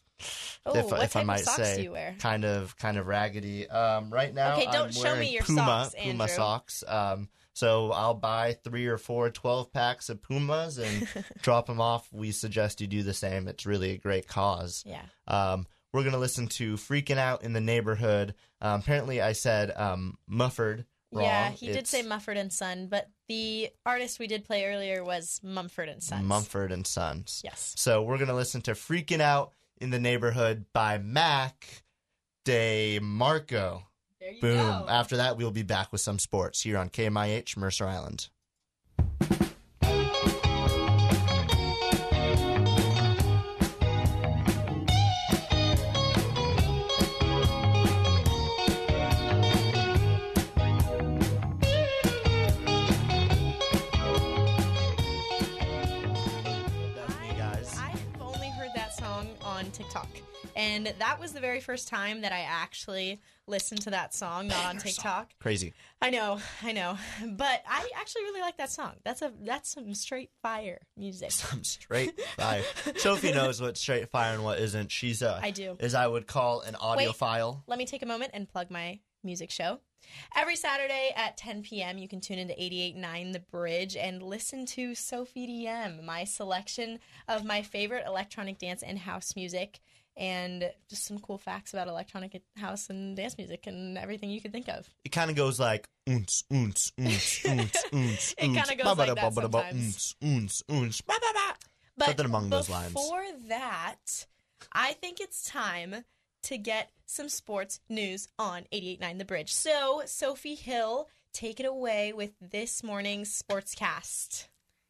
Oh, 0.65 0.75
if, 0.75 0.85
what 0.85 1.03
if 1.03 1.15
I 1.15 1.19
type 1.19 1.21
of 1.21 1.27
might 1.27 1.39
socks 1.41 1.57
say, 1.57 1.75
do 1.77 1.83
you 1.83 1.91
wear? 1.91 2.15
kind 2.19 2.43
of 2.45 2.75
kind 2.77 2.97
of 2.97 3.05
raggedy. 3.07 3.69
Um, 3.69 4.09
right 4.11 4.33
now, 4.33 4.53
Okay, 4.53 4.65
don't 4.71 4.87
I'm 4.87 4.91
show 4.91 5.03
wearing 5.03 5.19
me 5.19 5.33
your 5.33 5.43
Puma 5.43 5.61
socks, 5.91 5.95
Puma 6.01 6.23
Andrew. 6.23 6.27
socks. 6.35 6.83
Um, 6.87 7.29
so 7.53 7.91
I'll 7.91 8.13
buy 8.15 8.57
three 8.63 8.87
or 8.87 8.97
four 8.97 9.29
12 9.29 9.71
packs 9.71 10.09
of 10.09 10.21
Pumas 10.21 10.77
and 10.77 11.07
drop 11.41 11.67
them 11.67 11.79
off. 11.79 12.07
We 12.11 12.31
suggest 12.31 12.81
you 12.81 12.87
do 12.87 13.03
the 13.03 13.13
same. 13.13 13.47
It's 13.47 13.65
really 13.65 13.91
a 13.91 13.97
great 13.97 14.27
cause. 14.27 14.83
Yeah. 14.85 15.03
Um, 15.27 15.67
we're 15.93 16.03
gonna 16.03 16.17
listen 16.17 16.47
to 16.47 16.73
"Freaking 16.75 17.17
Out 17.17 17.43
in 17.43 17.53
the 17.53 17.61
Neighborhood." 17.61 18.33
Um, 18.59 18.81
apparently, 18.81 19.21
I 19.21 19.31
said 19.33 19.71
um, 19.75 20.17
Mufford. 20.29 20.85
Wrong. 21.13 21.23
Yeah, 21.23 21.51
he 21.51 21.67
did 21.71 21.87
say 21.87 22.01
Mumford 22.01 22.35
and 22.35 22.51
Son, 22.51 22.87
but 22.87 23.07
the 23.29 23.69
artist 23.85 24.19
we 24.19 24.27
did 24.27 24.43
play 24.43 24.65
earlier 24.65 25.01
was 25.05 25.39
Mumford 25.41 25.87
and 25.87 26.03
Sons. 26.03 26.25
Mumford 26.25 26.73
and 26.73 26.85
Sons. 26.85 27.39
Yes. 27.45 27.73
So 27.77 28.01
we're 28.01 28.17
gonna 28.17 28.33
listen 28.35 28.59
to 28.63 28.71
"Freaking 28.71 29.21
Out 29.21 29.53
in 29.79 29.89
the 29.89 29.99
Neighborhood" 29.99 30.65
by 30.73 30.97
Mac. 30.97 31.83
De 32.45 32.99
Marco. 32.99 33.87
There 34.19 34.31
you 34.31 34.39
Boom. 34.41 34.57
go. 34.57 34.85
After 34.87 35.17
that, 35.17 35.35
we'll 35.35 35.51
be 35.51 35.63
back 35.63 35.91
with 35.91 35.99
some 35.99 36.19
sports 36.19 36.61
here 36.61 36.77
on 36.77 36.89
KMIH 36.89 37.57
Mercer 37.57 37.87
Island. 37.87 38.29
And 60.75 60.93
that 60.99 61.19
was 61.21 61.31
the 61.31 61.39
very 61.39 61.61
first 61.61 61.87
time 61.87 62.21
that 62.21 62.33
I 62.33 62.41
actually 62.41 63.21
listened 63.47 63.81
to 63.83 63.91
that 63.91 64.13
song, 64.13 64.47
not 64.47 64.65
on 64.65 64.77
TikTok. 64.77 65.31
Crazy. 65.39 65.73
I 66.01 66.09
know, 66.09 66.39
I 66.61 66.73
know. 66.73 66.97
But 67.25 67.63
I 67.65 67.89
actually 67.95 68.23
really 68.23 68.41
like 68.41 68.57
that 68.57 68.69
song. 68.69 68.93
That's 69.05 69.21
a 69.21 69.31
that's 69.43 69.69
some 69.69 69.93
straight 69.93 70.31
fire 70.41 70.81
music. 70.97 71.31
Some 71.31 71.63
straight 71.63 72.19
fire. 72.37 72.63
Sophie 72.97 73.31
knows 73.31 73.61
what's 73.61 73.79
straight 73.79 74.09
fire 74.09 74.33
and 74.33 74.43
what 74.43 74.59
isn't. 74.59 74.91
She's 74.91 75.21
a, 75.21 75.39
I 75.41 75.51
do. 75.51 75.77
as 75.79 75.95
I 75.95 76.07
would 76.07 76.27
call, 76.27 76.59
an 76.61 76.73
audiophile. 76.73 77.61
Let 77.67 77.77
me 77.79 77.85
take 77.85 78.03
a 78.03 78.07
moment 78.07 78.31
and 78.33 78.47
plug 78.47 78.69
my 78.69 78.99
music 79.23 79.51
show. 79.51 79.79
Every 80.35 80.55
Saturday 80.55 81.11
at 81.15 81.37
10 81.37 81.63
p.m., 81.63 81.97
you 81.97 82.07
can 82.07 82.21
tune 82.21 82.37
into 82.37 82.53
88.9 82.53 83.33
The 83.33 83.39
Bridge 83.39 83.95
and 83.95 84.21
listen 84.21 84.65
to 84.67 84.93
Sophie 84.93 85.47
DM, 85.47 86.03
my 86.03 86.23
selection 86.23 86.99
of 87.27 87.43
my 87.43 87.61
favorite 87.61 88.03
electronic 88.05 88.59
dance 88.59 88.83
and 88.83 88.99
house 88.99 89.35
music, 89.35 89.79
and 90.17 90.71
just 90.89 91.05
some 91.05 91.19
cool 91.19 91.37
facts 91.37 91.73
about 91.73 91.87
electronic 91.87 92.41
house 92.57 92.89
and 92.89 93.15
dance 93.15 93.37
music 93.37 93.67
and 93.67 93.97
everything 93.97 94.29
you 94.29 94.41
could 94.41 94.51
think 94.51 94.69
of. 94.69 94.89
It 95.03 95.09
kind 95.09 95.29
of 95.29 95.35
goes 95.35 95.59
like 95.59 95.87
oons, 96.09 96.43
oons, 96.53 96.91
oons, 96.99 97.41
oons, 97.45 97.83
oons. 97.93 98.35
It 98.37 98.41
kinda 98.41 98.75
goes 98.75 98.97
like 98.97 99.15
that 99.15 99.33
sometimes. 99.33 100.15
Oons, 100.23 100.23
oons, 100.23 100.63
oons, 100.71 101.01
ba, 101.01 101.13
ba, 101.19 101.27
ba. 101.33 101.55
But 101.97 102.05
Something 102.07 102.25
among 102.25 102.49
those 102.49 102.69
lines. 102.69 102.93
Before 102.93 103.25
that, 103.47 104.25
I 104.71 104.93
think 104.93 105.19
it's 105.21 105.43
time 105.49 106.03
to 106.43 106.57
get 106.57 106.91
some 107.05 107.29
sports 107.29 107.79
news 107.89 108.27
on 108.37 108.63
88.9 108.71 109.17
The 109.17 109.25
Bridge. 109.25 109.53
So, 109.53 110.03
Sophie 110.05 110.55
Hill, 110.55 111.07
take 111.33 111.59
it 111.59 111.65
away 111.65 112.13
with 112.13 112.31
this 112.41 112.83
morning's 112.83 113.41
sportscast. 113.41 114.47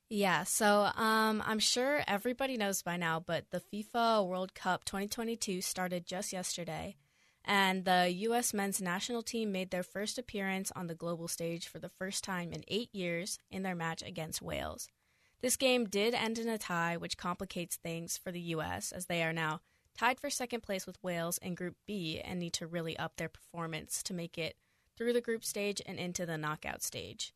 Yeah, 0.09 0.43
so 0.43 0.91
um, 0.95 1.41
I'm 1.45 1.57
sure 1.57 2.03
everybody 2.07 2.57
knows 2.57 2.83
by 2.83 2.95
now, 2.95 3.19
but 3.19 3.45
the 3.49 3.59
FIFA 3.59 4.27
World 4.27 4.53
Cup 4.53 4.85
2022 4.85 5.61
started 5.61 6.05
just 6.05 6.31
yesterday, 6.31 6.95
and 7.43 7.85
the 7.85 8.11
U.S. 8.11 8.53
men's 8.53 8.79
national 8.79 9.23
team 9.23 9.51
made 9.51 9.71
their 9.71 9.81
first 9.83 10.19
appearance 10.19 10.71
on 10.75 10.85
the 10.85 10.93
global 10.93 11.27
stage 11.27 11.67
for 11.67 11.79
the 11.79 11.89
first 11.89 12.23
time 12.23 12.53
in 12.53 12.63
eight 12.67 12.93
years 12.93 13.39
in 13.49 13.63
their 13.63 13.73
match 13.73 14.03
against 14.03 14.43
Wales. 14.43 14.87
This 15.41 15.57
game 15.57 15.85
did 15.85 16.13
end 16.13 16.37
in 16.37 16.49
a 16.49 16.59
tie, 16.59 16.97
which 16.97 17.17
complicates 17.17 17.75
things 17.75 18.15
for 18.15 18.31
the 18.31 18.41
U.S., 18.41 18.91
as 18.91 19.07
they 19.07 19.23
are 19.23 19.33
now 19.33 19.61
tied 19.97 20.19
for 20.19 20.29
second 20.29 20.61
place 20.61 20.85
with 20.85 21.03
Wales 21.03 21.39
in 21.39 21.55
Group 21.55 21.77
B 21.87 22.21
and 22.23 22.39
need 22.39 22.53
to 22.53 22.67
really 22.67 22.97
up 22.97 23.17
their 23.17 23.29
performance 23.29 24.03
to 24.03 24.13
make 24.13 24.37
it 24.37 24.55
through 24.95 25.13
the 25.13 25.21
group 25.21 25.43
stage 25.43 25.81
and 25.85 25.97
into 25.97 26.27
the 26.27 26.37
knockout 26.37 26.83
stage. 26.83 27.33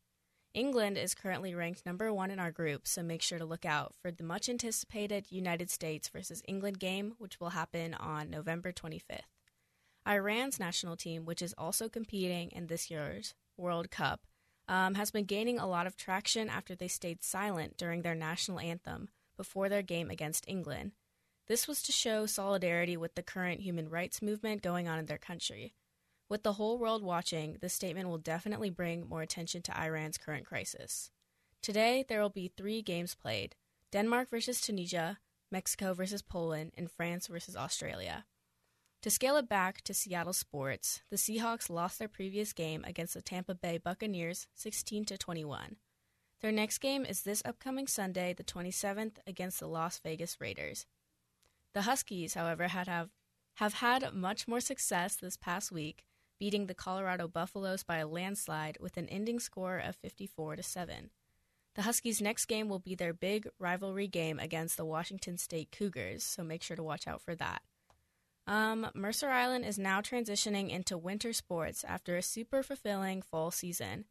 England 0.52 0.98
is 0.98 1.14
currently 1.14 1.54
ranked 1.54 1.86
number 1.86 2.12
one 2.12 2.30
in 2.30 2.40
our 2.40 2.50
group, 2.50 2.88
so 2.88 3.02
make 3.02 3.22
sure 3.22 3.38
to 3.38 3.44
look 3.44 3.64
out 3.64 3.94
for 4.02 4.10
the 4.10 4.24
much 4.24 4.48
anticipated 4.48 5.30
United 5.30 5.70
States 5.70 6.08
versus 6.08 6.42
England 6.48 6.80
game, 6.80 7.14
which 7.18 7.38
will 7.38 7.50
happen 7.50 7.94
on 7.94 8.30
November 8.30 8.72
25th. 8.72 9.30
Iran's 10.08 10.58
national 10.58 10.96
team, 10.96 11.24
which 11.24 11.40
is 11.40 11.54
also 11.56 11.88
competing 11.88 12.50
in 12.50 12.66
this 12.66 12.90
year's 12.90 13.34
World 13.56 13.92
Cup, 13.92 14.26
um, 14.66 14.94
has 14.94 15.12
been 15.12 15.24
gaining 15.24 15.58
a 15.60 15.68
lot 15.68 15.86
of 15.86 15.96
traction 15.96 16.48
after 16.48 16.74
they 16.74 16.88
stayed 16.88 17.22
silent 17.22 17.76
during 17.76 18.02
their 18.02 18.16
national 18.16 18.58
anthem 18.58 19.08
before 19.36 19.68
their 19.68 19.82
game 19.82 20.10
against 20.10 20.48
England. 20.48 20.92
This 21.46 21.68
was 21.68 21.80
to 21.82 21.92
show 21.92 22.26
solidarity 22.26 22.96
with 22.96 23.14
the 23.14 23.22
current 23.22 23.60
human 23.60 23.88
rights 23.88 24.20
movement 24.20 24.62
going 24.62 24.88
on 24.88 24.98
in 24.98 25.06
their 25.06 25.18
country. 25.18 25.74
With 26.30 26.44
the 26.44 26.52
whole 26.52 26.78
world 26.78 27.02
watching, 27.02 27.56
this 27.60 27.74
statement 27.74 28.08
will 28.08 28.16
definitely 28.16 28.70
bring 28.70 29.08
more 29.08 29.20
attention 29.20 29.62
to 29.62 29.76
Iran's 29.76 30.16
current 30.16 30.46
crisis. 30.46 31.10
Today, 31.60 32.04
there 32.08 32.22
will 32.22 32.30
be 32.30 32.52
three 32.56 32.82
games 32.82 33.16
played 33.16 33.56
Denmark 33.90 34.30
versus 34.30 34.60
Tunisia, 34.60 35.18
Mexico 35.50 35.92
versus 35.92 36.22
Poland, 36.22 36.70
and 36.78 36.88
France 36.88 37.26
versus 37.26 37.56
Australia. 37.56 38.26
To 39.02 39.10
scale 39.10 39.38
it 39.38 39.48
back 39.48 39.82
to 39.82 39.92
Seattle 39.92 40.32
sports, 40.32 41.02
the 41.10 41.16
Seahawks 41.16 41.68
lost 41.68 41.98
their 41.98 42.06
previous 42.06 42.52
game 42.52 42.84
against 42.84 43.14
the 43.14 43.22
Tampa 43.22 43.56
Bay 43.56 43.78
Buccaneers 43.78 44.46
16 44.54 45.06
to 45.06 45.18
21. 45.18 45.76
Their 46.42 46.52
next 46.52 46.78
game 46.78 47.04
is 47.04 47.22
this 47.22 47.42
upcoming 47.44 47.88
Sunday, 47.88 48.34
the 48.34 48.44
27th, 48.44 49.16
against 49.26 49.58
the 49.58 49.66
Las 49.66 49.98
Vegas 49.98 50.40
Raiders. 50.40 50.86
The 51.74 51.82
Huskies, 51.82 52.34
however, 52.34 52.68
had 52.68 52.86
have, 52.86 53.10
have 53.54 53.74
had 53.74 54.14
much 54.14 54.46
more 54.46 54.60
success 54.60 55.16
this 55.16 55.36
past 55.36 55.72
week, 55.72 56.04
beating 56.40 56.66
the 56.66 56.74
Colorado 56.74 57.28
Buffaloes 57.28 57.84
by 57.84 57.98
a 57.98 58.08
landslide 58.08 58.78
with 58.80 58.96
an 58.96 59.08
ending 59.08 59.38
score 59.38 59.78
of 59.78 59.94
54 59.94 60.56
to 60.56 60.62
7. 60.62 61.10
The 61.76 61.82
Huskies' 61.82 62.20
next 62.20 62.46
game 62.46 62.68
will 62.68 62.80
be 62.80 62.96
their 62.96 63.12
big 63.12 63.46
rivalry 63.58 64.08
game 64.08 64.40
against 64.40 64.76
the 64.76 64.84
Washington 64.84 65.38
State 65.38 65.70
Cougars, 65.70 66.24
so 66.24 66.42
make 66.42 66.62
sure 66.62 66.76
to 66.76 66.82
watch 66.82 67.06
out 67.06 67.20
for 67.20 67.36
that. 67.36 67.62
Um, 68.46 68.88
Mercer 68.94 69.28
Island 69.28 69.64
is 69.64 69.78
now 69.78 70.00
transitioning 70.00 70.70
into 70.70 70.98
winter 70.98 71.32
sports 71.32 71.84
after 71.84 72.16
a 72.16 72.22
super 72.22 72.62
fulfilling 72.62 73.22
fall 73.22 73.50
season. 73.50 74.06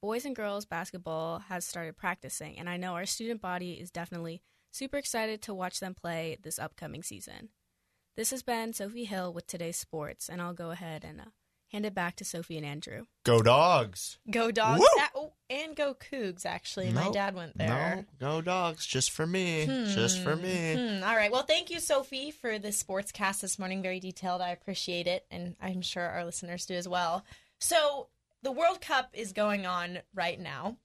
Boys 0.00 0.24
and 0.24 0.36
girls 0.36 0.66
basketball 0.66 1.40
has 1.48 1.64
started 1.64 1.96
practicing, 1.96 2.58
and 2.58 2.68
I 2.68 2.76
know 2.76 2.94
our 2.94 3.06
student 3.06 3.40
body 3.40 3.72
is 3.72 3.90
definitely 3.90 4.42
super 4.70 4.98
excited 4.98 5.42
to 5.42 5.54
watch 5.54 5.80
them 5.80 5.94
play 5.94 6.36
this 6.42 6.58
upcoming 6.58 7.02
season. 7.02 7.48
This 8.16 8.30
has 8.30 8.42
been 8.42 8.72
Sophie 8.72 9.06
Hill 9.06 9.32
with 9.32 9.46
today's 9.46 9.78
sports, 9.78 10.28
and 10.28 10.40
I'll 10.40 10.54
go 10.54 10.70
ahead 10.70 11.04
and 11.04 11.20
uh, 11.20 11.24
hand 11.70 11.86
it 11.86 11.94
back 11.94 12.16
to 12.16 12.24
Sophie 12.24 12.56
and 12.56 12.66
Andrew. 12.66 13.06
Go 13.24 13.42
dogs. 13.42 14.18
Go 14.30 14.50
dogs. 14.50 14.82
Oh, 15.14 15.32
and 15.48 15.74
go 15.76 15.94
Cougs, 15.94 16.44
actually. 16.46 16.90
My 16.90 17.10
dad 17.10 17.34
went 17.34 17.56
there. 17.58 18.06
No, 18.20 18.28
go 18.36 18.40
dogs. 18.40 18.86
Just 18.86 19.10
for 19.10 19.26
me. 19.26 19.66
Just 19.66 20.20
for 20.22 20.36
me. 20.36 20.74
Hmm, 20.74 21.04
All 21.04 21.16
right. 21.16 21.30
Well, 21.32 21.42
thank 21.42 21.70
you, 21.70 21.80
Sophie, 21.80 22.30
for 22.30 22.58
the 22.58 22.72
sports 22.72 23.12
cast 23.12 23.42
this 23.42 23.58
morning. 23.58 23.82
Very 23.82 24.00
detailed. 24.00 24.40
I 24.40 24.50
appreciate 24.50 25.06
it. 25.06 25.26
And 25.30 25.56
I'm 25.60 25.82
sure 25.82 26.04
our 26.04 26.24
listeners 26.24 26.66
do 26.66 26.74
as 26.74 26.88
well. 26.88 27.24
So, 27.58 28.08
the 28.42 28.52
World 28.52 28.80
Cup 28.80 29.10
is 29.12 29.32
going 29.32 29.66
on 29.66 29.98
right 30.14 30.40
now. 30.40 30.76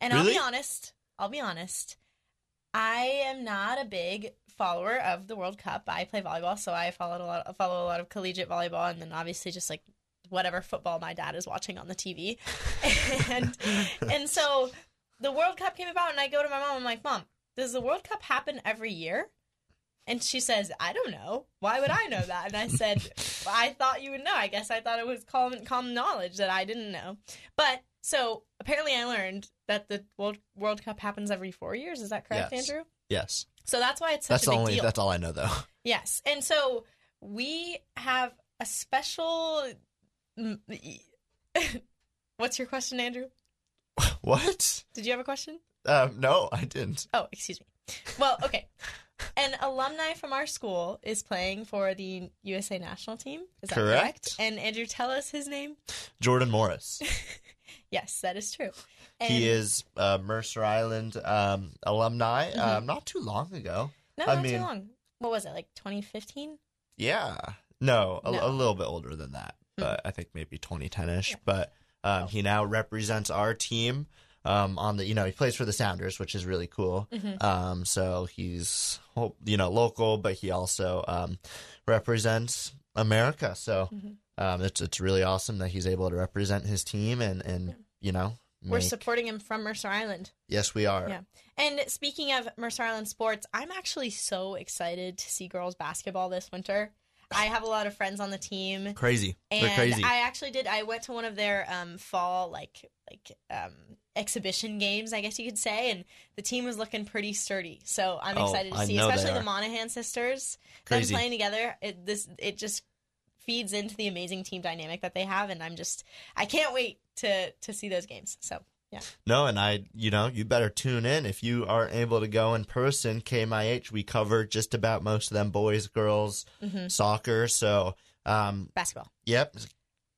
And 0.00 0.12
I'll 0.12 0.24
be 0.26 0.38
honest. 0.38 0.92
I'll 1.18 1.28
be 1.28 1.40
honest. 1.40 1.96
I 2.72 3.22
am 3.26 3.44
not 3.44 3.80
a 3.80 3.84
big 3.84 4.32
follower 4.56 4.98
of 5.00 5.26
the 5.26 5.36
World 5.36 5.58
Cup. 5.58 5.84
I 5.88 6.04
play 6.04 6.20
volleyball, 6.22 6.58
so 6.58 6.72
I 6.72 6.90
followed 6.90 7.20
a 7.20 7.24
lot 7.24 7.56
follow 7.56 7.82
a 7.82 7.86
lot 7.86 8.00
of 8.00 8.08
collegiate 8.08 8.48
volleyball 8.48 8.90
and 8.90 9.00
then 9.00 9.12
obviously 9.12 9.50
just 9.50 9.70
like 9.70 9.82
whatever 10.30 10.62
football 10.62 10.98
my 10.98 11.12
dad 11.12 11.34
is 11.34 11.46
watching 11.46 11.76
on 11.78 11.86
the 11.88 11.94
TV. 11.94 12.38
and 13.30 13.56
and 14.10 14.28
so 14.30 14.70
the 15.20 15.30
World 15.32 15.56
Cup 15.58 15.76
came 15.76 15.88
about 15.88 16.10
and 16.10 16.18
I 16.20 16.28
go 16.28 16.42
to 16.42 16.48
my 16.48 16.58
mom, 16.58 16.78
I'm 16.78 16.84
like, 16.84 17.04
Mom, 17.04 17.22
does 17.56 17.72
the 17.72 17.80
World 17.80 18.04
Cup 18.04 18.22
happen 18.22 18.60
every 18.64 18.92
year? 18.92 19.28
And 20.06 20.22
she 20.22 20.40
says, 20.40 20.72
I 20.80 20.92
don't 20.92 21.10
know. 21.12 21.46
Why 21.60 21.78
would 21.78 21.90
I 21.90 22.06
know 22.06 22.22
that? 22.22 22.46
And 22.46 22.56
I 22.56 22.68
said, 22.68 23.00
I 23.46 23.76
thought 23.78 24.02
you 24.02 24.12
would 24.12 24.24
know. 24.24 24.32
I 24.34 24.48
guess 24.48 24.70
I 24.70 24.80
thought 24.80 24.98
it 24.98 25.06
was 25.06 25.22
common, 25.24 25.64
common 25.64 25.94
knowledge 25.94 26.38
that 26.38 26.50
I 26.50 26.64
didn't 26.64 26.90
know. 26.90 27.18
But 27.56 27.82
so 28.00 28.44
apparently 28.58 28.94
I 28.94 29.04
learned 29.04 29.48
that 29.68 29.88
the 29.88 30.04
World, 30.16 30.38
World 30.56 30.82
Cup 30.82 30.98
happens 31.00 31.30
every 31.30 31.50
four 31.52 31.74
years. 31.76 32.00
Is 32.00 32.10
that 32.10 32.26
correct, 32.28 32.48
Yes. 32.50 32.68
Andrew? 32.70 32.84
Yes. 33.08 33.46
So 33.66 33.78
that's 33.78 34.00
why 34.00 34.14
it's 34.14 34.26
such 34.26 34.36
That's 34.40 34.46
a 34.46 34.50
big 34.50 34.58
only 34.58 34.74
deal. 34.74 34.82
that's 34.82 34.98
all 34.98 35.10
I 35.10 35.18
know 35.18 35.32
though. 35.32 35.50
Yes. 35.84 36.22
And 36.26 36.42
so 36.42 36.84
we 37.20 37.78
have 37.96 38.32
a 38.58 38.66
special. 38.66 39.64
What's 42.36 42.58
your 42.58 42.66
question, 42.68 43.00
Andrew? 43.00 43.26
What? 44.22 44.84
Did 44.94 45.04
you 45.06 45.12
have 45.12 45.20
a 45.20 45.24
question? 45.24 45.60
Um, 45.86 46.20
no, 46.20 46.48
I 46.52 46.64
didn't. 46.64 47.06
Oh, 47.14 47.26
excuse 47.32 47.58
me. 47.60 47.66
Well, 48.18 48.36
okay. 48.44 48.68
An 49.36 49.52
alumni 49.60 50.14
from 50.14 50.32
our 50.32 50.46
school 50.46 50.98
is 51.02 51.22
playing 51.22 51.64
for 51.64 51.94
the 51.94 52.30
USA 52.42 52.78
national 52.78 53.16
team. 53.16 53.40
Is 53.62 53.70
that 53.70 53.74
correct? 53.74 53.96
Correct. 54.02 54.34
And 54.38 54.58
Andrew, 54.58 54.86
tell 54.86 55.10
us 55.10 55.30
his 55.30 55.48
name. 55.48 55.76
Jordan 56.20 56.50
Morris. 56.50 57.00
Yes, 57.90 58.20
that 58.22 58.36
is 58.36 58.52
true. 58.52 58.70
And 59.18 59.32
he 59.32 59.48
is 59.48 59.82
uh, 59.96 60.18
Mercer 60.22 60.62
Island 60.64 61.16
um, 61.24 61.72
alumni. 61.82 62.52
Um, 62.52 62.86
not 62.86 63.04
too 63.04 63.18
long 63.18 63.52
ago. 63.52 63.90
No, 64.16 64.24
I 64.26 64.34
not 64.36 64.42
mean, 64.44 64.52
too 64.54 64.60
long. 64.60 64.88
What 65.18 65.32
was 65.32 65.44
it, 65.44 65.50
like 65.50 65.66
2015? 65.74 66.58
Yeah. 66.96 67.36
No, 67.80 68.20
a, 68.24 68.30
No. 68.30 68.46
a 68.46 68.48
little 68.48 68.74
bit 68.76 68.86
older 68.86 69.16
than 69.16 69.32
that, 69.32 69.56
but 69.80 70.00
I 70.04 70.10
think 70.10 70.28
maybe 70.34 70.58
2010 70.58 71.08
ish. 71.08 71.36
But 71.44 71.72
um, 72.04 72.28
he 72.28 72.42
now 72.42 72.64
represents 72.64 73.30
our 73.30 73.54
team 73.54 74.06
um, 74.44 74.78
on 74.78 74.96
the 74.96 75.04
you 75.04 75.14
know 75.14 75.24
he 75.26 75.32
plays 75.32 75.54
for 75.54 75.64
the 75.64 75.72
Sounders, 75.72 76.18
which 76.18 76.34
is 76.34 76.46
really 76.46 76.66
cool. 76.66 77.08
Mhm. 77.12 77.42
Um, 77.42 77.84
so 77.84 78.24
he's 78.26 78.98
you 79.44 79.56
know 79.56 79.70
local, 79.70 80.16
but 80.18 80.34
he 80.34 80.50
also 80.50 81.04
um, 81.08 81.38
represents 81.86 82.72
America. 82.96 83.54
So 83.54 83.88
Mhm. 83.92 84.16
um, 84.38 84.62
it's 84.62 84.80
it's 84.80 85.00
really 85.00 85.22
awesome 85.22 85.58
that 85.58 85.68
he's 85.68 85.86
able 85.86 86.10
to 86.10 86.16
represent 86.16 86.66
his 86.66 86.84
team 86.84 87.20
and 87.20 87.42
and 87.44 87.74
you 88.00 88.12
know 88.12 88.34
We're 88.64 88.80
supporting 88.80 89.26
him 89.26 89.38
from 89.38 89.62
Mercer 89.62 89.88
Island. 89.88 90.30
yes 90.48 90.74
we 90.74 90.86
are. 90.86 91.08
Yeah. 91.08 91.20
And 91.56 91.80
speaking 91.88 92.32
of 92.32 92.48
Mercer 92.56 92.82
Island 92.82 93.08
sports, 93.08 93.46
I'm 93.52 93.70
actually 93.70 94.10
so 94.10 94.54
excited 94.54 95.18
to 95.18 95.30
see 95.30 95.48
girls 95.48 95.74
basketball 95.74 96.28
this 96.30 96.50
winter. 96.52 96.90
I 97.32 97.44
have 97.44 97.62
a 97.62 97.66
lot 97.66 97.86
of 97.86 97.94
friends 97.94 98.20
on 98.20 98.30
the 98.30 98.38
team. 98.38 98.94
Crazy. 98.94 99.36
And 99.50 99.64
They're 99.66 99.74
crazy. 99.76 100.02
I 100.04 100.20
actually 100.22 100.50
did 100.50 100.66
I 100.66 100.82
went 100.82 101.02
to 101.04 101.12
one 101.12 101.24
of 101.24 101.36
their 101.36 101.66
um, 101.70 101.98
fall 101.98 102.50
like 102.50 102.90
like 103.10 103.36
um, 103.50 103.72
exhibition 104.16 104.78
games, 104.78 105.12
I 105.12 105.20
guess 105.20 105.38
you 105.38 105.46
could 105.46 105.58
say, 105.58 105.90
and 105.90 106.04
the 106.36 106.42
team 106.42 106.64
was 106.64 106.76
looking 106.78 107.04
pretty 107.04 107.32
sturdy. 107.32 107.80
So 107.84 108.18
I'm 108.22 108.36
Oh, 108.36 108.44
excited 108.44 108.72
to 108.72 108.78
I 108.78 108.84
see, 108.84 108.98
especially 108.98 109.32
the. 109.34 109.42
Monahan 109.42 109.88
sisters. 109.88 110.58
Crazy. 110.86 111.12
Them 111.12 111.18
playing 111.18 111.32
together, 111.32 111.76
it 111.80 112.04
this 112.04 112.28
it 112.38 112.58
just 112.58 112.82
feeds 113.40 113.72
into 113.72 113.96
the 113.96 114.06
amazing 114.06 114.44
team 114.44 114.60
dynamic 114.62 115.00
that 115.00 115.14
they 115.14 115.24
have 115.24 115.48
and 115.50 115.62
I'm 115.62 115.74
just 115.74 116.04
I 116.36 116.44
can't 116.44 116.74
wait 116.74 116.98
to 117.16 117.50
to 117.52 117.72
see 117.72 117.88
those 117.88 118.06
games. 118.06 118.36
So 118.40 118.58
yeah. 118.90 119.00
No, 119.26 119.46
and 119.46 119.58
I, 119.58 119.84
you 119.94 120.10
know, 120.10 120.26
you 120.26 120.44
better 120.44 120.68
tune 120.68 121.06
in 121.06 121.26
if 121.26 121.42
you 121.42 121.64
aren't 121.66 121.94
able 121.94 122.20
to 122.20 122.28
go 122.28 122.54
in 122.54 122.64
person. 122.64 123.20
KMIH, 123.20 123.90
we 123.92 124.02
cover 124.02 124.44
just 124.44 124.74
about 124.74 125.02
most 125.02 125.30
of 125.30 125.34
them 125.34 125.50
boys, 125.50 125.86
girls, 125.86 126.44
Mhm. 126.62 126.90
soccer. 126.90 127.46
So, 127.48 127.94
um, 128.26 128.70
Basketball. 128.74 129.10
Yep. 129.26 129.56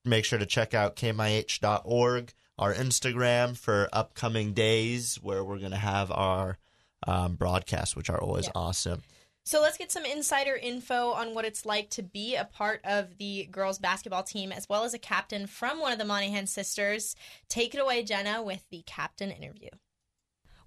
Make 0.05 0.25
sure 0.25 0.39
to 0.39 0.47
check 0.47 0.75
out 0.75 0.97
kmih.org, 0.97 2.33
our 2.59 2.75
Instagram 2.75 3.57
for 3.57 3.89
upcoming 3.93 4.53
days 4.53 5.17
where 5.23 5.45
we're 5.45 5.59
going 5.59 5.71
to 5.73 5.77
have 5.77 6.11
our 6.11 6.59
um, 7.07 7.35
broadcasts, 7.35 7.97
which 7.97 8.09
are 8.09 8.21
always 8.21 8.45
Yeah. 8.47 8.53
awesome. 8.55 9.03
So 9.45 9.61
let's 9.61 9.77
get 9.77 9.91
some 9.91 10.05
insider 10.05 10.55
info 10.55 11.11
on 11.11 11.35
what 11.35 11.45
it's 11.45 11.67
like 11.67 11.91
to 11.91 12.03
be 12.03 12.37
a 12.37 12.45
part 12.45 12.81
of 12.85 13.19
the 13.19 13.49
girls 13.51 13.79
basketball 13.79 14.23
team 14.23 14.53
as 14.53 14.69
well 14.69 14.85
as 14.85 14.95
a 14.95 14.99
captain 14.99 15.49
from 15.49 15.81
one 15.81 15.93
of 15.93 15.99
the 15.99 16.05
Monahan 16.05 16.47
sisters. 16.47 17.17
Take 17.49 17.75
it 17.75 17.81
away, 17.81 18.05
Jenna, 18.05 18.43
with 18.43 18.65
the 18.71 18.83
captain 18.87 19.33
interview. 19.33 19.71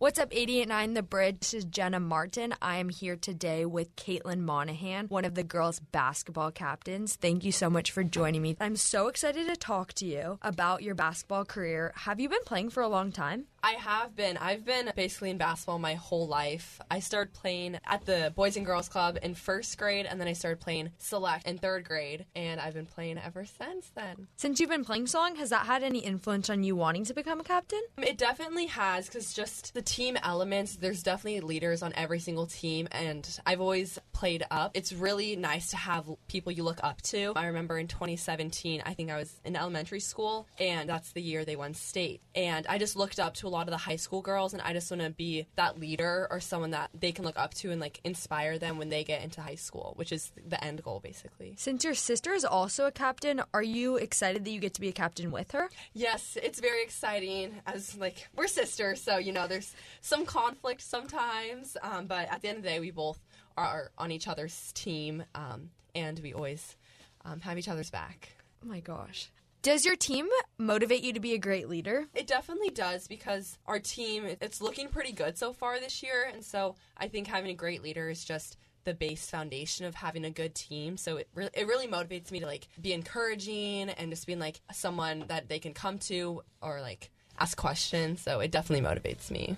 What's 0.06 0.20
up, 0.20 0.32
889 0.32 0.94
The 0.94 1.02
Bridge? 1.02 1.40
This 1.40 1.56
is 1.56 1.66
Jenna 1.66 2.00
Martin. 2.00 2.54
I 2.62 2.78
am 2.78 2.90
here 2.90 3.16
today 3.16 3.66
with 3.66 3.96
Caitlin 3.96 4.42
Monahan, 4.42 5.08
one 5.08 5.26
of 5.26 5.34
the 5.34 5.44
girls' 5.44 5.80
basketball 5.80 6.52
captains. 6.52 7.16
Thank 7.16 7.44
you 7.44 7.52
so 7.52 7.72
much 7.72 7.90
for 7.90 8.04
joining 8.04 8.44
me. 8.44 8.56
I'm 8.60 8.76
so 8.76 9.08
excited 9.08 9.48
to 9.48 9.56
talk 9.56 9.94
to 9.94 10.06
you 10.06 10.38
about 10.44 10.84
your 10.84 10.94
basketball 10.94 11.44
career. 11.44 11.92
Have 11.96 12.20
you 12.20 12.30
been 12.30 12.44
playing 12.46 12.70
for 12.70 12.84
a 12.84 12.88
long 12.88 13.12
time? 13.12 13.46
I 13.64 13.72
have 13.72 14.16
been. 14.16 14.38
I've 14.38 14.64
been 14.64 14.92
basically 14.96 15.32
in 15.32 15.40
basketball 15.40 15.80
my 15.80 15.96
whole 15.96 16.28
life. 16.28 16.80
I 16.92 17.00
started 17.00 17.34
playing 17.34 17.80
at 17.88 18.06
the 18.06 18.32
Boys 18.36 18.58
and 18.58 18.64
Girls 18.64 18.88
Club 18.88 19.18
in 19.24 19.34
first 19.34 19.76
grade, 19.80 20.06
and 20.06 20.22
then 20.22 20.28
I 20.28 20.34
started 20.34 20.60
playing 20.60 20.92
select 21.00 21.48
in 21.48 21.58
third 21.58 21.84
grade, 21.84 22.28
and 22.36 22.62
I've 22.62 22.76
been 22.76 22.86
playing 22.86 23.18
ever 23.18 23.44
since 23.44 23.90
then. 23.96 24.28
Since 24.36 24.60
you've 24.60 24.70
been 24.70 24.86
playing 24.86 25.08
so 25.08 25.18
long, 25.18 25.38
has 25.38 25.50
that 25.50 25.66
had 25.66 25.82
any 25.82 25.98
influence 25.98 26.48
on 26.52 26.64
you 26.64 26.76
wanting 26.76 27.06
to 27.06 27.16
become 27.16 27.40
a 27.40 27.44
captain? 27.44 27.82
It 27.98 28.20
definitely 28.20 28.68
has, 28.68 29.08
because 29.08 29.34
just 29.34 29.74
the 29.74 29.82
team 29.82 29.95
elements, 30.24 30.76
there's 30.76 31.04
definitely 31.04 31.40
leaders 31.40 31.82
on 31.82 31.94
every 31.96 32.20
single 32.20 32.48
team, 32.48 32.88
and 32.92 33.28
I've 33.46 33.62
always 33.62 33.98
played 34.12 34.44
up. 34.52 34.72
It's 34.74 34.92
really 34.92 35.36
nice 35.36 35.70
to 35.72 35.78
have 35.78 36.06
people 36.28 36.52
you 36.52 36.64
look 36.64 36.80
up 36.84 37.02
to. 37.04 37.34
I 37.36 37.48
remember 37.48 37.78
in 37.78 37.88
2017, 37.88 38.84
I 38.86 38.94
think 38.94 39.10
I 39.10 39.18
was 39.18 39.40
in 39.46 39.56
elementary 39.56 40.00
school, 40.00 40.48
and 40.60 40.90
that's 40.90 41.14
the 41.14 41.22
year 41.22 41.46
they 41.46 41.56
won 41.56 41.74
state. 41.74 42.22
And 42.36 42.68
I 42.68 42.78
just 42.78 42.96
looked 42.96 43.20
up 43.20 43.36
to 43.36 43.48
a 43.48 43.50
lot 43.50 43.68
of 43.68 43.72
the 43.72 43.78
high 43.78 43.96
school 43.96 44.22
girls, 44.22 44.54
and 44.54 44.62
I 44.62 44.74
just 44.74 44.92
want 44.92 45.02
to 45.02 45.12
be 45.12 45.48
that 45.56 45.80
leader 45.80 46.28
or 46.30 46.40
someone 46.40 46.72
that 46.72 46.90
they 46.94 47.12
can 47.12 47.24
look 47.24 47.38
up 47.38 47.54
to 47.56 47.72
and 47.72 47.80
like 47.80 48.02
inspire 48.04 48.58
them 48.60 48.78
when 48.78 48.90
they 48.90 49.04
get 49.04 49.24
into 49.24 49.42
high 49.42 49.56
school, 49.56 49.94
which 49.96 50.12
is 50.12 50.32
the 50.48 50.62
end 50.64 50.84
goal 50.84 51.00
basically. 51.00 51.56
Since 51.58 51.84
your 51.84 51.94
sister 51.94 52.34
is 52.34 52.44
also 52.44 52.86
a 52.86 52.92
captain, 52.92 53.42
are 53.54 53.64
you 53.64 53.96
excited 53.96 54.44
that 54.44 54.52
you 54.52 54.60
get 54.60 54.74
to 54.74 54.82
be 54.82 54.90
a 54.90 54.94
captain 54.94 55.32
with 55.32 55.52
her? 55.52 55.70
Yes, 55.94 56.38
it's 56.42 56.60
very 56.60 56.84
exciting 56.84 57.62
as 57.66 57.98
like 57.98 58.28
we're 58.36 58.48
sisters, 58.48 59.02
so 59.02 59.18
you 59.18 59.32
know 59.32 59.48
there's 59.48 59.75
some 60.02 60.26
conflict 60.26 60.82
sometimes, 60.82 61.78
um, 61.82 62.08
but 62.08 62.32
at 62.32 62.42
the 62.42 62.50
end 62.50 62.58
of 62.58 62.64
the 62.64 62.70
day, 62.70 62.80
we 62.80 62.92
both 62.92 63.20
are 63.58 63.92
on 63.98 64.12
each 64.12 64.28
other's 64.28 64.72
team, 64.74 65.24
um, 65.34 65.70
and 65.94 66.20
we 66.20 66.34
always 66.34 66.76
um, 67.24 67.40
have 67.42 67.58
each 67.58 67.68
other's 67.68 67.90
back. 67.90 68.30
Oh 68.64 68.68
my 68.68 68.80
gosh. 68.80 69.30
Does 69.62 69.84
your 69.84 69.96
team 69.96 70.28
motivate 70.60 71.02
you 71.02 71.14
to 71.14 71.20
be 71.20 71.34
a 71.34 71.40
great 71.40 71.68
leader? 71.68 72.06
It 72.14 72.28
definitely 72.28 72.70
does 72.70 73.08
because 73.08 73.58
our 73.66 73.80
team 73.80 74.24
it's 74.40 74.62
looking 74.62 74.90
pretty 74.90 75.12
good 75.12 75.40
so 75.40 75.54
far 75.54 75.80
this 75.80 76.04
year, 76.04 76.30
and 76.32 76.46
so 76.46 76.76
I 76.98 77.08
think 77.08 77.26
having 77.26 77.50
a 77.50 77.56
great 77.56 77.82
leader 77.82 78.10
is 78.10 78.24
just 78.24 78.58
the 78.84 78.94
base 78.94 79.28
foundation 79.28 79.88
of 79.88 79.96
having 79.96 80.24
a 80.24 80.30
good 80.30 80.54
team. 80.54 80.98
So 80.98 81.18
it 81.18 81.28
really 81.34 81.50
it 81.54 81.68
really 81.68 81.88
motivates 81.88 82.32
me 82.32 82.40
to 82.42 82.46
like 82.46 82.68
be 82.80 82.94
encouraging 82.94 83.90
and 83.90 84.12
just 84.12 84.28
being 84.28 84.38
like 84.38 84.62
someone 84.72 85.26
that 85.30 85.50
they 85.50 85.58
can 85.58 85.74
come 85.74 85.98
to 86.00 86.44
or 86.62 86.80
like 86.80 87.10
ask 87.40 87.58
questions. 87.58 88.22
So 88.22 88.40
it 88.40 88.52
definitely 88.52 88.88
motivates 88.88 89.32
me. 89.32 89.58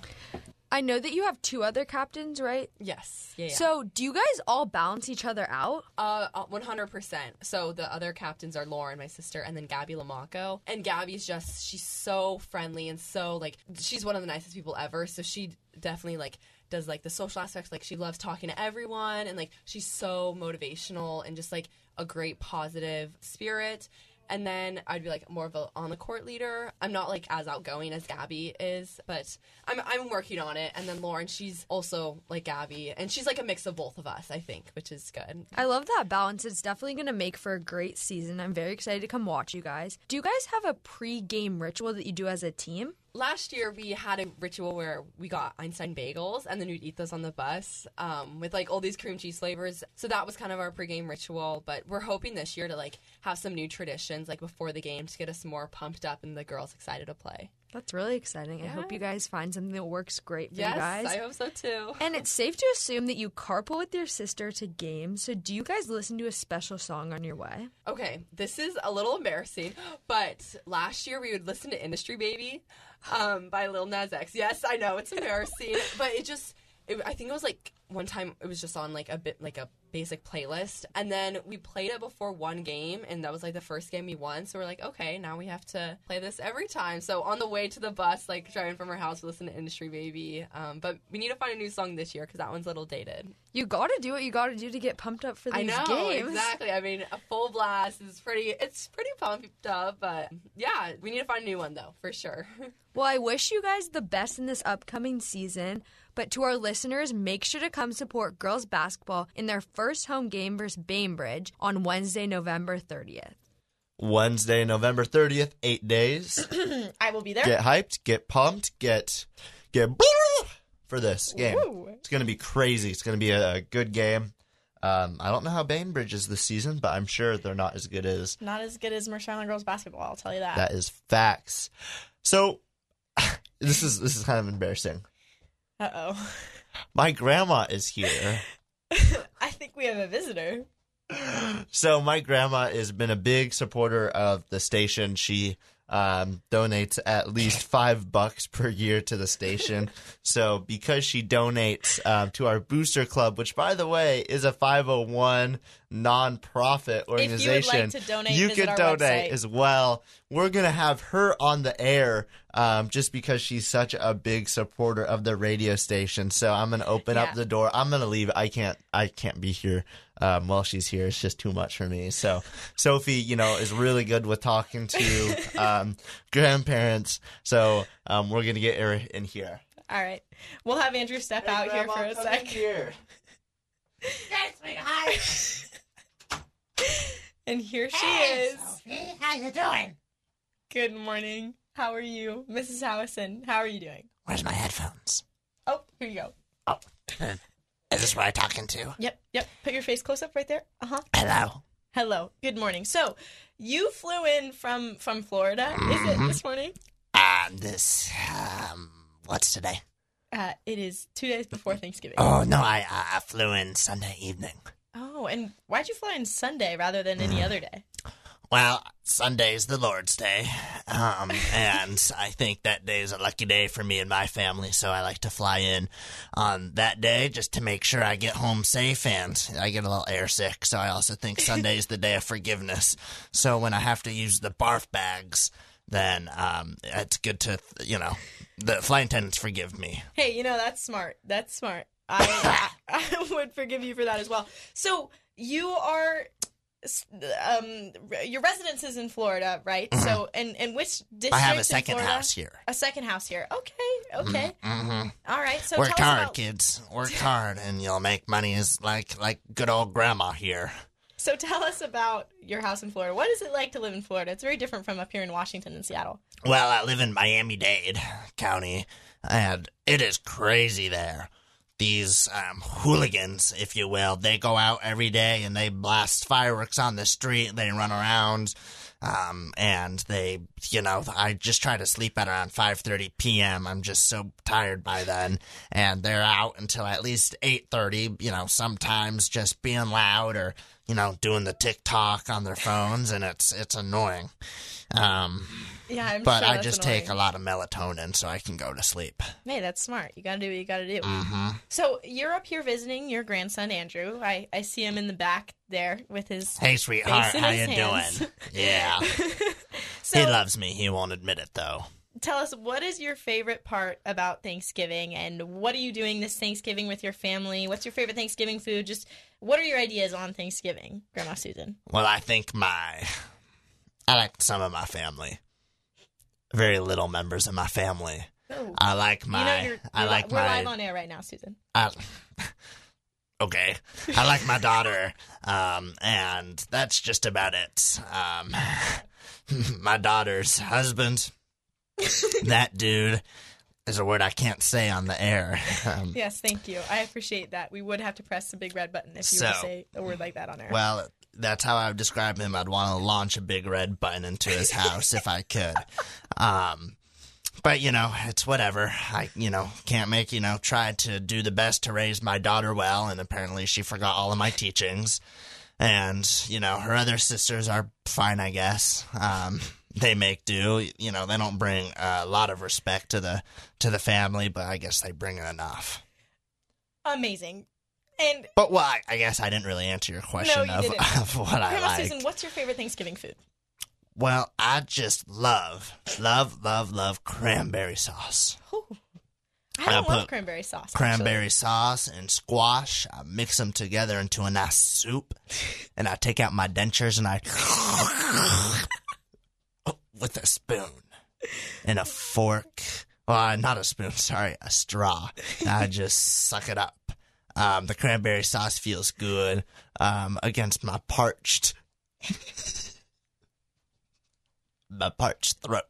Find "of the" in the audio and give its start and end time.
14.16-14.28, 144.10-144.60, 165.06-165.36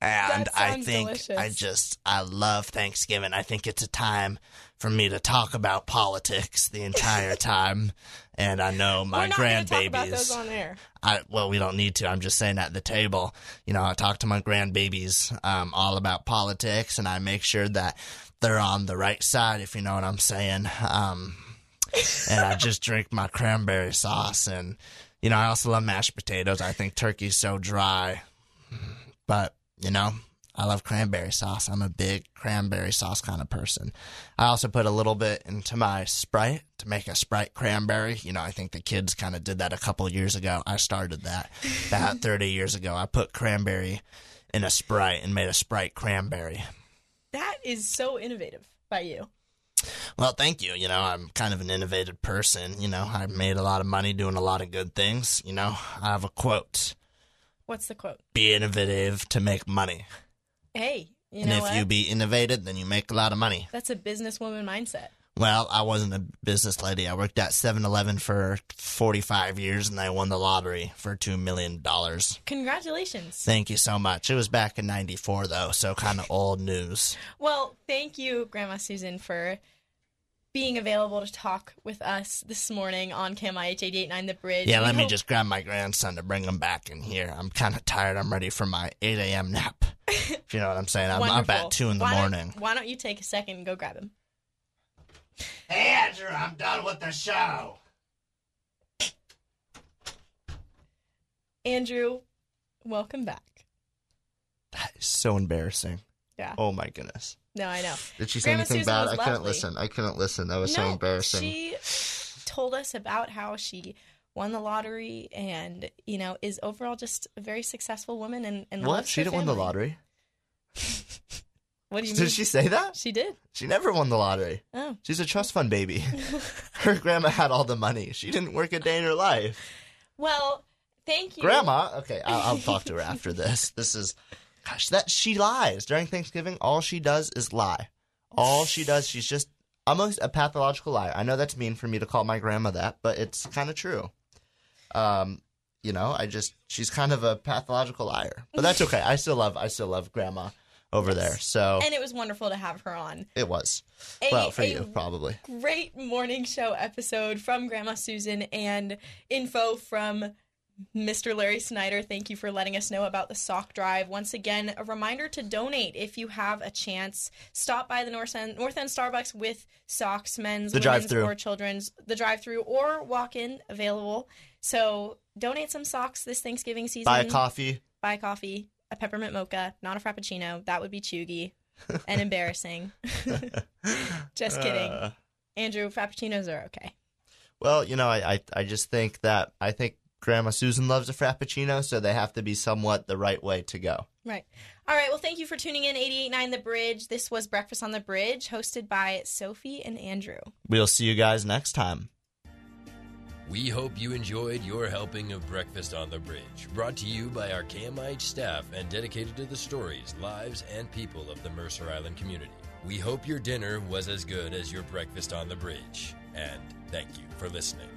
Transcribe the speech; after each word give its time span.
And 0.00 0.48
I 0.56 0.82
think 0.82 1.08
delicious. 1.10 1.38
I 1.38 1.48
just 1.48 1.98
I 2.04 2.22
love 2.22 2.66
Thanksgiving. 2.66 3.32
I 3.32 3.42
think 3.42 3.68
it's 3.68 3.82
a 3.82 3.88
time 3.88 4.40
for 4.80 4.90
me 4.90 5.08
to 5.08 5.20
talk 5.20 5.54
about 5.54 5.86
politics 5.86 6.68
the 6.68 6.82
entire 6.82 7.36
time. 7.36 7.92
And 8.34 8.60
I 8.60 8.72
know 8.72 9.04
my 9.04 9.18
We're 9.18 9.26
not 9.28 9.36
to 9.36 9.64
talk 9.64 9.86
about 9.86 10.06
grandbabies. 10.08 10.10
those 10.10 10.30
on 10.32 10.48
air. 10.48 10.76
I 11.04 11.20
well, 11.30 11.48
we 11.48 11.58
don't 11.58 11.76
need 11.76 11.94
to. 11.96 12.08
I'm 12.08 12.18
just 12.18 12.36
saying 12.36 12.58
at 12.58 12.74
the 12.74 12.80
table. 12.80 13.32
You 13.64 13.74
know, 13.74 13.84
I 13.84 13.94
talk 13.94 14.18
to 14.18 14.26
my 14.26 14.40
grandbabies 14.40 15.32
um, 15.44 15.72
all 15.72 15.96
about 15.96 16.26
politics, 16.26 16.98
and 16.98 17.06
I 17.06 17.20
make 17.20 17.44
sure 17.44 17.68
that 17.68 17.96
they're 18.42 18.58
on 18.58 18.86
the 18.86 18.96
right 18.96 19.22
side, 19.22 19.60
if 19.60 19.74
you 19.74 19.80
know 19.80 19.94
what 19.94 20.04
I'm 20.04 20.18
saying. 20.18 20.66
Um, 20.86 21.34
and 22.30 22.40
I 22.40 22.56
just 22.56 22.82
drink 22.84 23.12
my 23.12 23.28
cranberry 23.28 23.94
sauce, 23.94 24.46
and 24.46 24.76
you 25.22 25.30
know, 25.30 25.36
I 25.36 25.46
also 25.46 25.70
love 25.70 25.84
mashed 25.84 26.14
potatoes. 26.16 26.60
I 26.60 26.72
think 26.72 26.94
turkey's 26.94 27.36
so 27.36 27.58
dry, 27.58 28.22
but 29.26 29.54
you 29.80 29.90
know. 29.90 30.12
I 30.54 30.66
love 30.66 30.84
cranberry 30.84 31.32
sauce. 31.32 31.66
I'm 31.66 31.80
a 31.80 31.88
big 31.88 32.26
cranberry 32.34 32.92
sauce 32.92 33.22
kind 33.22 33.40
of 33.40 33.48
person. 33.48 33.90
I 34.38 34.48
also 34.48 34.68
put 34.68 34.84
a 34.84 34.90
little 34.90 35.14
bit 35.14 35.42
into 35.46 35.78
my 35.78 36.04
Sprite 36.04 36.60
to 36.76 36.86
make 36.86 37.08
a 37.08 37.14
Sprite 37.14 37.54
cranberry. 37.54 38.18
You 38.20 38.34
know, 38.34 38.42
I 38.42 38.50
think 38.50 38.72
the 38.72 38.82
kids 38.82 39.14
kind 39.14 39.34
of 39.34 39.42
did 39.42 39.60
that 39.60 39.72
a 39.72 39.78
couple 39.78 40.06
years 40.10 40.36
ago. 40.36 40.62
I 40.66 40.76
started 40.76 41.22
that 41.22 41.50
about 41.88 42.18
30 42.20 42.50
years 42.50 42.74
ago. 42.74 42.94
I 42.94 43.06
put 43.06 43.32
cranberry 43.32 44.02
in 44.52 44.62
a 44.62 44.68
Sprite 44.68 45.22
and 45.22 45.34
made 45.34 45.48
a 45.48 45.54
Sprite 45.54 45.94
cranberry. 45.94 46.62
That 47.32 47.56
is 47.64 47.88
so 47.88 48.18
innovative 48.18 48.68
by 48.88 49.00
you. 49.00 49.28
Well, 50.18 50.32
thank 50.32 50.62
you. 50.62 50.74
You 50.74 50.88
know, 50.88 51.00
I'm 51.00 51.30
kind 51.34 51.54
of 51.54 51.60
an 51.60 51.70
innovative 51.70 52.20
person. 52.22 52.80
You 52.80 52.88
know, 52.88 53.08
I 53.12 53.26
made 53.26 53.56
a 53.56 53.62
lot 53.62 53.80
of 53.80 53.86
money 53.86 54.12
doing 54.12 54.36
a 54.36 54.40
lot 54.40 54.60
of 54.60 54.70
good 54.70 54.94
things. 54.94 55.42
You 55.44 55.52
know, 55.54 55.76
I 56.00 56.10
have 56.10 56.24
a 56.24 56.28
quote 56.28 56.94
What's 57.66 57.88
the 57.88 57.94
quote? 57.94 58.20
be 58.34 58.54
innovative 58.54 59.28
to 59.30 59.40
make 59.40 59.66
money. 59.66 60.06
Hey, 60.74 61.10
you 61.30 61.40
and 61.40 61.50
know 61.50 61.56
if 61.56 61.62
what? 61.62 61.76
you 61.76 61.84
be 61.84 62.02
innovative, 62.02 62.64
then 62.64 62.76
you 62.76 62.84
make 62.86 63.10
a 63.10 63.14
lot 63.14 63.32
of 63.32 63.38
money. 63.38 63.68
That's 63.72 63.90
a 63.90 63.96
businesswoman 63.96 64.64
mindset. 64.64 65.08
Well, 65.38 65.66
I 65.70 65.82
wasn't 65.82 66.12
a 66.14 66.22
business 66.44 66.82
lady. 66.82 67.08
I 67.08 67.14
worked 67.14 67.38
at 67.38 67.54
7 67.54 67.84
Eleven 67.84 68.18
for 68.18 68.58
45 68.76 69.58
years 69.58 69.88
and 69.88 69.98
I 69.98 70.10
won 70.10 70.28
the 70.28 70.38
lottery 70.38 70.92
for 70.96 71.16
$2 71.16 71.38
million. 71.38 71.82
Congratulations. 72.46 73.42
Thank 73.42 73.70
you 73.70 73.76
so 73.78 73.98
much. 73.98 74.28
It 74.30 74.34
was 74.34 74.48
back 74.48 74.78
in 74.78 74.86
94, 74.86 75.46
though, 75.48 75.70
so 75.72 75.94
kind 75.94 76.20
of 76.20 76.26
old 76.30 76.60
news. 76.60 77.16
Well, 77.38 77.76
thank 77.88 78.18
you, 78.18 78.46
Grandma 78.50 78.76
Susan, 78.76 79.18
for 79.18 79.58
being 80.52 80.76
available 80.76 81.24
to 81.24 81.32
talk 81.32 81.72
with 81.82 82.02
us 82.02 82.44
this 82.46 82.70
morning 82.70 83.10
on 83.14 83.34
KMIH 83.34 83.82
889 83.82 84.26
The 84.26 84.34
Bridge. 84.34 84.68
Yeah, 84.68 84.80
We 84.80 84.84
let 84.86 84.96
me 84.96 85.06
just 85.06 85.26
grab 85.26 85.46
my 85.46 85.62
grandson 85.62 86.16
to 86.16 86.22
bring 86.22 86.44
him 86.44 86.58
back 86.58 86.90
in 86.90 87.00
here. 87.00 87.34
I'm 87.36 87.48
kind 87.48 87.74
of 87.74 87.82
tired. 87.86 88.18
I'm 88.18 88.30
ready 88.30 88.50
for 88.50 88.66
my 88.66 88.90
8 89.00 89.18
a.m. 89.18 89.50
nap. 89.50 89.82
if 90.08 90.52
you 90.52 90.60
know 90.60 90.68
what 90.68 90.76
I'm 90.76 90.88
saying. 90.88 91.10
I'm 91.10 91.22
up 91.22 91.48
at 91.48 91.70
2 91.70 91.88
in 91.88 91.96
the 91.98 92.04
Why 92.04 92.10
don't- 92.12 92.20
morning. 92.20 92.54
why 92.58 92.74
don't 92.74 92.86
you 92.86 92.96
take 92.96 93.18
a 93.18 93.24
second 93.24 93.56
and 93.56 93.64
go 93.66 93.74
grab 93.76 93.96
him? 93.96 94.10
Hey, 95.68 95.88
Andrew, 96.08 96.28
I'm 96.28 96.54
done 96.54 96.84
with 96.84 97.00
the 97.00 97.10
show. 97.10 97.78
Andrew, 101.64 102.20
welcome 102.84 103.24
back. 103.24 103.66
That 104.72 104.92
is 104.98 105.06
so 105.06 105.36
embarrassing. 105.36 106.00
Yeah. 106.38 106.54
Oh 106.58 106.72
my 106.72 106.88
goodness. 106.88 107.36
No, 107.54 107.68
I 107.68 107.82
know. 107.82 107.94
Did 108.18 108.30
she 108.30 108.40
say 108.40 108.50
Grandma 108.50 108.60
anything 108.62 108.78
Susan 108.78 108.86
bad? 108.92 109.08
I 109.08 109.16
couldn't 109.16 109.32
lovely. 109.34 109.48
listen. 109.48 109.76
I 109.76 109.86
couldn't 109.86 110.18
listen. 110.18 110.48
That 110.48 110.56
was 110.56 110.74
so 110.74 110.82
No, 110.84 110.92
embarrassing. 110.92 111.40
She 111.42 111.74
told 112.46 112.74
us 112.74 112.94
about 112.94 113.30
how 113.30 113.56
she 113.56 113.94
won 114.34 114.52
the 114.52 114.60
lottery 114.60 115.28
and, 115.34 115.90
you 116.06 116.16
know, 116.18 116.38
is 116.40 116.58
overall 116.62 116.96
just 116.96 117.28
a 117.36 117.40
very 117.42 117.62
successful 117.62 118.18
woman 118.18 118.44
and, 118.46 118.66
and 118.72 118.82
what? 118.82 118.88
loves 118.96 119.08
She 119.08 119.20
her 119.20 119.24
didn't 119.24 119.36
win 119.36 119.46
the 119.46 119.52
family. 119.52 119.64
lottery. 119.64 119.98
What 121.92 122.04
do 122.04 122.08
you 122.08 122.14
Did 122.14 122.20
mean? 122.22 122.30
she 122.30 122.44
say 122.44 122.68
that? 122.68 122.96
She 122.96 123.12
did. 123.12 123.36
She 123.52 123.66
never 123.66 123.92
won 123.92 124.08
the 124.08 124.16
lottery. 124.16 124.62
Oh. 124.72 124.96
She's 125.02 125.20
a 125.20 125.26
trust 125.26 125.52
fund 125.52 125.68
baby. 125.68 125.98
her 126.72 126.94
grandma 126.94 127.28
had 127.28 127.50
all 127.50 127.64
the 127.64 127.76
money. 127.76 128.12
She 128.14 128.30
didn't 128.30 128.54
work 128.54 128.72
a 128.72 128.80
day 128.80 128.96
in 128.96 129.04
her 129.04 129.12
life. 129.12 129.70
Well, 130.16 130.64
thank 131.04 131.36
you. 131.36 131.42
Grandma, 131.42 131.90
okay, 131.98 132.22
I'll, 132.24 132.40
I'll 132.40 132.58
talk 132.64 132.84
to 132.84 132.94
her 132.94 133.00
after 133.02 133.34
this. 133.34 133.72
This 133.72 133.94
is, 133.94 134.14
gosh, 134.64 134.88
that 134.88 135.10
she 135.10 135.34
lies 135.34 135.84
during 135.84 136.06
Thanksgiving. 136.06 136.56
All 136.62 136.80
she 136.80 136.98
does 136.98 137.30
is 137.36 137.52
lie. 137.52 137.88
All 138.38 138.64
she 138.64 138.84
does, 138.84 139.06
she's 139.06 139.26
just 139.26 139.50
almost 139.86 140.18
a 140.22 140.30
pathological 140.30 140.94
liar. 140.94 141.12
I 141.14 141.24
know 141.24 141.36
that's 141.36 141.58
mean 141.58 141.74
for 141.74 141.88
me 141.88 141.98
to 141.98 142.06
call 142.06 142.24
my 142.24 142.38
grandma 142.38 142.70
that, 142.70 143.00
but 143.02 143.18
it's 143.18 143.44
kind 143.44 143.68
of 143.68 143.76
true. 143.76 144.10
Um, 144.94 145.42
you 145.82 145.92
know, 145.92 146.16
I 146.18 146.24
just 146.24 146.54
she's 146.68 146.88
kind 146.88 147.12
of 147.12 147.22
a 147.22 147.36
pathological 147.36 148.06
liar, 148.06 148.46
but 148.54 148.62
that's 148.62 148.80
okay. 148.80 149.02
I 149.02 149.16
still 149.16 149.36
love, 149.36 149.58
I 149.58 149.68
still 149.68 149.88
love 149.88 150.10
grandma 150.10 150.48
over 150.92 151.14
there. 151.14 151.36
So 151.38 151.80
And 151.82 151.94
it 151.94 152.00
was 152.00 152.12
wonderful 152.12 152.48
to 152.50 152.56
have 152.56 152.80
her 152.82 152.94
on. 152.94 153.26
it 153.34 153.48
was 153.48 153.82
A- 154.22 154.28
well 154.32 154.50
for 154.50 154.64
you 154.64 154.88
probably. 154.92 155.36
Great 155.44 155.96
morning 155.96 156.44
show 156.44 156.72
episode 156.72 157.40
from 157.40 157.68
Grandma 157.68 157.94
Susan 157.94 158.42
and 158.52 158.98
info 159.30 159.76
from 159.76 160.32
Mr. 160.96 161.36
Larry 161.36 161.60
Snyder. 161.60 162.02
Thank 162.02 162.28
you 162.30 162.34
for 162.36 162.50
letting 162.50 162.76
us 162.76 162.90
know 162.90 163.04
about 163.04 163.28
the 163.28 163.34
sock 163.34 163.72
drive. 163.72 164.08
Once 164.08 164.34
again, 164.34 164.74
a 164.76 164.84
reminder 164.84 165.28
to 165.28 165.42
donate 165.42 165.94
if 165.94 166.18
you 166.18 166.28
have 166.28 166.60
a 166.62 166.70
chance. 166.70 167.30
Stop 167.52 167.88
by 167.88 168.04
the 168.04 168.10
North 168.10 168.34
End, 168.34 168.56
North 168.58 168.76
End 168.76 168.88
Starbucks 168.88 169.34
with 169.34 169.64
socks, 169.86 170.38
men's, 170.38 170.72
The 170.72 170.80
women's, 170.80 171.12
or 171.12 171.34
children's. 171.34 171.92
The 172.06 172.16
drive-through 172.16 172.62
or 172.62 173.02
walk-in 173.04 173.60
available. 173.68 174.28
So 174.60 175.18
donate 175.38 175.70
some 175.70 175.84
socks 175.84 176.24
this 176.24 176.40
Thanksgiving 176.40 176.88
season. 176.88 177.12
Buy 177.12 177.20
a 177.20 177.30
coffee. 177.30 177.80
Buy 178.00 178.14
a 178.14 178.18
coffee. 178.18 178.68
A 178.92 178.96
peppermint 178.96 179.32
mocha, 179.32 179.74
not 179.82 179.96
a 179.96 180.00
frappuccino. 180.00 180.62
That 180.66 180.82
would 180.82 180.90
be 180.90 181.00
cheugy 181.00 181.52
and 182.06 182.20
embarrassing. 182.26 182.92
Just 184.36 184.60
kidding. 184.60 184.90
Uh. 184.92 185.10
Andrew, 185.56 185.88
frappuccinos 185.88 186.46
are 186.46 186.66
okay. 186.66 186.94
Well, 187.58 187.84
you 187.84 187.96
know, 187.96 188.08
I, 188.08 188.34
I 188.34 188.40
I 188.54 188.64
just 188.64 188.90
think 188.90 189.20
that 189.20 189.52
I 189.60 189.70
think 189.70 189.96
Grandma 190.20 190.50
Susan 190.50 190.88
loves 190.88 191.08
a 191.08 191.12
frappuccino, 191.12 191.84
so 191.84 192.00
they 192.00 192.12
have 192.12 192.32
to 192.34 192.42
be 192.42 192.54
somewhat 192.54 193.06
the 193.06 193.16
right 193.16 193.42
way 193.42 193.62
to 193.62 193.78
go. 193.78 194.06
Right. 194.24 194.44
All 194.86 194.96
right. 194.96 195.08
Well, 195.08 195.18
thank 195.18 195.38
you 195.38 195.46
for 195.46 195.56
tuning 195.56 195.84
in 195.84 195.96
889 195.96 196.50
The 196.50 196.58
Bridge. 196.58 197.08
This 197.08 197.30
was 197.30 197.46
Breakfast 197.46 197.82
on 197.82 197.92
the 197.92 198.00
Bridge, 198.00 198.48
hosted 198.48 198.88
by 198.88 199.22
Sophie 199.24 199.82
and 199.82 199.98
Andrew. 199.98 200.38
We'll 200.68 200.86
see 200.86 201.04
you 201.04 201.14
guys 201.14 201.44
next 201.44 201.72
time. 201.72 202.08
We 203.52 203.68
hope 203.68 204.00
you 204.00 204.12
enjoyed 204.12 204.64
your 204.64 204.86
helping 204.86 205.32
of 205.32 205.46
Breakfast 205.46 205.92
on 205.92 206.08
the 206.08 206.18
Bridge, 206.18 206.68
brought 206.72 206.96
to 206.96 207.06
you 207.06 207.26
by 207.26 207.52
our 207.52 207.62
KMIH 207.64 208.22
staff 208.22 208.64
and 208.74 208.88
dedicated 208.88 209.36
to 209.36 209.44
the 209.44 209.54
stories, 209.54 210.14
lives, 210.22 210.64
and 210.74 210.90
people 210.90 211.30
of 211.30 211.42
the 211.42 211.50
Mercer 211.50 211.90
Island 211.90 212.16
community. 212.16 212.50
We 212.82 212.96
hope 212.96 213.28
your 213.28 213.38
dinner 213.38 213.80
was 213.90 214.08
as 214.08 214.24
good 214.24 214.54
as 214.54 214.72
your 214.72 214.84
breakfast 214.84 215.34
on 215.34 215.50
the 215.50 215.56
bridge, 215.56 216.14
and 216.34 216.62
thank 216.90 217.08
you 217.18 217.24
for 217.36 217.50
listening. 217.50 217.90